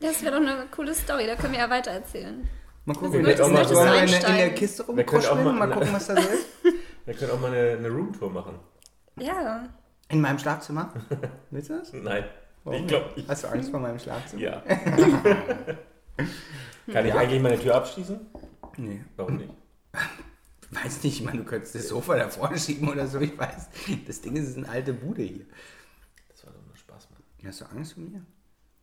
Das 0.00 0.22
wäre 0.22 0.32
doch 0.40 0.40
eine 0.40 0.66
coole 0.70 0.94
Story, 0.94 1.26
da 1.26 1.34
können 1.36 1.52
wir 1.52 1.60
ja 1.60 1.68
weiter 1.68 1.90
erzählen. 1.90 2.48
Mal 2.86 2.94
gucken, 2.94 3.12
Wir 3.12 3.26
wir 3.26 3.34
können 3.34 3.58
auch 3.58 3.68
mal 3.68 3.68
wir 3.68 4.02
in, 4.04 4.10
der- 4.10 4.28
in 4.30 4.36
der 4.36 4.54
Kiste 4.54 4.84
Wir 4.88 5.04
können 5.04 5.26
auch 5.26 5.32
rumkuscheln 5.36 5.44
mal- 5.44 5.50
und 5.50 5.58
mal 5.58 5.70
gucken, 5.74 5.92
was 5.92 6.06
da 6.06 6.14
so 6.16 6.28
ist. 6.28 6.46
Wir 7.04 7.14
können 7.14 7.30
auch 7.32 7.40
mal 7.40 7.50
eine, 7.52 7.76
eine 7.78 7.88
Roomtour 7.90 8.30
machen. 8.30 8.58
Ja. 9.18 9.68
In 10.08 10.20
meinem 10.22 10.38
Schlafzimmer? 10.38 10.92
Willst 11.50 11.68
du 11.70 11.78
das? 11.78 11.92
Nein. 11.92 12.24
Warum 12.64 12.80
Ich 12.80 12.86
glaube, 12.86 13.10
nicht? 13.16 13.28
Hast 13.28 13.44
du 13.44 13.48
Angst 13.48 13.70
vor 13.70 13.80
meinem 13.80 13.98
Schlafzimmer? 13.98 14.42
ja. 14.42 14.62
Kann 16.92 17.06
ich 17.06 17.12
Ja. 17.14 17.16
eigentlich 17.20 17.42
meine 17.42 17.58
Tür 17.58 17.74
abschließen? 17.74 18.18
Nee. 18.76 19.04
Warum 19.16 19.36
nicht? 19.36 19.52
Weiß 20.70 21.02
nicht, 21.02 21.20
ich 21.20 21.24
meine, 21.24 21.38
du 21.38 21.44
könntest 21.44 21.74
das 21.74 21.88
Sofa 21.88 22.16
davor 22.16 22.56
schieben 22.56 22.88
oder 22.88 23.06
so, 23.08 23.18
ich 23.18 23.36
weiß. 23.36 23.68
Das 24.06 24.20
Ding 24.20 24.36
ist, 24.36 24.44
es 24.44 24.50
ist 24.50 24.56
eine 24.58 24.68
alte 24.68 24.92
Bude 24.92 25.22
hier. 25.22 25.44
Das 26.28 26.46
war 26.46 26.52
doch 26.52 26.64
nur 26.64 26.76
Spaß, 26.76 27.08
Mann. 27.10 27.20
Hast 27.44 27.60
du 27.60 27.64
Angst 27.64 27.94
vor 27.94 28.04
mir? 28.04 28.24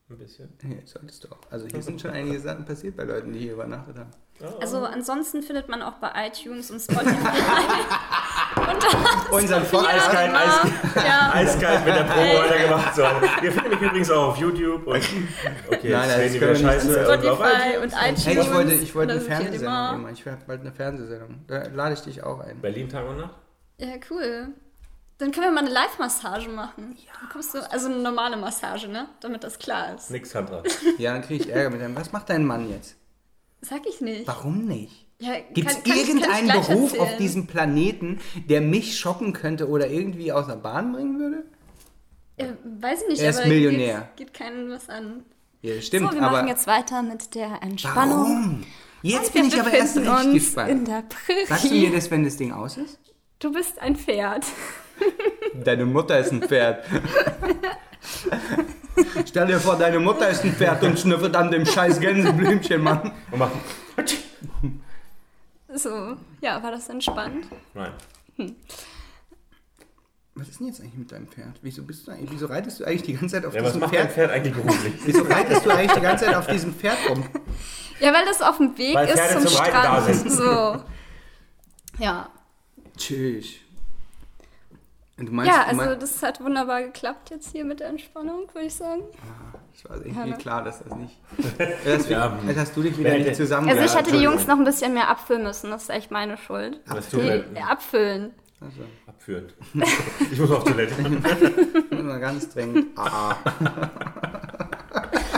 Ein 0.10 0.18
bisschen. 0.18 0.50
Nee, 0.64 0.82
solltest 0.84 1.24
du 1.24 1.30
auch. 1.30 1.40
Also 1.50 1.66
hier 1.68 1.82
sind 1.82 2.02
schon 2.02 2.12
einige 2.12 2.42
Sachen 2.42 2.66
passiert 2.66 2.98
bei 2.98 3.04
Leuten, 3.04 3.32
die 3.32 3.40
hier 3.40 3.54
übernachtet 3.54 3.98
haben. 3.98 4.12
Also 4.60 4.80
ansonsten 4.80 5.42
findet 5.42 5.70
man 5.70 5.82
auch 5.82 5.96
bei 5.96 6.28
iTunes 6.28 6.72
und 6.72 6.82
Spotify. 6.82 7.16
Unseren 9.32 9.63
Podcast. 9.65 10.09
Eiskalt, 10.09 10.34
eiskalt, 10.36 10.74
ja. 11.07 11.32
eiskalt 11.34 11.86
mit 11.86 11.95
der 11.95 12.03
Probe 12.03 12.39
weitergemacht. 12.39 12.95
So. 12.95 13.01
Ihr 13.43 13.51
findet 13.51 13.70
mich 13.72 13.82
übrigens 13.82 14.11
auch 14.11 14.28
auf 14.30 14.38
YouTube 14.38 14.88
und 14.88 14.95
okay, 14.95 15.09
Nein, 15.91 16.07
nein, 16.07 16.22
das 16.24 16.34
wir 16.34 16.39
können 16.39 16.59
wir 16.59 16.70
Scheiße. 16.70 16.88
nicht. 16.88 16.97
und 16.97 17.28
auf 17.30 17.38
Spotify 17.38 17.78
und 17.78 17.93
iTunes. 17.93 18.26
Hey, 18.26 18.39
ich 18.39 18.53
wollte, 18.53 18.74
ich 18.74 18.95
wollte 18.95 19.11
eine 19.13 19.22
Fernsehsendung 19.22 19.68
immer- 19.74 19.93
immer. 19.95 20.09
Ich 20.11 20.26
habe 20.26 20.38
bald 20.47 20.61
eine 20.61 20.72
Fernsehsendung. 20.72 21.45
Da 21.47 21.63
lade 21.74 21.93
ich 21.93 22.01
dich 22.01 22.24
auch 22.24 22.39
ein. 22.39 22.59
Berlin 22.61 22.89
Tag 22.89 23.07
und 23.07 23.18
Nacht? 23.18 23.36
Ja, 23.80 23.88
cool. 24.09 24.49
Dann 25.20 25.32
können 25.32 25.47
wir 25.47 25.51
mal 25.51 25.61
eine 25.61 25.72
Live-Massage 25.72 26.47
machen. 26.49 26.95
Dann 27.20 27.30
kommst 27.32 27.53
du, 27.55 27.72
also 27.72 27.88
eine 27.88 27.97
normale 27.97 28.38
Massage, 28.38 28.88
ne? 28.88 29.07
Damit 29.22 29.43
das 29.43 29.57
klar 29.57 29.95
ist. 29.95 30.11
Nix, 30.11 30.30
Sandra. 30.30 30.61
Ja, 30.99 31.13
dann 31.13 31.24
kriege 31.24 31.43
ich 31.43 31.49
Ärger 31.51 31.72
mit 31.72 31.82
deinem. 31.82 31.95
Was 31.95 32.11
macht 32.11 32.30
dein 32.30 32.45
Mann 32.45 32.70
jetzt? 32.70 32.95
Sag 33.61 33.82
ich 33.88 33.99
nicht. 34.01 34.28
Warum 34.28 34.65
nicht? 34.65 35.07
Ja, 35.20 35.34
Gibt 35.53 35.70
es 35.72 35.80
irgendeinen 35.84 36.47
Beruf 36.49 36.91
erzählen. 36.93 37.01
auf 37.01 37.18
diesem 37.18 37.47
Planeten, 37.47 38.20
der 38.47 38.61
mich 38.61 38.99
schocken 38.99 39.34
könnte 39.34 39.68
oder 39.68 39.89
irgendwie 39.89 40.32
aus 40.32 40.45
der 40.47 40.57
Bahn 40.57 40.93
bringen 40.93 41.20
würde? 41.20 41.43
Ja, 42.39 42.45
weiß 42.80 43.01
ich 43.03 43.07
nicht, 43.09 43.22
Er 43.22 43.32
ist 43.32 43.39
aber 43.39 43.47
Millionär. 43.47 44.09
Geht, 44.15 44.28
geht 44.28 44.34
keinen 44.36 44.70
was 44.70 44.89
an. 44.89 45.24
Ja, 45.63 45.82
stimmt, 45.82 46.11
so, 46.11 46.15
wir 46.15 46.22
aber 46.22 46.38
machen 46.38 46.47
jetzt 46.49 46.68
weiter 46.68 47.01
mit 47.01 47.34
der 47.34 47.63
Entspannung. 47.63 48.20
warum? 48.20 48.63
Jetzt 49.01 49.34
bin 49.34 49.45
ich 49.47 49.59
aber 49.59 49.74
erst 49.74 49.97
richtig 49.97 50.34
gespannt. 50.34 50.70
in 50.70 50.86
der 50.86 51.03
Prärie. 51.03 51.45
Sagst 51.47 51.65
du 51.65 51.74
mir 51.74 51.91
das, 51.91 52.11
wenn 52.11 52.24
das 52.24 52.38
Ding 52.38 52.51
aus 52.51 52.78
ist? 52.78 52.99
Du 53.39 53.51
bist 53.51 53.80
ein 53.80 53.95
Pferd. 53.95 54.45
Deine 55.63 55.86
Mutter 55.86 56.20
ist 56.20 56.32
ein 56.32 56.41
Pferd. 56.43 56.84
Stell 59.26 59.47
dir 59.47 59.59
vor, 59.59 59.76
deine 59.78 59.99
Mutter 59.99 60.30
ist 60.30 60.43
ein 60.43 60.53
Pferd 60.53 60.84
und 60.84 60.99
schnüffelt 60.99 61.36
an 61.36 61.51
dem 61.51 61.65
scheiß 61.65 61.99
Gänseblümchen, 61.99 62.82
Mann. 62.82 63.11
Und 63.32 63.39
machen. 63.39 63.61
So, 65.74 66.15
ja, 66.41 66.61
war 66.63 66.72
das 66.72 66.88
entspannt? 66.89 67.45
Nein. 67.74 67.91
Was 70.36 70.49
ist 70.49 70.59
denn 70.59 70.68
jetzt 70.68 70.80
eigentlich 70.82 70.93
mit 70.93 71.11
deinem 71.11 71.28
Pferd? 71.28 71.57
Wieso 71.61 71.84
bist 71.84 72.07
du 72.07 72.11
eigentlich, 72.11 72.32
wieso 72.32 72.45
reitest 72.45 72.80
du 72.80 72.86
eigentlich 72.86 73.01
die 73.03 73.13
ganze 73.13 73.36
Zeit 73.36 73.45
auf 73.45 73.53
Ja, 73.55 73.61
was 73.63 73.70
diesem 73.74 73.82
macht 73.82 73.93
dein 73.95 74.09
Pferd? 74.09 74.13
Pferd 74.13 74.32
eigentlich 74.32 74.53
beruflich? 74.53 74.93
Wieso 75.05 75.24
reitest 75.24 75.65
du 75.65 75.70
eigentlich 75.72 75.91
die 75.93 76.01
ganze 76.01 76.26
Zeit 76.26 76.36
auf 76.36 76.47
diesem 76.47 76.74
Pferd 76.76 76.97
rum? 77.09 77.24
Ja, 77.99 78.13
weil 78.13 78.26
das 78.26 78.41
auf 78.43 78.57
dem 78.57 78.78
Weg 78.78 78.93
Weil 78.95 79.07
ist 79.07 79.15
Pferde 79.15 79.34
zum, 79.34 79.47
zum 79.47 79.65
Strand. 79.65 80.15
sind. 80.15 80.32
So. 80.38 80.84
Ja. 81.97 82.30
Tschüss. 82.95 83.47
Meinst, 85.18 85.51
Ja, 85.51 85.63
du 85.74 85.80
also 85.80 85.95
das 85.95 86.22
hat 86.22 86.39
wunderbar 86.41 86.84
geklappt 86.84 87.32
jetzt 87.32 87.51
hier 87.51 87.65
mit 87.65 87.80
der 87.80 87.89
Entspannung, 87.89 88.43
würde 88.53 88.68
ich 88.68 88.76
sagen. 88.76 89.01
es 89.76 89.89
war 89.89 89.97
irgendwie 89.97 90.30
Ja, 90.30 90.36
klar, 90.38 90.63
dass 90.63 90.84
das 90.84 90.95
nicht. 90.95 91.18
Das, 91.86 92.07
Ja, 92.07 92.38
als 92.47 92.57
hast 92.57 92.78
du 92.78 92.84
dich 92.84 92.97
wieder 92.97 93.18
nicht 93.18 93.36
zusammen. 93.36 93.68
Also 93.68 93.82
ich 93.84 93.91
Ja, 93.93 93.97
hätte 93.99 94.11
die. 94.11 94.20
Jungs 94.24 94.45
noch 94.45 94.57
ein 94.57 94.63
bisschen 94.63 94.93
mehr 94.93 95.09
abfüllen 95.09 95.43
müssen, 95.43 95.72
das 95.72 95.84
ist 95.84 95.89
echt 95.89 96.11
meine 96.11 96.38
Schuld. 96.38 96.80
Ja, 96.88 97.65
abfüllen. 97.65 98.32
Also, 98.59 98.82
abführend. 99.07 99.53
Ich 100.32 100.39
muss 100.39 100.49
auf 100.51 100.63
Toilette. 100.63 100.93
ich 101.01 101.91
muss 101.91 102.03
mal 102.03 102.20
ganz 102.20 102.49
dringend. 102.49 102.88
Ah, 102.95 103.36
ah. 103.36 103.89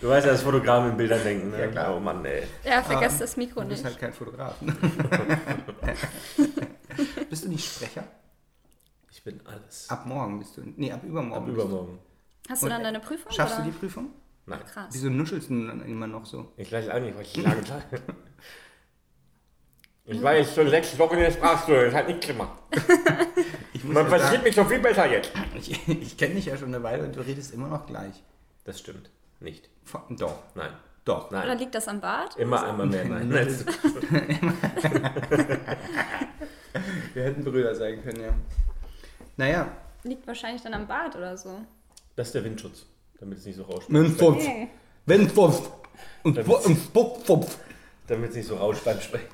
Du 0.00 0.08
weißt 0.08 0.26
ja, 0.26 0.32
dass 0.32 0.42
Fotografen 0.42 0.90
in 0.90 0.96
Bildern 0.96 1.22
denken. 1.24 1.50
Ne? 1.50 1.60
Ja, 1.60 1.66
klar. 1.68 1.96
Oh 1.96 2.00
Mann, 2.00 2.24
ey. 2.24 2.44
Ja, 2.64 2.82
vergesst 2.82 3.20
das 3.20 3.36
Mikro 3.36 3.62
Du 3.62 3.68
bist 3.68 3.82
nicht. 3.84 3.92
halt 3.92 4.00
kein 4.00 4.12
Fotograf. 4.12 4.54
du 7.40 7.48
nicht 7.48 7.64
Sprecher? 7.64 8.04
Ich 9.10 9.22
bin 9.24 9.40
alles. 9.44 9.90
Ab 9.90 10.06
morgen 10.06 10.38
bist 10.38 10.56
du. 10.56 10.62
Nee, 10.76 10.92
ab 10.92 11.02
übermorgen. 11.02 11.42
Ab 11.42 11.46
bist 11.46 11.58
du. 11.58 11.62
übermorgen. 11.62 11.98
Hast 12.48 12.62
du 12.62 12.68
dann 12.68 12.82
deine 12.82 13.00
Prüfung? 13.00 13.32
Schaffst 13.32 13.56
oder? 13.56 13.64
du 13.64 13.70
die 13.70 13.76
Prüfung? 13.76 14.10
Nein. 14.46 14.60
Krass. 14.72 14.86
Wieso 14.92 15.10
nuschelst 15.10 15.50
du 15.50 15.66
dann 15.66 15.84
immer 15.84 16.06
noch 16.06 16.24
so? 16.24 16.52
Ich 16.56 16.70
weiß 16.72 16.88
auch 16.88 17.00
nicht, 17.00 17.18
was 17.18 17.26
ich 17.26 17.42
sagen 17.42 17.64
soll. 17.66 17.82
Ich 20.10 20.22
war 20.22 20.34
jetzt 20.36 20.54
schon 20.54 20.70
sechs 20.70 20.98
Wochen 20.98 21.14
in 21.14 21.20
der 21.20 21.32
Sprachschule, 21.32 21.84
das 21.86 21.94
hat 21.94 22.08
nicht 22.08 22.26
gemacht. 22.26 22.58
Man 23.84 23.94
ja 23.94 24.04
versteht 24.06 24.42
mich 24.42 24.54
schon 24.54 24.66
viel 24.66 24.78
besser 24.78 25.06
jetzt. 25.10 25.30
ich, 25.54 25.86
ich 25.86 26.16
kenne 26.16 26.34
dich 26.36 26.46
ja 26.46 26.56
schon 26.56 26.68
eine 26.68 26.82
Weile 26.82 27.04
und 27.04 27.14
du 27.14 27.20
redest 27.20 27.52
immer 27.52 27.68
noch 27.68 27.86
gleich. 27.86 28.22
Das 28.64 28.78
stimmt. 28.78 29.10
Nicht. 29.40 29.68
Doch, 30.18 30.34
Nein. 30.54 30.70
doch. 31.04 31.30
Oder 31.30 31.46
Nein. 31.46 31.58
liegt 31.58 31.74
das 31.74 31.88
am 31.88 32.00
Bart? 32.00 32.36
Immer 32.36 32.64
einmal 32.66 32.86
mehr. 32.86 33.04
Nein. 33.04 33.28
Nein. 33.32 33.48
Wir 37.14 37.24
hätten 37.24 37.44
Brüder 37.44 37.74
sein 37.74 38.02
können, 38.02 38.20
ja. 38.20 38.34
Naja, 39.36 39.68
Liegt 40.04 40.26
wahrscheinlich 40.26 40.62
dann 40.62 40.74
am 40.74 40.86
Bart 40.86 41.16
oder 41.16 41.36
so. 41.36 41.60
Das 42.16 42.28
ist 42.28 42.34
der 42.34 42.44
Windschutz, 42.44 42.86
damit 43.18 43.38
es 43.38 43.46
nicht 43.46 43.56
so 43.56 43.64
rauscht. 43.64 43.90
Windwurf, 43.90 44.36
Okay. 44.36 44.68
Windwurf 45.06 45.70
und 46.22 46.38
Spuckwurf. 46.78 47.58
Damit 48.06 48.30
es 48.30 48.36
nicht 48.36 48.48
so 48.48 48.56
rauscht 48.56 48.84
beim 48.84 49.00
Sprechen. 49.00 49.26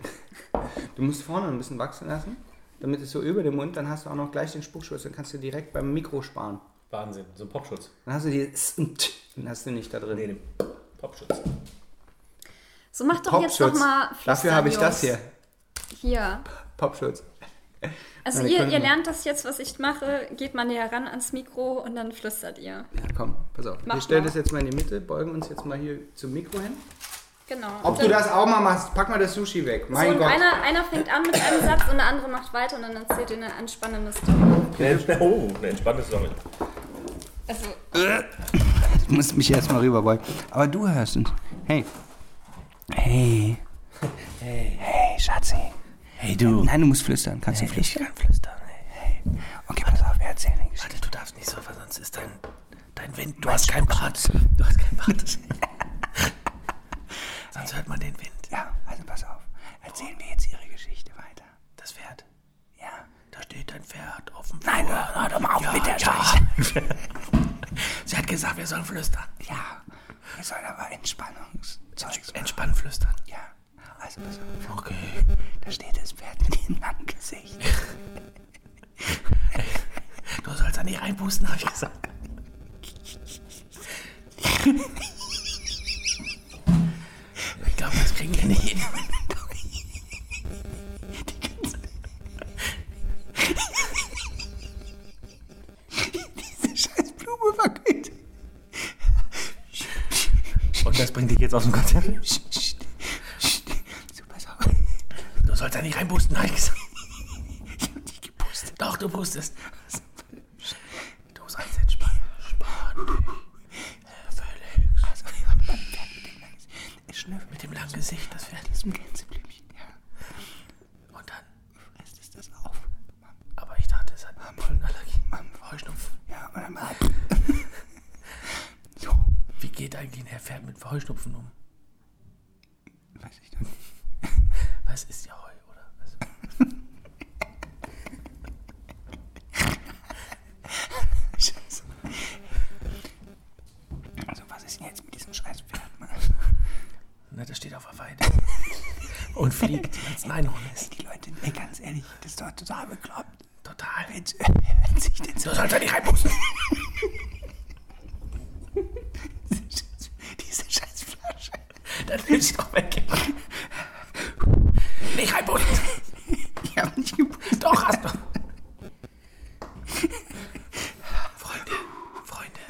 Du 0.96 1.02
musst 1.02 1.22
vorne 1.22 1.48
ein 1.48 1.58
bisschen 1.58 1.78
wachsen 1.78 2.08
lassen, 2.08 2.36
damit 2.80 3.02
es 3.02 3.10
so 3.10 3.20
über 3.20 3.42
dem 3.42 3.56
Mund, 3.56 3.76
dann 3.76 3.88
hast 3.88 4.06
du 4.06 4.10
auch 4.10 4.14
noch 4.14 4.32
gleich 4.32 4.52
den 4.52 4.62
Spuckschutz, 4.62 5.02
dann 5.02 5.12
kannst 5.12 5.34
du 5.34 5.38
direkt 5.38 5.72
beim 5.72 5.92
Mikro 5.92 6.22
sparen. 6.22 6.60
Wahnsinn. 6.94 7.26
So 7.34 7.44
ein 7.44 7.48
Popschutz. 7.48 7.90
Dann 8.04 8.14
hast 8.14 8.26
du 8.26 8.30
die 8.30 8.52
den 9.36 9.48
hast 9.48 9.66
du 9.66 9.70
nicht 9.72 9.92
da 9.92 9.98
drin. 9.98 10.16
Nee, 10.16 10.26
den 10.28 10.40
Popschutz. 10.98 11.40
So 12.92 13.04
mach 13.04 13.20
doch 13.20 13.42
jetzt 13.42 13.58
noch 13.58 13.68
Popschutz. 13.68 13.80
mal 13.80 14.10
Dafür 14.24 14.54
habe 14.54 14.68
ich 14.68 14.76
das 14.76 15.00
hier. 15.00 15.18
Hier. 16.00 16.40
Popschutz. 16.76 17.24
Also 18.22 18.44
ihr, 18.44 18.66
ihr 18.68 18.78
lernt 18.78 19.06
das 19.06 19.24
jetzt, 19.24 19.44
was 19.44 19.58
ich 19.58 19.78
mache, 19.78 20.26
geht 20.36 20.54
mal 20.54 20.64
näher 20.64 20.90
ran 20.90 21.06
ans 21.06 21.32
Mikro 21.34 21.82
und 21.84 21.94
dann 21.96 22.12
flüstert 22.12 22.58
ihr. 22.58 22.86
Ja, 22.92 23.02
komm, 23.14 23.36
pass 23.52 23.66
auf. 23.66 23.76
Mach 23.84 23.96
wir 23.96 24.00
stellen 24.00 24.22
mal. 24.22 24.28
das 24.28 24.34
jetzt 24.36 24.52
mal 24.52 24.60
in 24.60 24.70
die 24.70 24.76
Mitte, 24.76 25.00
beugen 25.00 25.32
uns 25.32 25.50
jetzt 25.50 25.66
mal 25.66 25.76
hier 25.76 25.98
zum 26.14 26.32
Mikro 26.32 26.58
hin. 26.60 26.72
Genau. 27.46 27.68
Ob 27.82 27.98
du 27.98 28.08
das 28.08 28.30
auch 28.30 28.46
mal 28.46 28.60
machst, 28.60 28.94
pack 28.94 29.10
mal 29.10 29.18
das 29.18 29.34
Sushi 29.34 29.66
weg. 29.66 29.84
so, 29.88 29.92
Mein 29.92 30.12
und 30.12 30.18
Gott. 30.18 30.28
einer, 30.28 30.62
einer 30.62 30.84
fängt 30.84 31.12
an 31.12 31.22
mit 31.22 31.34
einem 31.34 31.60
Satz 31.60 31.82
und 31.90 31.98
der 31.98 32.06
andere 32.06 32.28
macht 32.28 32.54
weiter 32.54 32.76
und 32.76 32.82
dann 32.82 32.96
erzählt 32.96 33.30
ihr 33.30 33.36
eine 33.36 33.52
entspannende 33.58 34.12
Story. 34.12 35.18
Oh, 35.20 35.48
eine 35.58 35.68
entspannte 35.68 36.02
Story. 36.04 36.30
Also, 37.46 37.66
Du 39.06 39.14
musst 39.14 39.36
mich 39.36 39.48
jetzt 39.48 39.70
mal 39.70 39.80
rüberbeugen. 39.80 40.24
Aber 40.50 40.66
du 40.66 40.88
hörst 40.88 41.16
uns. 41.16 41.30
Hey. 41.66 41.84
Hey. 42.92 43.56
Hey. 44.40 44.78
Hey, 44.80 45.20
Schatzi. 45.20 45.56
Hey, 46.16 46.36
du. 46.36 46.64
Nein, 46.64 46.80
du 46.80 46.86
musst 46.86 47.02
flüstern. 47.02 47.40
Kannst 47.40 47.62
du 47.62 47.66
flüstern? 47.66 48.06
kann 48.06 48.16
flüstern. 48.16 48.52
Hey, 48.66 49.20
hey. 49.24 49.38
Okay, 49.68 49.82
pass 49.86 50.02
auf, 50.02 50.18
wir 50.18 50.26
erzählen 50.26 50.58
eine 50.58 50.70
Geschichte. 50.70 50.94
Warte, 50.94 51.00
du 51.00 51.10
darfst 51.10 51.36
nicht 51.36 51.48
so, 51.48 51.56
weil 51.66 51.74
sonst 51.74 51.98
ist 51.98 52.16
dein, 52.16 52.30
dein 52.94 53.16
Wind. 53.16 53.36
Du 53.44 53.50
hast 53.50 53.68
kein 53.68 53.84
Bart. 53.86 54.18
Du 54.56 54.64
hast 54.64 54.78
kein 54.78 54.96
Bart. 54.96 55.38
sonst 57.50 57.76
hört 57.76 57.88
man 57.88 58.00
den 58.00 58.16
Wind. 58.18 58.30
Ja, 58.50 58.74
also 58.86 59.02
pass 59.04 59.22
auf. 59.24 59.42
Erzählen 59.82 60.14
wir 60.18 60.26
jetzt 60.30 60.50
ihre 60.50 60.66
Geschichte 60.72 61.10
weiter. 61.16 61.44
Das 61.76 61.92
Pferd. 61.92 62.24
Ja. 62.80 62.88
Da 63.30 63.40
steht 63.54 63.72
ein 63.72 63.84
Pferd 63.84 64.34
auf 64.34 64.48
dem 64.48 64.58
Nein, 64.64 64.86
Flur. 64.86 64.96
hör, 64.96 65.14
hör 65.14 65.28
doch 65.28 65.40
mal 65.40 65.54
auf 65.54 65.62
ja, 65.62 65.72
mit 65.72 65.86
der 65.86 65.96
ja. 65.98 66.34
Sie 68.04 68.16
hat 68.16 68.26
gesagt, 68.26 68.56
wir 68.56 68.66
sollen 68.66 68.84
flüstern. 68.84 69.24
Ja. 69.40 69.82
Wir 70.36 70.44
sollen 70.44 70.64
aber 70.64 70.90
Entspannungszeugs. 70.90 72.30
Entspannen 72.30 72.74
flüstern. 72.74 73.14
Ja. 73.26 73.38
Also 74.00 74.20
pass 74.22 74.38
auf. 74.38 74.78
Okay. 74.78 75.24
Da 75.60 75.70
steht 75.70 75.96
das 76.00 76.12
Pferd 76.12 76.40
mit 76.42 76.68
dem 76.68 76.80
langen 76.80 77.06
Gesicht. 77.06 77.58
Du 80.42 80.50
sollst 80.52 80.76
da 80.76 80.82
nicht 80.82 81.00
reinpusten, 81.00 81.46
habe 81.46 81.58
ich 81.58 81.66
gesagt. 81.66 82.08
Ich 87.66 87.76
glaube, 87.76 87.96
das 87.96 88.14
kriegen 88.14 88.34
wir 88.36 88.44
nicht 88.46 88.62
hin. 88.62 88.80
Diese 96.12 96.76
scheiß 96.76 97.12
Blume 97.12 97.58
wackelt. 97.58 98.12
Und 100.84 100.98
das 100.98 101.10
bringt 101.12 101.30
dich 101.30 101.38
jetzt 101.54 101.56
aus 101.56 101.62
dem 101.62 101.72
Konzept. 101.72 102.34
So, 104.12 104.24
pass 104.28 104.46
auf. 104.46 104.68
Du 105.44 105.54
sollst 105.54 105.74
da 105.74 105.82
nicht 105.82 105.96
reinpusten, 105.96 106.36
habe 106.36 106.46
ich 106.46 106.54
gesagt. 106.54 106.78
Ich 107.78 107.88
hab 107.88 107.94
nicht 107.96 108.22
gepustet. 108.22 108.74
Doch, 108.78 108.96
du 108.96 109.08
pustest. 109.08 109.54
Du 111.34 111.42
sollst 111.48 111.78
entspannen. 111.78 112.20
Spann 112.40 113.06
dich. 113.06 113.26
Herr 114.04 114.32
Felix. 114.32 115.04
Also, 115.04 115.24
wir 115.26 115.48
haben 115.48 115.62
beim 115.66 115.78
Pferd 115.78 116.08
mit 116.16 116.26
dem 116.26 116.40
langen 116.40 116.56
Es 117.06 117.16
schnüffelt 117.18 117.50
Mit 117.50 117.62
dem 117.62 117.72
langen 117.72 117.92
Gesicht, 117.92 118.34
das 118.34 118.44
Pferd. 118.46 118.68
diesem 118.68 118.92
Gänseblümchen. 118.92 119.66
Ja. 119.76 121.18
Und 121.18 121.28
dann. 121.30 121.44
Fresst 121.96 122.18
es 122.20 122.30
das 122.30 122.50
auf. 122.64 122.76
Aber 123.56 123.78
ich 123.78 123.86
dachte, 123.86 124.12
es 124.14 124.26
hat 124.26 124.34
Pollenallergie. 124.56 125.20
Heuschnupfen. 125.70 126.14
Ja, 126.28 126.46
und 126.48 126.62
dann 126.62 126.72
mal. 126.72 126.94
So. 128.96 129.12
Wie 129.60 129.68
geht 129.68 129.96
eigentlich 129.96 130.22
ein 130.24 130.26
Herr 130.26 130.40
Pferd 130.40 130.64
mit 130.64 130.84
Heuschnupfen 130.84 131.34
um? 131.34 131.50
Weiß 133.14 133.32
ich 133.42 133.50
doch 133.50 133.60
nicht. 133.60 133.72
Was 134.84 135.04
ist 135.04 135.26
ja 135.26 135.32
Heu, 135.32 135.50
oder? 135.70 135.90
Was? 135.98 136.16
Scheiße. 141.38 141.82
Also, 144.26 144.42
was 144.48 144.64
ist 144.64 144.78
denn 144.80 144.86
jetzt 144.86 145.04
mit 145.04 145.14
diesem 145.14 145.32
scheiß 145.34 145.62
Pferd, 145.62 146.00
Mann? 146.00 146.08
Na, 147.30 147.44
das 147.44 147.56
steht 147.56 147.74
auf 147.74 147.86
der 147.90 147.98
Weide. 147.98 148.24
Und 149.34 149.52
fliegt, 149.52 149.96
weil 150.06 150.14
es 150.14 150.24
ein 150.24 150.30
Einhorn 150.30 150.62
ist. 150.74 150.96
Die 150.98 151.02
Leute, 151.04 151.30
ey, 151.42 151.50
ganz 151.50 151.80
ehrlich, 151.80 152.04
das 152.20 152.32
ist 152.32 152.40
doch 152.40 152.50
total 152.52 152.86
bekloppt. 152.86 153.44
Total. 153.64 154.06
Jetzt, 154.14 154.36
wer 154.38 154.48
hört 154.88 155.02
sich 155.02 155.20
denn 155.20 155.36
so 155.38 155.50
Du 155.50 155.56
sollst 155.56 155.72
da 155.74 155.78
nicht 155.78 155.92
reinpusten. 155.92 156.30
diese 160.40 160.64
scheiß 160.70 161.04
Flasche? 161.04 161.52
Dann 162.06 162.20
nimm 162.28 162.40
sie 162.40 162.54
doch 162.54 162.72
weg. 162.72 163.02
Nicht 165.16 165.34
reinpusten. 165.34 165.78
Ich 166.62 166.78
hab 166.78 166.96
nicht 166.96 167.16
gepustet. 167.16 167.62
Doch, 167.64 167.84
hast 167.84 168.04
du. 168.04 168.08
Freunde, 171.36 171.70
Freunde, 172.24 172.60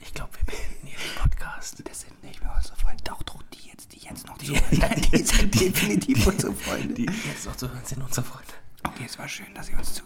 ich 0.00 0.12
glaube, 0.14 0.30
wir 0.38 0.44
beenden 0.44 0.86
hier 0.86 0.98
den 0.98 1.14
Podcast. 1.22 1.82
Das 1.88 2.00
sind 2.02 2.22
nicht 2.22 2.42
mehr 2.42 2.54
unsere 2.56 2.76
Freunde. 2.76 3.02
Doch, 3.04 3.22
doch, 3.22 3.42
die 3.54 3.68
jetzt, 3.68 3.92
die 3.92 3.98
jetzt 3.98 4.26
noch 4.26 4.36
zuhören. 4.38 5.02
Die 5.12 5.18
sind 5.24 5.54
definitiv 5.60 6.26
unsere 6.46 6.54
Freunde. 6.54 6.94
Die 6.94 7.04
jetzt 7.04 7.46
noch 7.46 7.56
zu 7.56 7.68
hören 7.68 7.84
sind 7.84 8.02
unsere 8.02 8.26
Freunde. 8.26 8.52
Okay, 8.84 9.04
es 9.06 9.18
war 9.18 9.28
schön, 9.28 9.52
dass 9.54 9.68
ihr 9.68 9.78
uns 9.78 9.94
zugehört 9.94 10.05